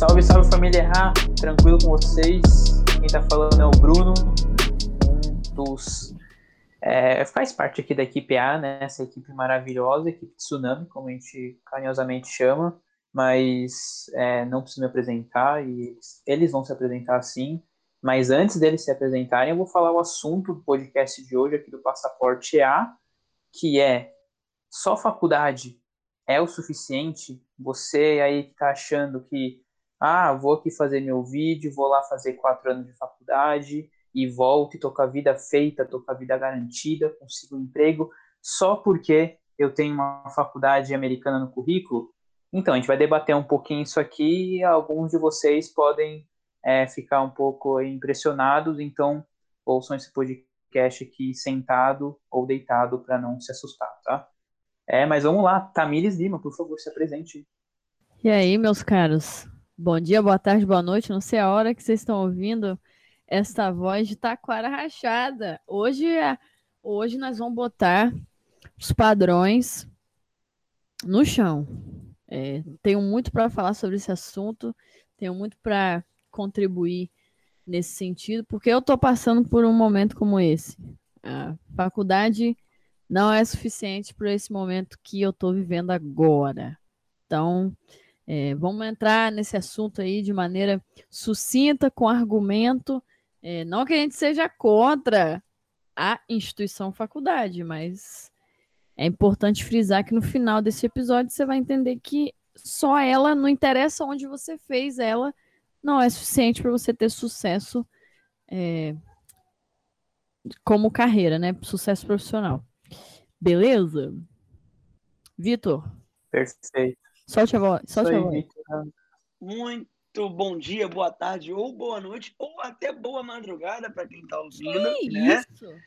Salve, 0.00 0.22
salve 0.22 0.50
família 0.50 0.90
A, 0.96 1.12
tranquilo 1.38 1.76
com 1.84 1.90
vocês? 1.90 2.40
Quem 2.98 3.06
tá 3.06 3.22
falando 3.30 3.60
é 3.60 3.66
o 3.66 3.70
Bruno, 3.70 4.14
um 5.06 5.54
dos. 5.54 6.14
É, 6.80 7.22
faz 7.26 7.52
parte 7.52 7.82
aqui 7.82 7.94
da 7.94 8.02
equipe 8.02 8.34
A, 8.34 8.58
né? 8.58 8.82
Essa 8.82 9.02
equipe 9.02 9.30
maravilhosa, 9.34 10.08
equipe 10.08 10.34
Tsunami, 10.36 10.86
como 10.86 11.08
a 11.08 11.10
gente 11.10 11.60
carinhosamente 11.66 12.28
chama, 12.28 12.80
mas 13.12 14.06
é, 14.14 14.46
não 14.46 14.62
preciso 14.62 14.80
me 14.80 14.86
apresentar 14.86 15.68
e 15.68 15.94
eles 16.26 16.50
vão 16.50 16.64
se 16.64 16.72
apresentar 16.72 17.20
sim. 17.20 17.62
Mas 18.00 18.30
antes 18.30 18.58
deles 18.58 18.82
se 18.82 18.90
apresentarem, 18.90 19.50
eu 19.50 19.58
vou 19.58 19.66
falar 19.66 19.92
o 19.92 19.98
assunto 19.98 20.54
do 20.54 20.62
podcast 20.62 21.22
de 21.22 21.36
hoje 21.36 21.56
aqui 21.56 21.70
do 21.70 21.82
Passaporte 21.82 22.58
A, 22.62 22.90
que 23.52 23.78
é 23.78 24.14
só 24.70 24.96
faculdade 24.96 25.78
é 26.30 26.40
o 26.40 26.46
suficiente? 26.46 27.42
Você 27.58 28.20
aí 28.22 28.44
que 28.44 28.52
está 28.52 28.70
achando 28.70 29.20
que, 29.24 29.60
ah, 30.00 30.32
vou 30.32 30.54
aqui 30.54 30.70
fazer 30.70 31.00
meu 31.00 31.22
vídeo, 31.22 31.74
vou 31.74 31.86
lá 31.86 32.02
fazer 32.02 32.32
quatro 32.34 32.70
anos 32.70 32.86
de 32.86 32.96
faculdade 32.96 33.90
e 34.14 34.26
volto 34.26 34.76
e 34.76 34.80
tô 34.80 34.90
com 34.90 35.02
a 35.02 35.06
vida 35.06 35.36
feita, 35.36 35.84
tô 35.84 36.00
com 36.00 36.10
a 36.10 36.14
vida 36.14 36.36
garantida, 36.38 37.10
consigo 37.20 37.56
um 37.56 37.60
emprego, 37.60 38.10
só 38.40 38.76
porque 38.76 39.38
eu 39.58 39.74
tenho 39.74 39.92
uma 39.92 40.24
faculdade 40.30 40.94
americana 40.94 41.38
no 41.38 41.50
currículo? 41.50 42.10
Então, 42.50 42.72
a 42.72 42.78
gente 42.78 42.86
vai 42.86 42.96
debater 42.96 43.36
um 43.36 43.42
pouquinho 43.44 43.82
isso 43.82 44.00
aqui 44.00 44.56
e 44.56 44.64
alguns 44.64 45.10
de 45.10 45.18
vocês 45.18 45.68
podem 45.68 46.26
é, 46.64 46.88
ficar 46.88 47.22
um 47.22 47.30
pouco 47.30 47.80
impressionados, 47.80 48.80
então 48.80 49.24
ouçam 49.64 49.96
esse 49.96 50.10
podcast 50.12 51.04
aqui 51.04 51.34
sentado 51.34 52.18
ou 52.30 52.46
deitado 52.46 53.00
para 53.00 53.18
não 53.18 53.38
se 53.38 53.52
assustar, 53.52 53.90
tá? 54.02 54.26
É, 54.88 55.04
mas 55.06 55.24
vamos 55.24 55.44
lá, 55.44 55.60
Tamires 55.60 56.16
Lima, 56.16 56.40
por 56.40 56.56
favor, 56.56 56.78
se 56.78 56.88
apresente. 56.88 57.46
E 58.24 58.30
aí, 58.30 58.58
meus 58.58 58.82
caros? 58.82 59.46
Bom 59.82 59.98
dia, 59.98 60.20
boa 60.20 60.38
tarde, 60.38 60.66
boa 60.66 60.82
noite. 60.82 61.08
Não 61.08 61.22
sei 61.22 61.38
a 61.38 61.48
hora 61.48 61.74
que 61.74 61.82
vocês 61.82 62.00
estão 62.00 62.20
ouvindo 62.20 62.78
esta 63.26 63.72
voz 63.72 64.06
de 64.06 64.14
taquara 64.14 64.68
rachada. 64.68 65.58
Hoje, 65.66 66.06
é, 66.06 66.36
hoje 66.82 67.16
nós 67.16 67.38
vamos 67.38 67.54
botar 67.54 68.12
os 68.78 68.92
padrões 68.92 69.88
no 71.02 71.24
chão. 71.24 71.66
É, 72.28 72.62
tenho 72.82 73.00
muito 73.00 73.32
para 73.32 73.48
falar 73.48 73.72
sobre 73.72 73.96
esse 73.96 74.12
assunto, 74.12 74.76
tenho 75.16 75.34
muito 75.34 75.56
para 75.62 76.04
contribuir 76.30 77.10
nesse 77.66 77.94
sentido, 77.94 78.44
porque 78.44 78.68
eu 78.68 78.80
estou 78.80 78.98
passando 78.98 79.48
por 79.48 79.64
um 79.64 79.72
momento 79.72 80.14
como 80.14 80.38
esse. 80.38 80.76
A 81.22 81.56
faculdade 81.74 82.54
não 83.08 83.32
é 83.32 83.42
suficiente 83.46 84.12
para 84.12 84.30
esse 84.30 84.52
momento 84.52 84.98
que 85.02 85.22
eu 85.22 85.30
estou 85.30 85.54
vivendo 85.54 85.90
agora. 85.90 86.78
Então, 87.24 87.74
é, 88.32 88.54
vamos 88.54 88.86
entrar 88.86 89.32
nesse 89.32 89.56
assunto 89.56 90.00
aí 90.00 90.22
de 90.22 90.32
maneira 90.32 90.80
sucinta, 91.10 91.90
com 91.90 92.08
argumento. 92.08 93.02
É, 93.42 93.64
não 93.64 93.84
que 93.84 93.92
a 93.92 93.96
gente 93.96 94.14
seja 94.14 94.48
contra 94.48 95.42
a 95.96 96.20
instituição 96.28 96.92
faculdade, 96.92 97.64
mas 97.64 98.30
é 98.96 99.04
importante 99.04 99.64
frisar 99.64 100.04
que 100.04 100.14
no 100.14 100.22
final 100.22 100.62
desse 100.62 100.86
episódio 100.86 101.32
você 101.32 101.44
vai 101.44 101.56
entender 101.56 101.98
que 102.00 102.32
só 102.54 103.00
ela, 103.00 103.34
não 103.34 103.48
interessa 103.48 104.04
onde 104.04 104.28
você 104.28 104.56
fez 104.56 105.00
ela, 105.00 105.34
não 105.82 106.00
é 106.00 106.08
suficiente 106.08 106.62
para 106.62 106.70
você 106.70 106.94
ter 106.94 107.10
sucesso 107.10 107.84
é, 108.48 108.94
como 110.62 110.88
carreira, 110.88 111.36
né? 111.36 111.52
Sucesso 111.62 112.06
profissional. 112.06 112.64
Beleza? 113.40 114.14
Vitor. 115.36 115.82
Perfeito. 116.30 117.09
Solte 117.30 117.54
a 117.54 117.60
voz. 117.60 117.82
Solte 117.86 118.12
a 118.12 118.18
voz. 118.18 118.44
Muito 119.40 120.28
bom 120.28 120.58
dia, 120.58 120.88
boa 120.88 121.12
tarde 121.12 121.52
ou 121.52 121.72
boa 121.72 122.00
noite, 122.00 122.34
ou 122.36 122.60
até 122.60 122.92
boa 122.92 123.22
madrugada 123.22 123.88
para 123.88 124.08
quem 124.08 124.20
está 124.20 124.40
ouvindo. 124.40 124.94
Que 124.96 125.08
né? 125.10 125.36
Isso? 125.36 125.80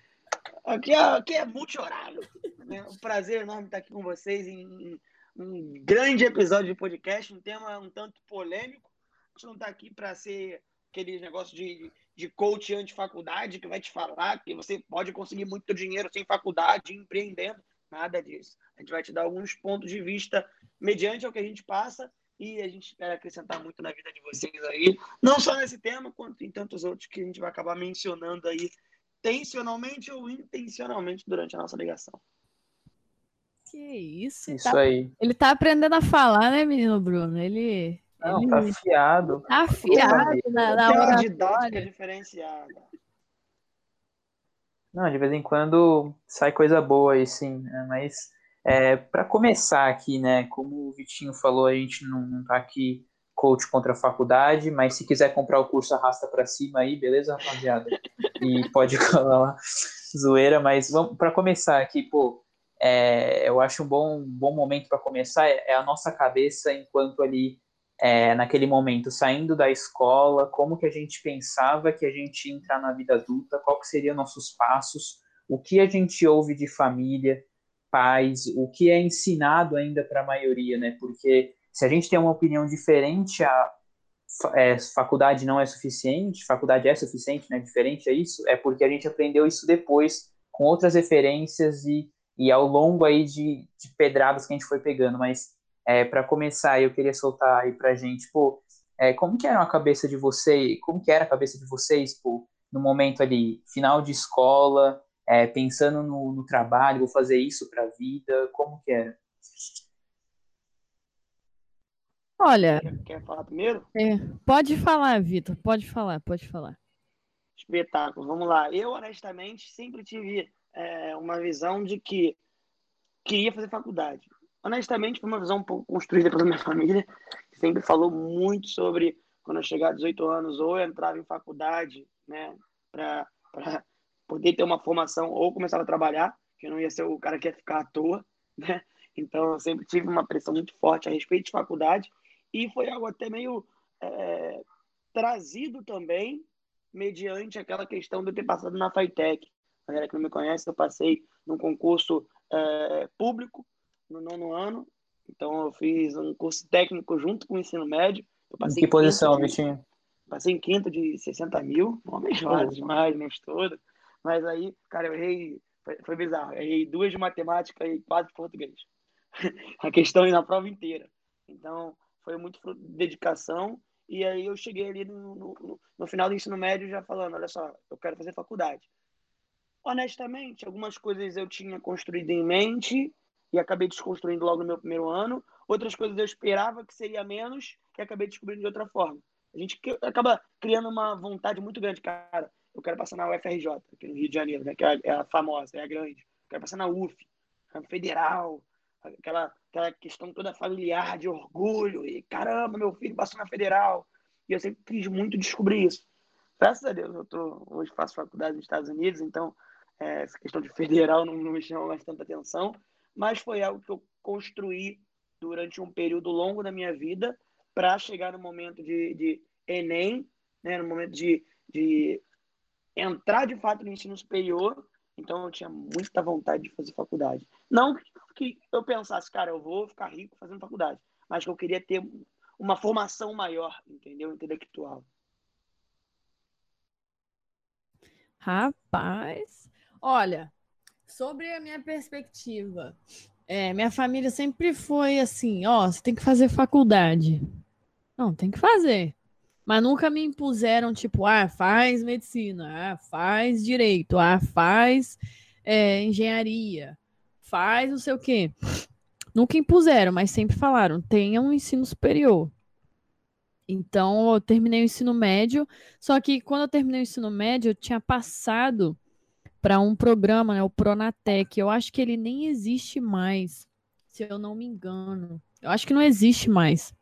Aqui, 0.64 0.94
é, 0.94 0.98
aqui 0.98 1.34
é 1.34 1.44
multi-horário. 1.44 2.22
Né? 2.60 2.82
Um 2.90 2.96
prazer 2.96 3.42
enorme 3.42 3.66
estar 3.66 3.80
aqui 3.80 3.92
com 3.92 4.02
vocês 4.02 4.48
em 4.48 4.98
um 5.36 5.74
grande 5.84 6.24
episódio 6.24 6.68
de 6.68 6.80
podcast, 6.80 7.34
um 7.34 7.42
tema 7.42 7.78
um 7.78 7.90
tanto 7.90 8.22
polêmico. 8.26 8.90
A 9.36 9.38
gente 9.38 9.46
não 9.46 9.54
está 9.56 9.68
aqui 9.68 9.94
para 9.94 10.16
ser 10.16 10.64
aquele 10.90 11.20
negócio 11.20 11.58
de, 11.58 11.92
de 12.16 12.30
coach 12.30 12.74
anti-faculdade 12.74 13.60
que 13.60 13.68
vai 13.68 13.82
te 13.82 13.92
falar 13.92 14.42
que 14.42 14.56
você 14.56 14.80
pode 14.88 15.12
conseguir 15.12 15.44
muito 15.44 15.74
dinheiro 15.74 16.10
sem 16.14 16.24
faculdade, 16.24 16.94
empreendendo. 16.94 17.62
Nada 17.94 18.24
disso. 18.24 18.58
A 18.76 18.82
gente 18.82 18.90
vai 18.90 19.04
te 19.04 19.14
dar 19.14 19.22
alguns 19.22 19.54
pontos 19.54 19.90
de 19.90 20.02
vista 20.02 20.44
mediante 20.82 21.28
o 21.28 21.32
que 21.32 21.38
a 21.38 21.44
gente 21.44 21.64
passa 21.64 22.12
e 22.40 22.60
a 22.60 22.68
gente 22.68 22.88
espera 22.88 23.14
acrescentar 23.14 23.64
muito 23.64 23.84
na 23.84 23.92
vida 23.92 24.12
de 24.12 24.20
vocês 24.22 24.52
aí, 24.70 24.98
não 25.22 25.40
só 25.40 25.56
nesse 25.56 25.78
tema, 25.78 26.12
quanto 26.12 26.44
em 26.44 26.52
tantos 26.52 26.84
outros 26.84 27.08
que 27.08 27.22
a 27.22 27.24
gente 27.24 27.40
vai 27.40 27.50
acabar 27.50 27.76
mencionando 27.76 28.48
aí, 28.48 28.70
tensionalmente 29.22 30.12
ou 30.12 30.28
intencionalmente 30.28 31.24
durante 31.28 31.56
a 31.56 31.60
nossa 31.60 31.78
ligação. 31.78 32.20
Que 33.70 33.78
isso, 33.78 34.52
isso 34.52 34.72
tá, 34.72 34.80
aí. 34.80 35.12
Ele 35.22 35.34
tá 35.36 35.52
aprendendo 35.52 35.94
a 35.94 36.02
falar, 36.02 36.50
né, 36.50 36.66
menino 36.66 37.00
Bruno? 37.00 37.38
Ele 37.38 38.02
não, 38.20 38.42
ele... 38.42 38.50
tá 38.50 38.60
afiado. 38.60 39.42
Tá 39.48 39.64
afiado 39.64 40.40
na, 40.50 40.76
na 40.76 40.92
hora. 40.92 41.16
didática 41.18 41.82
diferenciada. 41.82 42.84
Não, 44.94 45.10
de 45.10 45.18
vez 45.18 45.32
em 45.32 45.42
quando 45.42 46.14
sai 46.28 46.52
coisa 46.52 46.80
boa 46.82 47.14
aí, 47.14 47.26
sim. 47.26 47.60
Né? 47.60 47.86
Mas 47.90 48.16
é, 48.66 48.96
para 48.96 49.26
começar 49.26 49.90
aqui, 49.90 50.20
né? 50.20 50.46
Como 50.46 50.90
o 50.90 50.94
Vitinho 50.94 51.34
falou, 51.34 51.66
a 51.66 51.74
gente 51.74 52.06
não, 52.06 52.22
não 52.22 52.44
tá 52.44 52.58
aqui 52.58 53.06
coach 53.36 53.70
contra 53.70 53.94
a 53.94 53.96
faculdade, 53.96 54.72
mas 54.72 54.96
se 54.96 55.06
quiser 55.06 55.34
comprar 55.34 55.60
o 55.60 55.68
curso 55.68 55.94
arrasta 55.94 56.28
para 56.28 56.46
cima 56.46 56.80
aí, 56.80 56.96
beleza, 56.96 57.36
rapaziada? 57.36 57.90
E 58.42 58.70
pode 58.72 58.98
colar 59.10 59.40
lá, 59.40 59.58
zoeira, 60.18 60.60
mas 60.60 60.90
vamos 60.90 61.18
para 61.18 61.32
começar 61.32 61.82
aqui, 61.82 62.04
pô, 62.04 62.44
é, 62.82 63.48
eu 63.48 63.60
acho 63.60 63.84
um 63.84 63.88
bom, 63.88 64.24
bom 64.26 64.54
momento 64.54 64.88
para 64.88 65.00
começar 65.00 65.48
é, 65.48 65.64
é, 65.68 65.76
a 65.76 65.84
nossa 65.84 66.12
cabeça 66.12 66.74
enquanto 66.74 67.22
ali 67.22 67.58
é, 68.04 68.36
naquele 68.36 68.68
momento, 68.68 69.10
saindo 69.10 69.56
da 69.56 69.72
escola, 69.72 70.46
como 70.46 70.76
que 70.76 70.86
a 70.86 70.92
gente 70.92 71.22
pensava 71.24 71.94
que 71.94 72.06
a 72.06 72.12
gente 72.12 72.50
ia 72.50 72.54
entrar 72.54 72.82
na 72.82 72.92
vida 72.92 73.14
adulta, 73.14 73.62
qual 73.64 73.80
que 73.80 73.88
seriam 73.88 74.14
nossos 74.14 74.54
passos, 74.58 75.20
o 75.48 75.58
que 75.58 75.80
a 75.80 75.88
gente 75.88 76.28
ouve 76.28 76.54
de 76.54 76.68
família, 76.68 77.42
pais, 77.90 78.46
o 78.58 78.70
que 78.70 78.92
é 78.92 79.00
ensinado 79.00 79.78
ainda 79.78 80.04
para 80.04 80.20
a 80.20 80.26
maioria, 80.26 80.78
né? 80.78 80.98
Porque 81.00 81.54
se 81.72 81.86
a 81.86 81.88
gente 81.88 82.10
tem 82.10 82.20
uma 82.20 82.32
opinião 82.32 82.66
diferente, 82.66 83.42
a 83.42 83.72
é, 84.54 84.78
faculdade 84.80 85.46
não 85.46 85.58
é 85.58 85.66
suficiente, 85.66 86.46
faculdade 86.46 86.90
é 86.90 86.96
suficiente, 86.96 87.48
né? 87.50 87.60
Diferente 87.60 88.10
é 88.10 88.14
isso, 88.14 88.46
é 88.50 88.58
porque 88.58 88.84
a 88.84 88.90
gente 88.90 89.08
aprendeu 89.08 89.48
isso 89.48 89.66
depois 89.66 90.30
com 90.52 90.66
outras 90.66 90.96
referências 90.96 91.86
e, 91.86 92.12
e 92.38 92.52
ao 92.52 92.68
longo 92.68 93.06
aí 93.06 93.24
de, 93.24 93.66
de 93.80 93.96
pedradas 93.98 94.46
que 94.46 94.54
a 94.54 94.58
gente 94.58 94.68
foi 94.68 94.82
pegando, 94.82 95.18
mas 95.18 95.53
é, 95.86 96.06
para 96.06 96.24
começar, 96.24 96.82
eu 96.82 96.94
queria 96.94 97.14
soltar 97.14 97.64
aí 97.64 97.74
pra 97.74 97.96
gente, 97.96 98.30
pô, 98.32 98.64
é, 99.00 99.14
como 99.14 99.38
que 99.38 99.48
era 99.48 99.62
a 99.62 99.66
cabeça 99.66 100.08
de 100.08 100.16
vocês, 100.16 100.80
como 100.82 101.02
que 101.02 101.12
era 101.12 101.26
a 101.26 101.30
cabeça 101.30 101.58
de 101.58 101.68
vocês, 101.68 102.20
pô, 102.22 102.48
no 102.72 102.80
momento 102.80 103.22
ali, 103.22 103.62
final 103.72 104.02
de 104.02 104.12
escola, 104.12 105.02
é, 105.28 105.46
pensando 105.46 106.02
no, 106.04 106.32
no, 106.32 106.46
trabalho, 106.46 107.00
vou 107.00 107.08
fazer 107.08 107.38
isso 107.38 107.70
pra 107.70 107.92
vida, 107.98 108.50
como 108.54 108.82
que 108.84 108.92
era? 108.92 109.18
Olha... 112.40 112.82
Quer 113.06 113.24
falar 113.24 113.44
primeiro? 113.44 113.86
É, 113.96 114.18
pode 114.46 114.78
falar, 114.78 115.22
Vitor, 115.22 115.56
pode 115.58 115.90
falar, 115.90 116.20
pode 116.22 116.48
falar. 116.48 116.78
Espetáculo, 117.58 118.28
vamos 118.28 118.48
lá. 118.48 118.72
Eu, 118.72 118.92
honestamente, 118.92 119.72
sempre 119.72 120.04
tive 120.04 120.52
é, 120.74 121.16
uma 121.16 121.40
visão 121.40 121.84
de 121.84 122.00
que 122.00 122.36
queria 123.24 123.54
fazer 123.54 123.70
faculdade 123.70 124.28
honestamente, 124.64 125.20
foi 125.20 125.30
uma 125.30 125.40
visão 125.40 125.58
um 125.58 125.64
pouco 125.64 125.86
construída 125.86 126.30
pela 126.30 126.46
minha 126.46 126.58
família, 126.60 127.06
que 127.52 127.60
sempre 127.60 127.84
falou 127.84 128.10
muito 128.10 128.68
sobre 128.70 129.18
quando 129.44 129.58
eu 129.58 129.64
chegar 129.64 129.90
a 129.90 129.94
18 129.94 130.26
anos, 130.26 130.60
ou 130.60 130.80
eu 130.80 130.88
entrava 130.88 131.18
em 131.18 131.26
faculdade, 131.26 132.08
né, 132.28 132.56
para 132.92 133.28
poder 134.28 134.54
ter 134.54 134.64
uma 134.64 134.80
formação, 134.80 135.30
ou 135.30 135.54
começava 135.54 135.84
a 135.84 135.86
trabalhar, 135.86 136.34
que 136.58 136.68
eu 136.68 136.72
não 136.72 136.80
ia 136.80 136.90
ser 136.90 137.04
o 137.04 137.20
cara 137.20 137.38
que 137.38 137.48
ia 137.48 137.54
ficar 137.54 137.82
à 137.82 137.86
toa, 137.86 138.26
né? 138.58 138.82
Então, 139.16 139.54
eu 139.54 139.60
sempre 139.60 139.86
tive 139.86 140.08
uma 140.08 140.26
pressão 140.26 140.54
muito 140.54 140.74
forte 140.80 141.08
a 141.08 141.12
respeito 141.12 141.46
de 141.46 141.52
faculdade, 141.52 142.10
e 142.54 142.70
foi 142.72 142.90
algo 142.90 143.06
até 143.06 143.30
meio 143.30 143.66
é, 144.02 144.62
trazido 145.12 145.84
também 145.84 146.44
mediante 146.92 147.60
aquela 147.60 147.86
questão 147.86 148.24
de 148.24 148.30
eu 148.30 148.36
ter 148.36 148.44
passado 148.44 148.78
na 148.78 148.92
FITEC. 148.92 149.48
A 149.88 149.92
galera 149.92 150.08
que 150.08 150.14
não 150.14 150.22
me 150.22 150.30
conhece, 150.30 150.70
eu 150.70 150.74
passei 150.74 151.24
num 151.46 151.58
concurso 151.58 152.26
é, 152.52 153.10
público 153.18 153.66
no 154.14 154.22
nono 154.22 154.54
ano. 154.54 154.88
Então, 155.30 155.66
eu 155.66 155.74
fiz 155.74 156.16
um 156.16 156.34
curso 156.34 156.68
técnico 156.70 157.18
junto 157.20 157.48
com 157.48 157.56
o 157.56 157.60
ensino 157.60 157.86
médio. 157.86 158.26
em 158.62 158.76
que 158.76 158.88
posição, 158.88 159.38
Vitinho? 159.38 159.84
Passei 160.30 160.54
em 160.54 160.60
quinto 160.60 160.90
de 160.90 161.18
60 161.18 161.62
mil. 161.64 162.02
Homem 162.06 162.34
jovem 162.34 162.70
demais, 162.70 163.18
não 163.18 163.28
estudo. 163.28 163.80
Mas 164.24 164.46
aí, 164.46 164.74
cara, 164.90 165.08
eu 165.08 165.14
errei. 165.14 165.60
Foi, 165.84 165.98
foi 166.06 166.16
bizarro. 166.16 166.54
Eu 166.54 166.62
errei 166.62 166.86
duas 166.86 167.12
de 167.12 167.18
matemática 167.18 167.86
e 167.86 168.02
quatro 168.02 168.28
de 168.28 168.34
português. 168.34 168.76
a 169.80 169.92
questão 169.92 170.26
é 170.26 170.32
na 170.32 170.44
prova 170.44 170.68
inteira. 170.70 171.10
Então, 171.48 171.96
foi 172.24 172.38
muito 172.38 172.60
dedicação 172.76 173.80
E 174.08 174.24
aí 174.24 174.46
eu 174.46 174.56
cheguei 174.56 174.90
ali 174.90 175.06
no, 175.06 175.36
no, 175.36 175.80
no 175.98 176.08
final 176.08 176.30
do 176.30 176.36
ensino 176.36 176.58
médio 176.58 176.90
já 176.90 177.02
falando, 177.04 177.36
olha 177.36 177.48
só, 177.48 177.74
eu 177.90 177.98
quero 177.98 178.18
fazer 178.18 178.34
faculdade. 178.34 178.82
Honestamente, 179.84 180.66
algumas 180.66 180.98
coisas 180.98 181.36
eu 181.36 181.48
tinha 181.48 181.80
construído 181.80 182.30
em 182.30 182.44
mente 182.44 183.14
e 183.54 183.60
acabei 183.60 183.88
desconstruindo 183.88 184.44
logo 184.44 184.64
no 184.64 184.68
meu 184.68 184.78
primeiro 184.80 185.08
ano. 185.08 185.44
Outras 185.68 185.96
coisas 185.96 186.18
eu 186.18 186.26
esperava 186.26 186.84
que 186.84 186.94
seria 186.94 187.24
menos 187.24 187.78
e 187.98 188.02
acabei 188.02 188.28
descobrindo 188.28 188.62
de 188.62 188.66
outra 188.66 188.88
forma. 188.88 189.20
A 189.54 189.58
gente 189.60 189.80
acaba 190.02 190.42
criando 190.60 190.90
uma 190.90 191.16
vontade 191.16 191.62
muito 191.62 191.80
grande, 191.80 192.02
cara. 192.02 192.52
Eu 192.74 192.82
quero 192.82 192.98
passar 192.98 193.16
na 193.16 193.30
UFRJ, 193.30 193.68
aqui 193.94 194.08
no 194.08 194.16
Rio 194.16 194.28
de 194.28 194.34
Janeiro, 194.34 194.66
né? 194.66 194.74
Que 194.76 194.84
é 194.84 195.12
a 195.12 195.24
famosa, 195.26 195.78
é 195.78 195.82
a 195.82 195.88
grande. 195.88 196.22
Eu 196.22 196.50
quero 196.50 196.62
passar 196.62 196.78
na 196.78 196.88
UF, 196.88 197.16
federal, 197.88 198.64
aquela, 199.04 199.54
aquela 199.70 199.92
questão 199.92 200.34
toda 200.34 200.56
familiar 200.56 201.20
de 201.20 201.30
orgulho. 201.30 202.04
E 202.04 202.24
caramba, 202.24 202.80
meu 202.80 202.94
filho 202.96 203.16
passou 203.16 203.38
na 203.38 203.48
federal. 203.48 204.08
E 204.50 204.54
eu 204.54 204.60
sempre 204.60 204.82
quis 204.84 205.08
muito 205.08 205.38
descobrir 205.38 205.86
isso. 205.86 206.04
Graças 206.60 206.84
a 206.86 206.94
Deus, 206.94 207.14
eu 207.14 207.26
tô, 207.26 207.64
hoje 207.70 207.92
faço 207.96 208.16
faculdade 208.16 208.56
nos 208.56 208.66
Estados 208.66 208.90
Unidos, 208.90 209.22
então 209.22 209.54
é, 210.00 210.24
essa 210.24 210.40
questão 210.40 210.62
de 210.62 210.70
federal 210.70 211.26
não, 211.26 211.36
não 211.36 211.52
me 211.52 211.62
chama 211.62 211.88
mais 211.88 212.04
tanta 212.04 212.24
atenção. 212.24 212.74
Mas 213.16 213.40
foi 213.40 213.62
algo 213.62 213.82
que 213.82 213.92
eu 213.92 214.04
construí 214.22 215.00
durante 215.40 215.82
um 215.82 215.92
período 215.92 216.30
longo 216.32 216.64
da 216.64 216.72
minha 216.72 216.94
vida 216.96 217.38
para 217.74 217.98
chegar 217.98 218.32
no 218.32 218.40
momento 218.40 218.84
de, 218.84 219.14
de 219.14 219.42
Enem, 219.68 220.28
né, 220.64 220.78
no 220.78 220.88
momento 220.88 221.12
de, 221.12 221.46
de 221.68 222.22
entrar 222.96 223.46
de 223.46 223.56
fato 223.58 223.84
no 223.84 223.92
ensino 223.92 224.16
superior 224.16 224.88
então 225.18 225.44
eu 225.44 225.52
tinha 225.52 225.70
muita 225.70 226.22
vontade 226.22 226.64
de 226.64 226.76
fazer 226.76 226.94
faculdade. 226.94 227.48
Não 227.70 227.96
que 228.36 228.60
eu 228.72 228.84
pensasse, 228.84 229.30
cara, 229.32 229.52
eu 229.52 229.62
vou 229.62 229.88
ficar 229.88 230.08
rico 230.08 230.36
fazendo 230.38 230.60
faculdade, 230.60 231.00
mas 231.30 231.44
que 231.44 231.50
eu 231.50 231.56
queria 231.56 231.80
ter 231.80 232.02
uma 232.58 232.76
formação 232.76 233.34
maior, 233.34 233.80
entendeu? 233.88 234.34
Intelectual. 234.34 235.06
Rapaz, 238.40 239.72
olha, 240.02 240.52
sobre 241.08 241.54
a 241.54 241.60
minha 241.60 241.80
perspectiva, 241.80 242.96
é, 243.48 243.74
minha 243.74 243.92
família 243.92 244.30
sempre 244.30 244.74
foi 244.74 245.20
assim, 245.20 245.66
ó, 245.66 245.88
você 245.88 246.02
tem 246.02 246.16
que 246.16 246.24
fazer 246.24 246.50
faculdade. 246.50 247.42
Não, 248.18 248.34
tem 248.34 248.50
que 248.50 248.60
fazer. 248.60 249.14
Mas 249.66 249.82
nunca 249.82 250.10
me 250.10 250.24
impuseram, 250.24 250.94
tipo, 250.94 251.26
ah, 251.26 251.48
faz 251.48 252.04
medicina, 252.04 252.94
ah, 252.94 252.98
faz 252.98 253.64
direito, 253.64 254.18
ah, 254.18 254.40
faz 254.40 255.18
é, 255.64 256.04
engenharia, 256.04 256.98
faz 257.42 257.90
não 257.90 257.98
sei 257.98 258.14
o 258.14 258.20
quê. 258.20 258.52
Nunca 259.34 259.58
impuseram, 259.58 260.12
mas 260.12 260.32
sempre 260.32 260.56
falaram, 260.56 261.02
tenha 261.02 261.42
um 261.42 261.52
ensino 261.54 261.86
superior. 261.86 262.52
Então, 263.68 264.34
eu 264.34 264.42
terminei 264.42 264.82
o 264.82 264.86
ensino 264.86 265.14
médio, 265.14 265.68
só 266.00 266.20
que 266.20 266.42
quando 266.42 266.64
eu 266.64 266.68
terminei 266.68 267.02
o 267.02 267.04
ensino 267.04 267.32
médio, 267.32 267.72
eu 267.72 267.76
tinha 267.76 268.00
passado 268.00 268.98
para 269.64 269.80
um 269.80 269.96
programa, 269.96 270.54
né, 270.54 270.62
o 270.62 270.70
Pronatec. 270.70 271.58
Eu 271.58 271.70
acho 271.70 271.92
que 271.94 272.02
ele 272.02 272.18
nem 272.18 272.48
existe 272.48 273.00
mais, 273.00 273.66
se 274.10 274.28
eu 274.30 274.38
não 274.38 274.54
me 274.54 274.66
engano. 274.66 275.42
Eu 275.62 275.70
acho 275.70 275.88
que 275.88 275.94
não 275.94 276.02
existe 276.02 276.50
mais. 276.50 276.94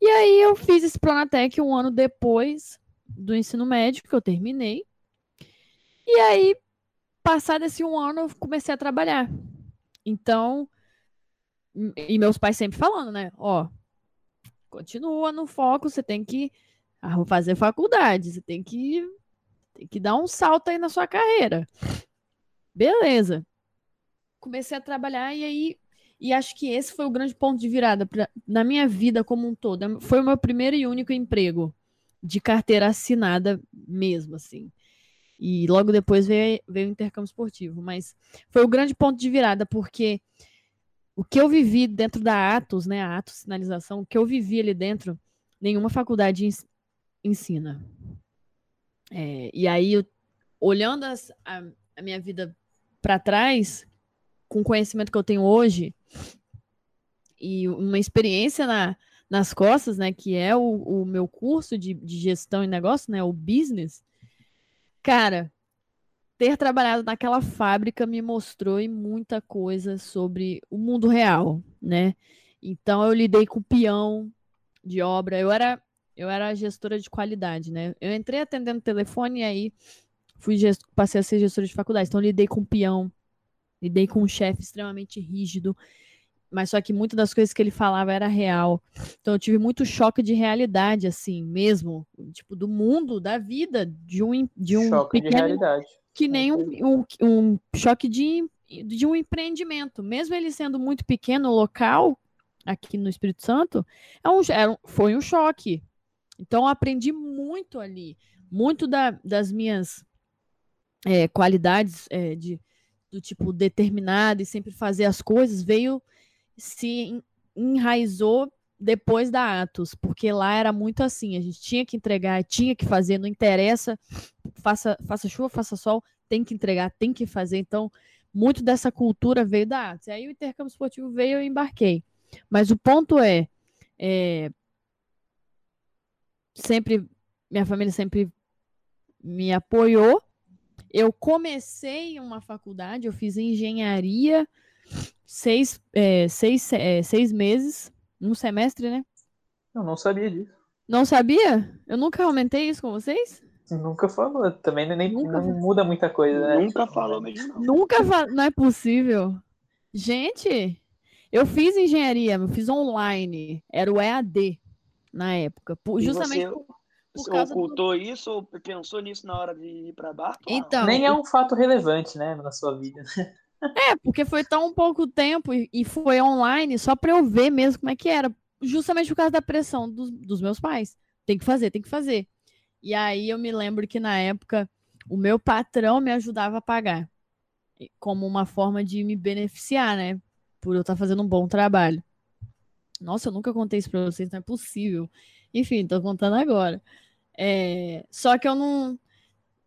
E 0.00 0.06
aí 0.06 0.40
eu 0.40 0.54
fiz 0.54 0.84
esse 0.84 0.96
Pronatec 0.96 1.60
um 1.60 1.74
ano 1.74 1.90
depois 1.90 2.78
do 3.08 3.34
ensino 3.34 3.66
médio, 3.66 4.04
que 4.04 4.14
eu 4.14 4.22
terminei. 4.22 4.84
E 6.06 6.20
aí, 6.20 6.56
passado 7.20 7.64
esse 7.64 7.82
um 7.82 7.98
ano, 7.98 8.20
eu 8.20 8.30
comecei 8.38 8.72
a 8.72 8.78
trabalhar. 8.78 9.28
Então, 10.06 10.68
e 11.96 12.16
meus 12.16 12.38
pais 12.38 12.56
sempre 12.56 12.78
falando, 12.78 13.10
né? 13.10 13.32
Ó, 13.36 13.68
continua 14.70 15.32
no 15.32 15.48
foco, 15.48 15.90
você 15.90 16.02
tem 16.02 16.24
que 16.24 16.52
fazer 17.26 17.56
faculdade, 17.56 18.30
você 18.30 18.40
tem 18.40 18.62
que, 18.62 19.04
tem 19.78 19.86
que 19.86 20.00
dar 20.00 20.16
um 20.16 20.26
salto 20.26 20.68
aí 20.68 20.78
na 20.78 20.88
sua 20.88 21.06
carreira. 21.06 21.64
Beleza. 22.74 23.46
Comecei 24.40 24.76
a 24.76 24.80
trabalhar 24.80 25.32
e 25.32 25.44
aí 25.44 25.78
e 26.20 26.32
acho 26.32 26.56
que 26.56 26.68
esse 26.68 26.92
foi 26.92 27.06
o 27.06 27.10
grande 27.10 27.32
ponto 27.32 27.60
de 27.60 27.68
virada 27.68 28.04
pra, 28.04 28.28
na 28.44 28.64
minha 28.64 28.88
vida 28.88 29.22
como 29.22 29.46
um 29.46 29.54
todo. 29.54 30.00
Foi 30.00 30.18
o 30.20 30.24
meu 30.24 30.36
primeiro 30.36 30.74
e 30.74 30.84
único 30.84 31.12
emprego 31.12 31.72
de 32.20 32.40
carteira 32.40 32.88
assinada 32.88 33.60
mesmo, 33.72 34.34
assim. 34.34 34.72
E 35.38 35.64
logo 35.68 35.92
depois 35.92 36.26
veio, 36.26 36.58
veio 36.66 36.88
o 36.88 36.90
intercâmbio 36.90 37.26
esportivo. 37.26 37.80
Mas 37.80 38.16
foi 38.50 38.64
o 38.64 38.68
grande 38.68 38.96
ponto 38.96 39.16
de 39.16 39.30
virada, 39.30 39.64
porque 39.64 40.20
o 41.14 41.22
que 41.22 41.40
eu 41.40 41.48
vivi 41.48 41.86
dentro 41.86 42.20
da 42.20 42.56
Atos, 42.56 42.84
né, 42.84 43.00
a 43.00 43.18
Atos 43.18 43.34
Sinalização, 43.34 44.00
o 44.00 44.06
que 44.06 44.18
eu 44.18 44.26
vivi 44.26 44.58
ali 44.58 44.74
dentro, 44.74 45.16
nenhuma 45.60 45.88
faculdade 45.88 46.48
ensina. 47.22 47.80
É, 49.10 49.50
e 49.52 49.66
aí, 49.66 49.94
eu, 49.94 50.06
olhando 50.60 51.04
as, 51.04 51.32
a, 51.44 51.62
a 51.96 52.02
minha 52.02 52.20
vida 52.20 52.56
para 53.00 53.18
trás, 53.18 53.86
com 54.48 54.60
o 54.60 54.64
conhecimento 54.64 55.12
que 55.12 55.18
eu 55.18 55.24
tenho 55.24 55.42
hoje 55.42 55.94
e 57.40 57.68
uma 57.68 57.98
experiência 57.98 58.66
na, 58.66 58.96
nas 59.30 59.52
costas, 59.52 59.98
né, 59.98 60.12
que 60.12 60.34
é 60.34 60.56
o, 60.56 60.62
o 60.62 61.04
meu 61.04 61.28
curso 61.28 61.76
de, 61.78 61.94
de 61.94 62.18
gestão 62.18 62.64
e 62.64 62.66
negócio, 62.66 63.12
né, 63.12 63.22
o 63.22 63.32
business, 63.32 64.02
cara, 65.02 65.52
ter 66.36 66.56
trabalhado 66.56 67.02
naquela 67.02 67.42
fábrica 67.42 68.06
me 68.06 68.22
mostrou 68.22 68.80
muita 68.88 69.40
coisa 69.40 69.98
sobre 69.98 70.62
o 70.70 70.78
mundo 70.78 71.08
real, 71.08 71.62
né? 71.82 72.14
Então 72.62 73.04
eu 73.04 73.12
lidei 73.12 73.44
com 73.44 73.60
peão 73.60 74.30
de 74.84 75.02
obra, 75.02 75.38
eu 75.38 75.50
era 75.50 75.82
eu 76.18 76.28
era 76.28 76.54
gestora 76.54 76.98
de 76.98 77.08
qualidade, 77.08 77.72
né? 77.72 77.94
Eu 78.00 78.12
entrei 78.14 78.40
atendendo 78.40 78.80
telefone 78.80 79.40
e 79.40 79.44
aí 79.44 79.72
fui 80.38 80.56
passei 80.94 81.20
a 81.20 81.22
ser 81.22 81.38
gestora 81.38 81.66
de 81.66 81.72
faculdade, 81.72 82.08
então 82.08 82.20
lidei 82.20 82.46
com 82.46 82.64
peão, 82.64 83.10
Lidei 83.80 84.06
com 84.06 84.22
um 84.22 84.28
chefe 84.28 84.60
extremamente 84.60 85.20
rígido, 85.20 85.76
mas 86.50 86.70
só 86.70 86.80
que 86.80 86.92
muitas 86.92 87.16
das 87.16 87.32
coisas 87.32 87.52
que 87.52 87.62
ele 87.62 87.70
falava 87.70 88.12
era 88.12 88.26
real. 88.26 88.82
Então 89.20 89.34
eu 89.34 89.38
tive 89.38 89.58
muito 89.58 89.84
choque 89.84 90.22
de 90.22 90.34
realidade, 90.34 91.06
assim, 91.06 91.42
mesmo, 91.44 92.06
tipo, 92.32 92.56
do 92.56 92.66
mundo, 92.66 93.20
da 93.20 93.38
vida, 93.38 93.86
de 93.86 94.22
um, 94.22 94.48
de 94.56 94.76
um 94.76 94.88
choque 94.88 95.20
pequeno, 95.20 95.30
de 95.30 95.36
realidade. 95.36 95.86
Que 96.12 96.26
nem 96.26 96.50
um, 96.50 96.64
um, 96.84 97.04
um 97.22 97.58
choque 97.76 98.08
de, 98.08 98.48
de 98.84 99.06
um 99.06 99.14
empreendimento. 99.14 100.02
Mesmo 100.02 100.34
ele 100.34 100.50
sendo 100.50 100.78
muito 100.78 101.04
pequeno, 101.04 101.52
local, 101.52 102.18
aqui 102.64 102.98
no 102.98 103.08
Espírito 103.08 103.44
Santo, 103.44 103.86
é 104.24 104.28
um, 104.28 104.40
era 104.48 104.72
um, 104.72 104.76
foi 104.84 105.14
um 105.14 105.20
choque. 105.20 105.82
Então 106.38 106.66
aprendi 106.66 107.12
muito 107.12 107.80
ali, 107.80 108.16
muito 108.50 108.86
da, 108.86 109.10
das 109.24 109.50
minhas 109.50 110.04
é, 111.06 111.28
qualidades 111.28 112.06
é, 112.10 112.34
de 112.34 112.60
do 113.10 113.20
tipo 113.20 113.52
determinado 113.52 114.42
e 114.42 114.46
sempre 114.46 114.70
fazer 114.70 115.06
as 115.06 115.22
coisas, 115.22 115.62
veio 115.62 116.02
se 116.56 117.22
enraizou 117.56 118.52
depois 118.78 119.30
da 119.30 119.62
Atos, 119.62 119.94
porque 119.94 120.30
lá 120.30 120.54
era 120.54 120.72
muito 120.72 121.02
assim, 121.02 121.36
a 121.36 121.40
gente 121.40 121.60
tinha 121.60 121.84
que 121.84 121.96
entregar, 121.96 122.44
tinha 122.44 122.76
que 122.76 122.84
fazer, 122.84 123.18
não 123.18 123.26
interessa, 123.26 123.98
faça, 124.62 124.96
faça 125.06 125.28
chuva, 125.28 125.48
faça 125.48 125.76
sol, 125.76 126.02
tem 126.28 126.44
que 126.44 126.54
entregar, 126.54 126.92
tem 126.98 127.12
que 127.12 127.26
fazer. 127.26 127.58
Então, 127.58 127.90
muito 128.32 128.62
dessa 128.62 128.92
cultura 128.92 129.44
veio 129.44 129.66
da 129.66 129.92
Atos. 129.92 130.06
E 130.06 130.10
aí 130.10 130.28
o 130.28 130.30
intercâmbio 130.30 130.68
esportivo 130.68 131.10
veio 131.10 131.30
e 131.30 131.32
eu 131.32 131.42
embarquei. 131.42 132.04
Mas 132.48 132.70
o 132.70 132.76
ponto 132.76 133.18
é, 133.18 133.48
é 133.98 134.50
sempre 136.60 137.08
minha 137.50 137.64
família 137.64 137.92
sempre 137.92 138.30
me 139.22 139.52
apoiou 139.52 140.22
eu 140.90 141.12
comecei 141.12 142.18
uma 142.18 142.40
faculdade, 142.40 143.06
eu 143.06 143.12
fiz 143.12 143.36
engenharia 143.36 144.48
seis, 145.26 145.80
é, 145.92 146.28
seis, 146.28 146.72
é, 146.72 147.02
seis 147.02 147.32
meses, 147.32 147.92
um 148.20 148.34
semestre, 148.34 148.90
né? 148.90 149.04
Eu 149.74 149.82
não 149.82 149.96
sabia 149.96 150.30
disso. 150.30 150.52
Não 150.88 151.04
sabia? 151.04 151.78
Eu 151.86 151.98
nunca 151.98 152.24
aumentei 152.24 152.68
isso 152.68 152.80
com 152.80 152.90
vocês? 152.90 153.42
Nunca 153.70 154.08
falou. 154.08 154.50
Também 154.50 154.88
nem 154.96 155.12
nunca 155.12 155.40
não 155.40 155.60
muda 155.60 155.84
muita 155.84 156.08
coisa, 156.08 156.38
né? 156.38 156.58
Nunca 156.58 156.86
falou 156.86 157.20
mesmo. 157.20 157.60
Nunca 157.60 158.02
falou. 158.02 158.32
Não 158.32 158.44
é 158.44 158.50
possível. 158.50 159.36
Gente, 159.92 160.80
eu 161.30 161.44
fiz 161.44 161.76
engenharia, 161.76 162.36
eu 162.36 162.48
fiz 162.48 162.70
online. 162.70 163.62
Era 163.70 163.92
o 163.92 164.00
EAD 164.00 164.58
na 165.12 165.34
época. 165.34 165.78
Justamente. 165.98 166.50
Você, 167.14 167.30
você 167.30 167.52
ocultou 167.52 167.90
do... 167.90 167.96
isso 167.96 168.30
ou 168.30 168.44
pensou 168.44 169.00
nisso 169.00 169.26
na 169.26 169.38
hora 169.38 169.54
de 169.54 169.66
ir 169.66 169.92
para 169.94 170.12
bar? 170.12 170.38
Então, 170.46 170.86
Nem 170.86 171.04
é 171.04 171.12
um 171.12 171.24
fato 171.24 171.54
relevante, 171.54 172.16
né, 172.18 172.34
na 172.34 172.52
sua 172.52 172.78
vida. 172.78 173.02
É, 173.60 173.96
porque 173.96 174.24
foi 174.24 174.44
tão 174.44 174.72
pouco 174.72 175.06
tempo 175.06 175.52
e 175.52 175.84
foi 175.84 176.20
online 176.22 176.78
só 176.78 176.94
para 176.94 177.10
eu 177.10 177.28
ver 177.28 177.50
mesmo 177.50 177.80
como 177.80 177.90
é 177.90 177.96
que 177.96 178.08
era. 178.08 178.32
Justamente 178.62 179.08
por 179.08 179.16
causa 179.16 179.30
da 179.30 179.42
pressão 179.42 179.90
dos, 179.90 180.10
dos 180.10 180.40
meus 180.40 180.60
pais. 180.60 180.96
Tem 181.26 181.36
que 181.36 181.44
fazer, 181.44 181.70
tem 181.70 181.82
que 181.82 181.88
fazer. 181.88 182.28
E 182.82 182.94
aí 182.94 183.28
eu 183.28 183.38
me 183.38 183.50
lembro 183.50 183.86
que 183.86 183.98
na 183.98 184.18
época 184.18 184.68
o 185.08 185.16
meu 185.16 185.38
patrão 185.38 186.00
me 186.00 186.12
ajudava 186.12 186.58
a 186.58 186.62
pagar. 186.62 187.08
Como 187.98 188.26
uma 188.26 188.46
forma 188.46 188.84
de 188.84 189.02
me 189.04 189.16
beneficiar, 189.16 189.96
né? 189.96 190.20
Por 190.60 190.74
eu 190.74 190.82
estar 190.82 190.96
fazendo 190.96 191.22
um 191.22 191.28
bom 191.28 191.46
trabalho. 191.46 192.02
Nossa, 193.00 193.28
eu 193.28 193.32
nunca 193.32 193.52
contei 193.52 193.78
isso 193.78 193.90
pra 193.90 194.04
vocês, 194.04 194.30
não 194.30 194.38
é 194.38 194.42
possível. 194.42 195.08
Enfim, 195.54 195.86
tô 195.86 196.00
contando 196.02 196.34
agora. 196.36 196.82
É, 197.38 198.04
só 198.10 198.38
que 198.38 198.48
eu 198.48 198.54
não, 198.54 198.98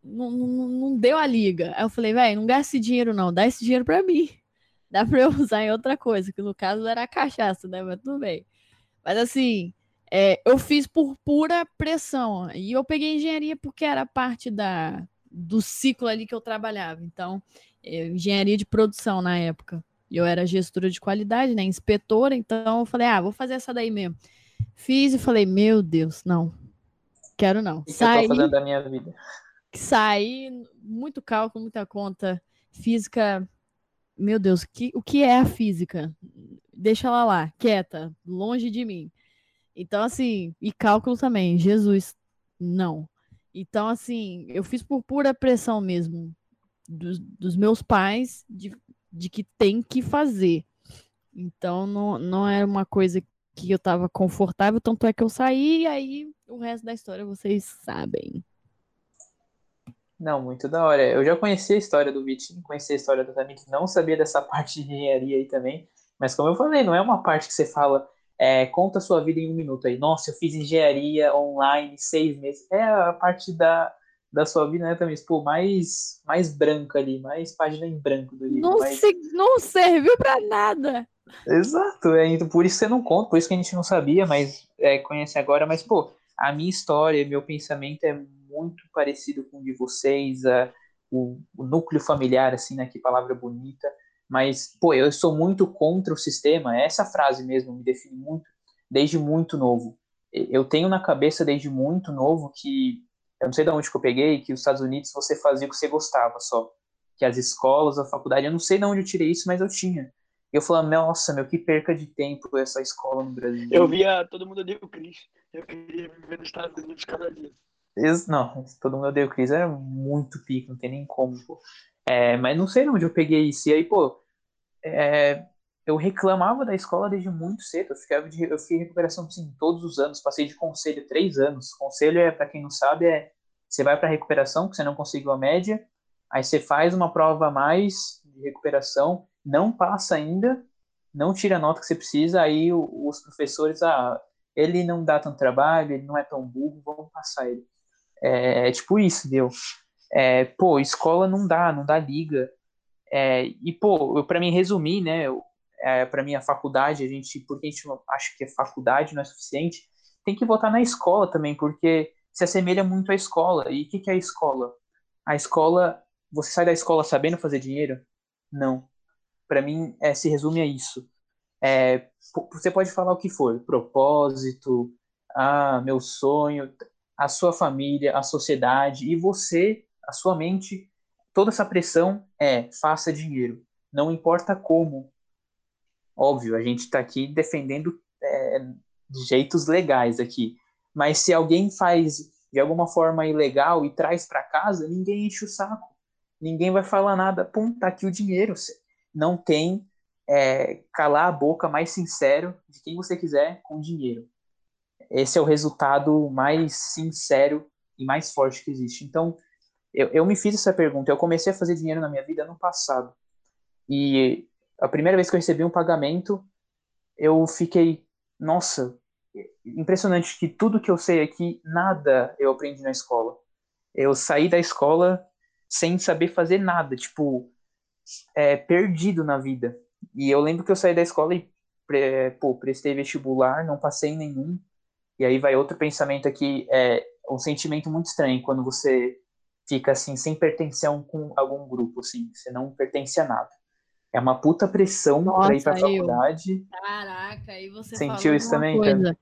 não, 0.04 0.32
não, 0.32 0.70
não 0.70 0.98
deu 1.00 1.18
a 1.18 1.28
liga. 1.28 1.74
Aí 1.76 1.84
eu 1.84 1.90
falei, 1.90 2.14
velho, 2.14 2.42
não 2.42 2.48
gasta 2.48 2.78
esse 2.78 2.80
dinheiro 2.80 3.14
não, 3.14 3.34
dá 3.34 3.48
esse 3.48 3.64
dinheiro 3.64 3.86
pra 3.86 4.04
mim. 4.04 4.30
Dá 4.92 5.06
pra 5.06 5.22
eu 5.22 5.30
usar 5.30 5.64
em 5.64 5.72
outra 5.72 5.96
coisa, 5.98 6.34
que 6.34 6.42
no 6.42 6.54
caso 6.54 6.86
era 6.86 7.04
a 7.04 7.08
cachaça, 7.08 7.66
né? 7.68 7.82
Mas 7.82 7.98
tudo 8.02 8.20
bem. 8.20 8.46
Mas 9.06 9.18
assim, 9.18 9.74
é, 10.12 10.42
eu 10.46 10.58
fiz 10.58 10.86
por 10.88 11.16
pura 11.24 11.66
pressão. 11.78 12.52
E 12.54 12.74
eu 12.74 12.84
peguei 12.84 13.16
engenharia 13.16 13.56
porque 13.56 13.86
era 13.86 14.06
parte 14.06 14.52
da, 14.52 15.08
do 15.32 15.62
ciclo 15.62 16.08
ali 16.08 16.28
que 16.28 16.36
eu 16.36 16.42
trabalhava. 16.42 17.02
Então, 17.04 17.42
é, 17.84 18.08
engenharia 18.08 18.58
de 18.58 18.66
produção 18.66 19.22
na 19.22 19.38
época. 19.38 19.84
Eu 20.12 20.26
era 20.26 20.46
gestora 20.46 20.90
de 20.90 21.00
qualidade, 21.00 21.56
né? 21.56 21.64
Inspetora, 21.64 22.36
então 22.36 22.80
eu 22.80 22.86
falei, 22.86 23.08
ah, 23.08 23.22
vou 23.22 23.32
fazer 23.32 23.54
essa 23.54 23.74
daí 23.74 23.90
mesmo. 23.90 24.16
Fiz 24.76 25.14
e 25.14 25.20
falei, 25.20 25.46
meu 25.46 25.82
Deus, 25.82 26.24
não. 26.26 26.54
Quero 27.38 27.62
não. 27.62 27.84
Que, 27.84 27.94
Saí, 27.94 28.28
fazendo 28.28 28.52
da 28.52 28.62
minha 28.62 28.82
vida? 28.88 29.16
Saí, 29.74 30.64
muito 30.82 31.22
cálculo, 31.22 31.64
muita 31.64 31.86
conta. 31.86 32.42
Física, 32.72 33.48
meu 34.18 34.38
Deus, 34.38 34.66
que, 34.66 34.92
o 34.94 35.02
que 35.02 35.24
é 35.24 35.40
a 35.40 35.46
física? 35.46 36.14
Deixa 36.74 37.08
ela 37.08 37.24
lá, 37.26 37.54
quieta, 37.58 38.14
longe 38.26 38.70
de 38.70 38.86
mim. 38.86 39.12
Então, 39.76 40.04
assim, 40.04 40.54
e 40.62 40.72
cálculo 40.72 41.18
também, 41.18 41.58
Jesus, 41.58 42.16
não. 42.60 43.10
Então, 43.54 43.88
assim, 43.88 44.46
eu 44.50 44.64
fiz 44.64 44.84
por 44.84 45.02
pura 45.04 45.34
pressão 45.34 45.82
mesmo 45.82 46.34
dos, 46.88 47.20
dos 47.20 47.56
meus 47.56 47.82
pais 47.82 48.46
de, 48.50 48.76
de 49.12 49.30
que 49.30 49.44
tem 49.58 49.82
que 49.82 50.02
fazer. 50.02 50.66
Então, 51.34 51.88
não, 51.88 52.18
não 52.18 52.48
era 52.48 52.66
uma 52.66 52.86
coisa 52.86 53.22
que 53.56 53.72
eu 53.72 53.78
estava 53.78 54.08
confortável, 54.10 54.80
tanto 54.80 55.06
é 55.06 55.14
que 55.14 55.24
eu 55.24 55.30
saí 55.30 55.82
e 55.82 55.88
aí 55.88 56.32
o 56.48 56.58
resto 56.58 56.86
da 56.86 56.94
história 56.94 57.26
vocês 57.26 57.64
sabem. 57.84 58.44
Não, 60.20 60.42
muito 60.42 60.68
da 60.70 60.86
hora. 60.86 61.02
Eu 61.02 61.26
já 61.26 61.36
conhecia 61.36 61.76
a 61.76 61.80
história 61.80 62.12
do 62.12 62.24
Vitinho, 62.24 62.62
conhecia 62.62 62.96
a 62.96 62.98
história 62.98 63.24
do 63.24 63.34
Tamik, 63.34 63.70
não 63.70 63.88
sabia 63.88 64.16
dessa 64.16 64.40
parte 64.44 64.84
de 64.84 64.94
engenharia 64.94 65.38
aí 65.38 65.46
também. 65.46 65.90
Mas 66.20 66.36
como 66.36 66.50
eu 66.50 66.56
falei, 66.56 66.84
não 66.84 66.94
é 66.94 67.02
uma 67.02 67.24
parte 67.24 67.48
que 67.48 67.54
você 67.54 67.66
fala, 67.66 68.08
é, 68.38 68.68
conta 68.68 69.00
a 69.00 69.02
sua 69.02 69.24
vida 69.24 69.40
em 69.40 69.52
um 69.52 69.56
minuto 69.56 69.88
aí. 69.88 69.98
Nossa, 69.98 70.30
eu 70.30 70.36
fiz 70.36 70.54
engenharia 70.54 71.36
online 71.36 71.98
seis 71.98 72.38
meses. 72.40 72.68
É 72.72 72.84
a 72.84 73.14
parte 73.14 73.52
da, 73.52 73.92
da 74.32 74.46
sua 74.46 74.70
vida, 74.70 74.86
né, 74.86 74.96
também, 74.96 75.16
pô, 75.28 75.44
mais, 75.44 76.22
mais 76.26 76.56
branca 76.56 77.00
ali, 77.00 77.20
mais 77.20 77.52
página 77.52 77.86
em 77.86 78.00
branco 78.00 78.36
do 78.36 78.46
livro. 78.46 78.62
Não, 78.62 78.80
mais... 78.80 79.00
se, 79.00 79.14
não 79.34 79.60
serviu 79.60 80.16
para 80.18 80.40
nada. 80.48 81.08
Exato, 81.48 82.16
é, 82.16 82.28
então, 82.28 82.48
por 82.48 82.66
isso 82.66 82.78
você 82.78 82.88
não 82.88 83.04
conta, 83.04 83.30
por 83.30 83.38
isso 83.38 83.48
que 83.48 83.54
a 83.54 83.58
gente 83.58 83.76
não 83.76 83.84
sabia, 83.84 84.26
mas 84.26 84.68
é, 84.80 85.00
conhece 85.00 85.38
agora, 85.38 85.66
mas, 85.66 85.84
pô, 85.84 86.12
a 86.38 86.52
minha 86.54 86.70
história, 86.70 87.28
meu 87.28 87.42
pensamento 87.42 88.04
é 88.06 88.14
muito 88.50 88.84
parecido 88.94 89.44
com 89.44 89.60
o 89.60 89.64
de 89.64 89.74
vocês, 89.74 90.46
a, 90.46 90.72
o, 91.10 91.40
o 91.58 91.64
núcleo 91.64 92.02
familiar, 92.02 92.54
assim, 92.54 92.76
né, 92.76 92.86
que 92.86 93.00
palavra 93.00 93.36
bonita, 93.36 93.92
mas, 94.30 94.78
pô, 94.80 94.94
eu 94.94 95.12
sou 95.12 95.36
muito 95.36 95.68
contra 95.68 96.14
o 96.14 96.18
sistema, 96.18 96.80
essa 96.80 97.06
frase 97.06 97.46
mesmo 97.46 97.74
me 97.74 97.84
define 97.84 98.16
muito, 98.16 98.50
desde 98.90 99.20
muito 99.20 99.58
novo. 99.58 99.98
Eu 100.32 100.64
tenho 100.64 100.88
na 100.88 101.02
cabeça 101.02 101.44
desde 101.44 101.70
muito 101.70 102.14
novo 102.14 102.50
que 102.56 103.04
eu 103.42 103.48
não 103.48 103.54
sei 103.54 103.66
de 103.66 103.72
onde 103.72 103.90
que 103.90 103.98
eu 103.98 104.02
peguei, 104.02 104.42
que 104.42 104.54
os 104.54 104.60
Estados 104.60 104.82
Unidos 104.82 105.12
você 105.12 105.36
fazia 105.36 105.68
o 105.68 105.72
que 105.72 105.76
você 105.76 105.88
gostava 105.88 106.40
só. 106.40 106.72
Que 107.18 107.26
as 107.26 107.38
escolas, 107.38 107.98
a 107.98 108.06
faculdade, 108.06 108.46
eu 108.46 108.52
não 108.52 108.60
sei 108.60 108.78
de 108.78 108.86
onde 108.86 109.02
eu 109.02 109.06
tirei 109.06 109.32
isso, 109.32 109.44
mas 109.48 109.60
eu 109.60 109.68
tinha. 109.68 110.14
E 110.54 110.58
eu 110.58 110.62
falava, 110.62 110.88
nossa, 110.88 111.34
meu, 111.34 111.48
que 111.48 111.58
perca 111.58 111.96
de 111.96 112.06
tempo 112.06 112.56
essa 112.58 112.82
escola 112.82 113.24
no 113.24 113.32
Brasil. 113.32 113.68
Eu 113.72 113.88
via 113.88 114.28
todo 114.30 114.46
mundo 114.46 114.62
odeia 114.62 114.78
o 114.82 114.88
Cris. 114.88 115.18
Eu 115.52 115.66
queria 115.66 116.10
viver 116.10 116.38
nos 116.38 116.48
Estados 116.48 116.84
Unidos 116.84 117.04
cada 117.04 117.32
dia. 117.32 117.52
Não, 118.28 118.64
todo 118.80 118.96
mundo 118.96 119.08
odeia 119.08 119.26
o 119.26 119.30
Cris. 119.30 119.50
Era 119.50 119.68
muito 119.68 120.44
pico, 120.46 120.72
não 120.72 120.78
tem 120.78 120.92
nem 120.92 121.06
como, 121.06 121.36
pô. 121.48 121.60
É, 122.08 122.38
mas 122.38 122.58
não 122.58 122.68
sei 122.68 122.84
de 122.84 122.90
onde 122.90 123.06
eu 123.06 123.14
peguei 123.14 123.50
isso. 123.50 123.70
E 123.70 123.74
aí, 123.74 123.84
pô, 123.84 124.24
é, 124.84 125.46
eu 125.86 125.96
reclamava 125.96 126.66
da 126.66 126.76
escola 126.76 127.10
desde 127.10 127.30
muito 127.30 127.64
cedo. 127.64 127.92
Eu, 127.92 127.96
ficava 127.96 128.30
de, 128.30 128.44
eu 128.44 128.58
fiquei 128.58 128.78
em 128.78 128.80
recuperação 128.82 129.26
assim, 129.26 129.54
todos 129.60 129.84
os 129.84 130.00
anos. 130.00 130.22
Passei 130.22 130.46
de 130.46 130.56
conselho 130.56 131.08
três 131.08 131.38
anos. 131.38 131.74
Conselho 131.74 132.20
é, 132.20 132.32
para 132.32 132.46
quem 132.46 132.62
não 132.62 132.70
sabe, 132.70 133.06
é 133.06 133.32
você 133.72 133.84
vai 133.84 133.98
para 133.98 134.10
recuperação, 134.10 134.70
que 134.70 134.76
você 134.76 134.84
não 134.84 134.94
conseguiu 134.94 135.32
a 135.32 135.38
média, 135.38 135.82
aí 136.30 136.44
você 136.44 136.60
faz 136.60 136.94
uma 136.94 137.12
prova 137.12 137.48
a 137.48 137.52
mais 137.52 138.22
de 138.26 138.42
recuperação, 138.42 139.26
não 139.46 139.72
passa 139.72 140.16
ainda, 140.16 140.62
não 141.14 141.34
tira 141.34 141.56
a 141.56 141.60
nota 141.60 141.80
que 141.80 141.86
você 141.86 141.96
precisa, 141.96 142.42
aí 142.42 142.74
os 142.74 143.22
professores, 143.22 143.82
ah, 143.82 144.20
ele 144.54 144.84
não 144.84 145.06
dá 145.06 145.20
tanto 145.20 145.38
trabalho, 145.38 145.94
ele 145.94 146.04
não 146.04 146.18
é 146.18 146.24
tão 146.24 146.46
burro, 146.46 146.82
vamos 146.86 147.12
passar 147.14 147.50
ele. 147.50 147.66
É, 148.22 148.68
é 148.68 148.72
tipo 148.72 149.00
isso, 149.00 149.30
deu. 149.30 149.50
É, 150.12 150.44
pô, 150.44 150.78
escola 150.78 151.26
não 151.26 151.48
dá, 151.48 151.72
não 151.72 151.86
dá 151.86 151.98
liga. 151.98 152.52
É, 153.12 153.46
e, 153.64 153.72
pô, 153.72 154.22
para 154.26 154.40
mim 154.40 154.52
resumir, 154.52 155.02
né, 155.02 155.26
é, 155.82 156.06
para 156.06 156.24
mim 156.24 156.36
a 156.36 156.42
faculdade, 156.42 157.04
a 157.04 157.08
gente, 157.08 157.40
porque 157.42 157.68
a 157.68 157.70
gente 157.70 157.84
acha 158.10 158.34
que 158.38 158.44
a 158.44 158.50
faculdade 158.50 159.14
não 159.14 159.22
é 159.22 159.26
suficiente, 159.26 159.84
tem 160.26 160.36
que 160.36 160.46
votar 160.46 160.72
na 160.72 160.82
escola 160.82 161.30
também, 161.30 161.56
porque 161.56 162.14
se 162.32 162.44
assemelha 162.44 162.84
muito 162.84 163.12
à 163.12 163.16
escola. 163.16 163.72
E 163.72 163.84
o 163.84 163.90
que, 163.90 164.00
que 164.00 164.10
é 164.10 164.14
a 164.14 164.18
escola? 164.18 164.74
A 165.26 165.36
escola, 165.36 166.02
você 166.32 166.52
sai 166.52 166.66
da 166.66 166.72
escola 166.72 167.04
sabendo 167.04 167.38
fazer 167.38 167.60
dinheiro? 167.60 168.00
Não. 168.52 168.88
Para 169.48 169.62
mim, 169.62 169.96
é, 170.02 170.14
se 170.14 170.30
resume 170.30 170.62
a 170.62 170.66
isso. 170.66 171.10
É, 171.62 172.10
você 172.52 172.72
pode 172.72 172.92
falar 172.92 173.14
o 173.14 173.18
que 173.18 173.30
for, 173.30 173.60
propósito, 173.62 174.94
ah, 175.36 175.82
meu 175.82 176.00
sonho, 176.00 176.74
a 177.18 177.28
sua 177.28 177.54
família, 177.54 178.18
a 178.18 178.24
sociedade 178.24 179.10
e 179.12 179.16
você, 179.16 179.86
a 180.08 180.12
sua 180.12 180.36
mente, 180.36 180.90
toda 181.34 181.52
essa 181.52 181.66
pressão 181.66 182.26
é 182.40 182.70
faça 182.72 183.14
dinheiro. 183.14 183.64
Não 183.94 184.12
importa 184.12 184.56
como, 184.56 185.12
Óbvio, 186.16 186.56
a 186.56 186.62
gente 186.62 186.80
está 186.80 187.00
aqui 187.00 187.28
defendendo 187.28 188.00
é, 188.22 188.66
jeitos 189.28 189.68
legais 189.68 190.20
aqui. 190.20 190.56
Mas 190.94 191.20
se 191.20 191.34
alguém 191.34 191.72
faz 191.72 192.30
de 192.52 192.60
alguma 192.60 192.88
forma 192.88 193.26
ilegal 193.26 193.86
e 193.86 193.96
traz 193.96 194.28
para 194.28 194.44
casa, 194.44 194.88
ninguém 194.88 195.28
enche 195.28 195.46
o 195.46 195.48
saco. 195.48 195.88
Ninguém 196.40 196.72
vai 196.72 196.84
falar 196.84 197.16
nada. 197.16 197.46
Pum, 197.46 197.78
tá 197.78 197.88
aqui 197.88 198.06
o 198.06 198.12
dinheiro. 198.12 198.54
Não 199.14 199.38
tem 199.38 199.88
é, 200.28 200.84
calar 200.94 201.28
a 201.28 201.32
boca 201.32 201.70
mais 201.70 201.92
sincero 201.92 202.56
de 202.68 202.82
quem 202.82 202.96
você 202.96 203.16
quiser 203.16 203.62
com 203.64 203.80
dinheiro. 203.80 204.28
Esse 205.10 205.38
é 205.38 205.42
o 205.42 205.46
resultado 205.46 206.30
mais 206.30 206.74
sincero 206.76 207.70
e 207.98 208.06
mais 208.06 208.34
forte 208.34 208.64
que 208.64 208.72
existe. 208.72 209.04
Então, 209.04 209.38
eu, 209.94 210.08
eu 210.10 210.26
me 210.26 210.36
fiz 210.36 210.56
essa 210.56 210.74
pergunta. 210.74 211.12
Eu 211.12 211.18
comecei 211.18 211.52
a 211.52 211.56
fazer 211.56 211.76
dinheiro 211.76 212.02
na 212.02 212.10
minha 212.10 212.26
vida 212.26 212.46
no 212.46 212.58
passado. 212.58 213.14
E 213.90 214.48
a 214.82 214.88
primeira 214.88 215.18
vez 215.18 215.30
que 215.30 215.36
eu 215.36 215.40
recebi 215.40 215.64
um 215.64 215.70
pagamento, 215.70 216.44
eu 217.18 217.46
fiquei, 217.48 218.06
nossa, 218.40 218.98
impressionante 219.66 220.38
que 220.40 220.48
tudo 220.48 220.82
que 220.82 220.92
eu 220.92 220.98
sei 220.98 221.22
aqui, 221.22 221.62
nada 221.64 222.36
eu 222.40 222.52
aprendi 222.52 222.82
na 222.82 222.92
escola. 222.92 223.38
Eu 223.94 224.16
saí 224.16 224.50
da 224.50 224.58
escola 224.60 225.24
sem 225.70 225.98
saber 226.00 226.30
fazer 226.30 226.58
nada, 226.58 226.96
tipo, 226.96 227.52
é, 228.36 228.58
perdido 228.58 229.24
na 229.24 229.38
vida. 229.38 229.78
E 230.16 230.30
eu 230.30 230.42
lembro 230.42 230.66
que 230.66 230.72
eu 230.72 230.76
saí 230.76 230.96
da 230.96 231.02
escola 231.02 231.36
e, 231.36 231.50
pô, 232.40 232.56
prestei 232.56 232.94
vestibular, 232.94 233.66
não 233.66 233.78
passei 233.78 234.12
em 234.12 234.18
nenhum. 234.18 234.60
E 235.20 235.26
aí 235.26 235.38
vai 235.40 235.56
outro 235.56 235.78
pensamento 235.78 236.28
aqui, 236.28 236.68
é 236.72 237.06
um 237.30 237.38
sentimento 237.38 237.90
muito 237.90 238.08
estranho 238.08 238.42
quando 238.42 238.64
você 238.64 239.18
fica 239.68 239.92
assim, 239.92 240.18
sem 240.18 240.36
pertencer 240.36 240.90
a 240.90 240.92
um, 240.92 241.06
algum 241.38 241.68
grupo, 241.70 242.00
assim, 242.00 242.32
você 242.34 242.52
não 242.52 242.72
pertence 242.72 243.20
a 243.20 243.28
nada. 243.28 243.61
É 244.14 244.20
uma 244.20 244.36
puta 244.36 244.68
pressão 244.68 245.22
Nossa, 245.22 245.48
pra 245.48 245.56
ir 245.56 245.64
pra 245.64 245.80
eu. 245.80 245.80
faculdade. 245.80 246.66
Caraca, 246.70 247.52
aí 247.54 247.70
você 247.70 247.96
Sentiu 247.96 248.36
isso 248.36 248.50
também, 248.50 248.78
coisa. 248.78 249.18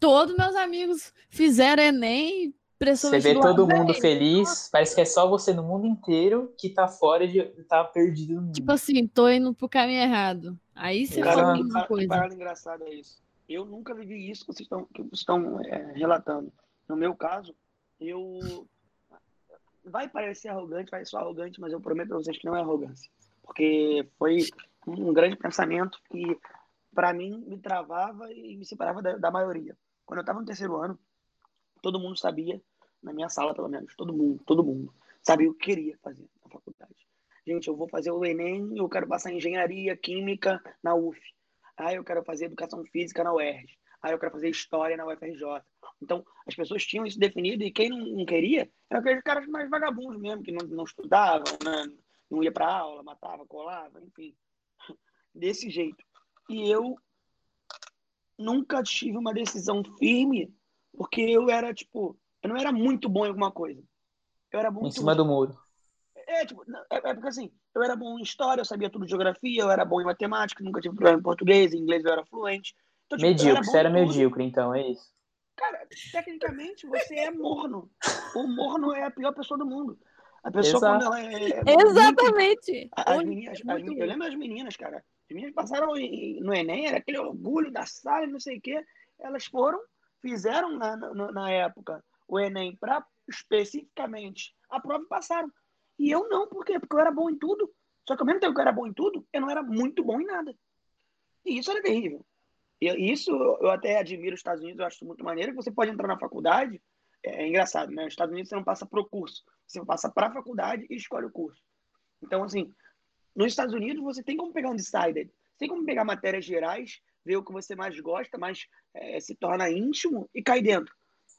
Todos 0.00 0.36
meus 0.36 0.56
amigos 0.56 1.12
fizeram 1.28 1.80
Enem, 1.80 2.52
pressão 2.76 3.10
Você 3.10 3.20
vê 3.20 3.38
todo 3.38 3.68
mundo 3.68 3.94
feliz, 3.94 4.48
Nossa. 4.48 4.68
parece 4.72 4.94
que 4.96 5.00
é 5.00 5.04
só 5.04 5.28
você 5.28 5.52
no 5.52 5.62
mundo 5.62 5.86
inteiro 5.86 6.52
que 6.58 6.68
tá 6.68 6.88
fora 6.88 7.28
de. 7.28 7.40
tá 7.68 7.84
perdido 7.84 8.34
no 8.34 8.42
mundo. 8.42 8.52
Tipo 8.52 8.72
assim, 8.72 9.06
tô 9.06 9.28
indo 9.28 9.54
pro 9.54 9.68
caminho 9.68 10.02
errado. 10.02 10.58
Aí 10.74 11.06
você 11.06 11.22
fala 11.22 11.54
uma 11.54 11.86
coisa. 11.86 12.08
Parada 12.08 12.34
engraçada 12.34 12.84
é 12.84 12.94
isso. 12.94 13.22
Eu 13.48 13.64
nunca 13.64 13.94
vivi 13.94 14.28
isso 14.28 14.44
que 14.44 14.52
vocês 14.52 14.66
estão, 14.66 14.86
que 14.86 15.02
vocês 15.02 15.20
estão 15.20 15.60
é, 15.62 15.92
relatando. 15.94 16.52
No 16.88 16.96
meu 16.96 17.14
caso, 17.14 17.54
eu. 18.00 18.66
Vai 19.84 20.08
parecer 20.08 20.48
arrogante, 20.48 20.90
vai 20.90 21.04
ser 21.04 21.16
arrogante, 21.16 21.60
mas 21.60 21.72
eu 21.72 21.80
prometo 21.80 22.08
pra 22.08 22.18
vocês 22.18 22.38
que 22.38 22.46
não 22.46 22.56
é 22.56 22.60
arrogância 22.60 23.10
porque 23.42 24.08
foi 24.18 24.38
um 24.86 25.12
grande 25.12 25.36
pensamento 25.36 26.00
que, 26.10 26.38
para 26.94 27.12
mim, 27.12 27.44
me 27.46 27.58
travava 27.58 28.32
e 28.32 28.56
me 28.56 28.64
separava 28.64 29.02
da, 29.02 29.16
da 29.16 29.30
maioria. 29.30 29.76
Quando 30.04 30.18
eu 30.18 30.22
estava 30.22 30.40
no 30.40 30.46
terceiro 30.46 30.76
ano, 30.76 30.98
todo 31.80 32.00
mundo 32.00 32.18
sabia, 32.18 32.60
na 33.02 33.12
minha 33.12 33.28
sala 33.28 33.54
pelo 33.54 33.68
menos, 33.68 33.94
todo 33.96 34.12
mundo, 34.12 34.42
todo 34.44 34.64
mundo, 34.64 34.92
sabia 35.22 35.50
o 35.50 35.54
que 35.54 35.66
queria 35.66 35.98
fazer 36.02 36.28
na 36.44 36.50
faculdade. 36.50 36.94
Gente, 37.46 37.66
eu 37.66 37.76
vou 37.76 37.88
fazer 37.88 38.12
o 38.12 38.24
Enem, 38.24 38.76
eu 38.76 38.88
quero 38.88 39.08
passar 39.08 39.32
engenharia 39.32 39.96
química 39.96 40.62
na 40.82 40.94
UF. 40.94 41.18
Ah, 41.76 41.92
eu 41.92 42.04
quero 42.04 42.22
fazer 42.24 42.44
educação 42.44 42.84
física 42.84 43.24
na 43.24 43.32
UERJ. 43.32 43.76
ah, 44.00 44.10
eu 44.10 44.18
quero 44.18 44.32
fazer 44.32 44.48
história 44.48 44.96
na 44.96 45.06
UFRJ. 45.06 45.62
Então, 46.00 46.24
as 46.46 46.54
pessoas 46.54 46.84
tinham 46.84 47.04
isso 47.04 47.18
definido 47.18 47.64
e 47.64 47.72
quem 47.72 47.88
não, 47.88 47.98
não 47.98 48.24
queria 48.24 48.70
eram 48.88 49.00
aqueles 49.00 49.22
caras 49.22 49.46
mais 49.48 49.68
vagabundos 49.68 50.20
mesmo, 50.20 50.42
que 50.42 50.52
não, 50.52 50.66
não 50.66 50.84
estudavam, 50.84 51.44
né? 51.64 51.92
Não 52.32 52.42
ia 52.42 52.50
para 52.50 52.66
aula, 52.66 53.02
matava, 53.02 53.46
colava, 53.46 54.00
enfim. 54.00 54.34
Desse 55.34 55.68
jeito. 55.68 56.02
E 56.48 56.70
eu 56.70 56.96
nunca 58.38 58.82
tive 58.82 59.18
uma 59.18 59.34
decisão 59.34 59.82
firme, 59.98 60.52
porque 60.96 61.20
eu 61.20 61.50
era, 61.50 61.72
tipo, 61.74 62.18
eu 62.42 62.48
não 62.48 62.56
era 62.56 62.72
muito 62.72 63.08
bom 63.08 63.26
em 63.26 63.28
alguma 63.28 63.52
coisa. 63.52 63.82
Eu 64.50 64.60
era 64.60 64.70
muito. 64.70 64.88
Em 64.88 64.90
cima 64.90 65.14
do 65.14 65.24
muro. 65.24 65.56
É, 66.26 66.46
tipo, 66.46 66.64
é, 66.90 67.10
é, 67.10 67.14
porque 67.14 67.28
assim, 67.28 67.52
eu 67.74 67.82
era 67.82 67.94
bom 67.94 68.18
em 68.18 68.22
história, 68.22 68.62
eu 68.62 68.64
sabia 68.64 68.88
tudo 68.88 69.04
de 69.04 69.10
geografia, 69.10 69.62
eu 69.62 69.70
era 69.70 69.84
bom 69.84 70.00
em 70.00 70.04
matemática, 70.04 70.64
nunca 70.64 70.80
tive 70.80 70.94
problema 70.94 71.18
em 71.18 71.22
português, 71.22 71.74
em 71.74 71.78
inglês 71.78 72.04
eu 72.04 72.12
era 72.12 72.24
fluente. 72.24 72.74
Então, 73.06 73.18
tipo, 73.18 73.28
medíocre, 73.28 73.56
era 73.56 73.64
você 73.64 73.78
era 73.78 73.90
medíocre, 73.90 74.44
então, 74.44 74.74
é 74.74 74.88
isso? 74.88 75.12
Cara, 75.56 75.86
tecnicamente 76.10 76.86
você 76.86 77.14
é 77.14 77.30
morno. 77.30 77.90
O 78.34 78.46
morno 78.46 78.94
é 78.94 79.04
a 79.04 79.10
pior 79.10 79.34
pessoa 79.34 79.58
do 79.58 79.66
mundo. 79.66 79.98
A 80.42 80.50
pessoa 80.50 80.78
Exato. 80.78 81.04
quando 81.04 81.14
ela 81.14 81.20
é. 81.20 81.50
é 81.50 81.82
Exatamente! 81.86 82.72
Muito, 82.72 82.92
as 82.96 83.24
meninas, 83.24 83.60
as, 83.60 83.82
eu 83.82 84.06
lembro 84.06 84.26
das 84.26 84.34
meninas, 84.34 84.76
cara. 84.76 84.96
As 84.98 85.34
meninas 85.34 85.54
passaram 85.54 85.88
no 85.88 86.54
Enem, 86.54 86.86
era 86.86 86.98
aquele 86.98 87.18
orgulho 87.18 87.70
da 87.70 87.86
sala, 87.86 88.26
não 88.26 88.40
sei 88.40 88.58
o 88.58 88.60
quê. 88.60 88.84
Elas 89.20 89.46
foram, 89.46 89.80
fizeram 90.20 90.76
na, 90.76 90.96
na, 90.96 91.32
na 91.32 91.50
época 91.50 92.04
o 92.26 92.40
Enem 92.40 92.76
para 92.76 93.06
especificamente 93.28 94.54
a 94.68 94.80
prova 94.80 95.04
e 95.04 95.08
passaram. 95.08 95.50
E 95.98 96.10
eu 96.10 96.28
não, 96.28 96.48
por 96.48 96.64
quê? 96.64 96.80
Porque 96.80 96.94
eu 96.96 97.00
era 97.00 97.12
bom 97.12 97.30
em 97.30 97.38
tudo. 97.38 97.72
Só 98.06 98.16
que 98.16 98.22
ao 98.22 98.26
mesmo 98.26 98.40
tempo 98.40 98.54
que 98.54 98.58
eu 98.58 98.62
era 98.62 98.72
bom 98.72 98.86
em 98.86 98.92
tudo, 98.92 99.24
eu 99.32 99.40
não 99.40 99.50
era 99.50 99.62
muito 99.62 100.02
bom 100.02 100.20
em 100.20 100.26
nada. 100.26 100.54
E 101.44 101.58
isso 101.58 101.70
era 101.70 101.82
terrível. 101.82 102.24
E 102.80 103.12
isso 103.12 103.30
eu 103.30 103.70
até 103.70 103.98
admiro 103.98 104.34
os 104.34 104.40
Estados 104.40 104.60
Unidos, 104.60 104.80
eu 104.80 104.86
acho 104.86 105.04
muito 105.04 105.24
maneiro, 105.24 105.52
que 105.52 105.56
você 105.56 105.70
pode 105.70 105.92
entrar 105.92 106.08
na 106.08 106.18
faculdade, 106.18 106.82
é, 107.22 107.44
é 107.44 107.48
engraçado, 107.48 107.92
né? 107.92 108.04
Nos 108.04 108.12
Estados 108.12 108.32
Unidos 108.32 108.48
você 108.48 108.56
não 108.56 108.64
passa 108.64 108.84
pro 108.84 109.08
curso, 109.08 109.44
você 109.72 109.84
passa 109.84 110.10
para 110.10 110.28
a 110.28 110.32
faculdade 110.32 110.86
e 110.88 110.96
escolhe 110.96 111.26
o 111.26 111.32
curso. 111.32 111.60
Então, 112.22 112.44
assim, 112.44 112.72
nos 113.34 113.48
Estados 113.48 113.74
Unidos 113.74 114.02
você 114.02 114.22
tem 114.22 114.36
como 114.36 114.52
pegar 114.52 114.70
um 114.70 114.76
decided, 114.76 115.30
tem 115.58 115.68
como 115.68 115.84
pegar 115.84 116.04
matérias 116.04 116.44
gerais, 116.44 117.00
ver 117.24 117.36
o 117.36 117.44
que 117.44 117.52
você 117.52 117.74
mais 117.74 117.98
gosta, 118.00 118.36
mas 118.36 118.66
é, 118.94 119.20
se 119.20 119.34
torna 119.34 119.70
íntimo 119.70 120.28
e 120.34 120.42
cair 120.42 120.62
dentro. 120.62 120.94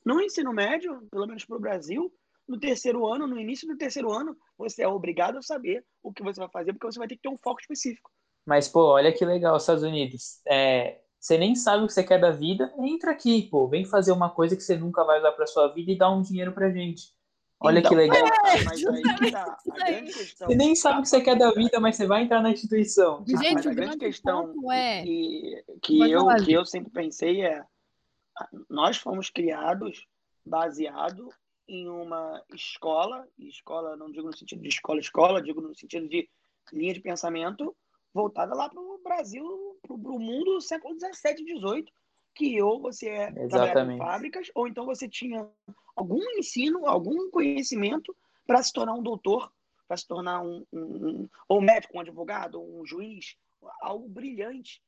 No 0.06 0.20
ensino 0.22 0.52
médio, 0.52 1.08
pelo 1.10 1.28
menos 1.28 1.46
para 1.46 1.58
o 1.58 1.62
Brasil, 1.62 2.14
no 2.48 2.60
terceiro 2.60 3.06
ano, 3.06 3.26
no 3.28 3.40
início 3.40 3.68
do 3.68 3.78
terceiro 3.78 4.12
ano, 4.12 4.36
você 4.58 4.84
é 4.84 4.88
obrigado 4.88 5.38
a 5.38 5.42
saber 5.42 5.86
o 6.02 6.12
que 6.12 6.24
você 6.24 6.40
vai 6.40 6.50
fazer, 6.50 6.74
porque 6.74 6.86
você 6.86 7.00
vai 7.00 7.08
ter 7.08 7.16
que 7.16 7.22
ter 7.22 7.30
um 7.30 7.38
foco 7.38 7.62
específico. 7.62 8.12
Mas, 8.46 8.68
pô, 8.68 8.94
olha 8.94 9.14
que 9.14 9.24
legal, 9.24 9.56
Estados 9.56 9.84
Unidos. 9.84 10.42
É, 10.46 11.00
você 11.18 11.38
nem 11.38 11.56
sabe 11.56 11.84
o 11.84 11.88
que 11.88 11.94
você 11.94 12.04
quer 12.04 12.20
da 12.20 12.32
vida, 12.32 12.74
entra 12.80 13.12
aqui, 13.12 13.44
pô, 13.44 13.68
vem 13.68 13.86
fazer 13.86 14.12
uma 14.12 14.30
coisa 14.30 14.58
que 14.58 14.62
você 14.62 14.76
nunca 14.76 15.06
vai 15.06 15.20
usar 15.20 15.32
para 15.32 15.48
sua 15.48 15.70
vida 15.70 15.92
e 15.92 15.98
dá 15.98 16.10
um 16.10 16.22
dinheiro 16.22 16.52
pra 16.52 16.70
gente. 16.70 17.14
Olha 17.64 17.80
então, 17.80 17.92
que 17.92 17.96
legal. 17.96 18.28
É, 18.28 18.64
mas 18.64 18.86
aí 18.86 19.32
tá, 19.32 19.58
a 19.72 19.86
grande 19.86 20.14
questão. 20.14 20.48
Você 20.48 20.56
nem 20.56 20.76
sabe 20.76 21.00
o 21.00 21.02
que 21.02 21.10
você 21.10 21.22
quer 21.22 21.38
da 21.38 21.52
vida, 21.52 21.80
mas 21.80 21.96
você 21.96 22.06
vai 22.06 22.24
entrar 22.24 22.42
na 22.42 22.52
instituição. 22.52 23.24
Gente, 23.26 23.54
mas 23.54 23.68
a 23.68 23.74
grande 23.74 23.98
questão 23.98 24.54
é... 24.70 25.02
que, 25.02 25.64
que, 25.82 26.12
eu, 26.12 26.28
que 26.44 26.52
eu 26.52 26.66
sempre 26.66 26.92
pensei 26.92 27.42
é 27.42 27.64
nós 28.70 28.98
fomos 28.98 29.30
criados 29.30 30.06
baseado 30.46 31.30
em 31.68 31.88
uma 31.88 32.44
escola, 32.54 33.26
e 33.38 33.48
escola 33.48 33.96
não 33.96 34.12
digo 34.12 34.28
no 34.28 34.36
sentido 34.36 34.62
de 34.62 34.68
escola, 34.68 35.00
escola, 35.00 35.42
digo 35.42 35.62
no 35.62 35.74
sentido 35.74 36.10
de 36.10 36.30
linha 36.74 36.94
de 36.94 37.00
pensamento 37.00 37.74
voltada 38.14 38.54
lá 38.54 38.70
para 38.70 38.82
o 38.82 39.02
Brasil, 39.02 39.80
para 39.82 39.94
o 39.94 40.20
mundo 40.20 40.56
do 40.56 40.62
século 40.62 40.96
17 40.96 41.42
e 41.42 41.46
18, 41.46 41.92
que 42.34 42.62
ou 42.62 42.82
você 42.82 43.10
é 43.10 43.48
trabalhava 43.48 43.94
em 43.94 43.98
fábricas, 43.98 44.52
ou 44.56 44.68
então 44.68 44.86
você 44.86 45.08
tinha 45.08 45.48
algum 45.96 46.22
ensino, 46.38 46.88
algum 46.88 47.30
conhecimento 47.30 48.16
para 48.46 48.62
se 48.62 48.74
tornar 48.74 48.94
um 48.94 49.04
doutor, 49.04 49.52
para 49.88 49.98
se 49.98 50.08
tornar 50.08 50.42
um, 50.42 50.66
um, 50.72 50.80
um, 50.80 51.30
ou 51.48 51.62
médico, 51.62 51.98
um 51.98 52.02
advogado, 52.02 52.62
um 52.62 52.86
juiz, 52.86 53.38
algo 53.82 54.08
brilhante. 54.08 54.82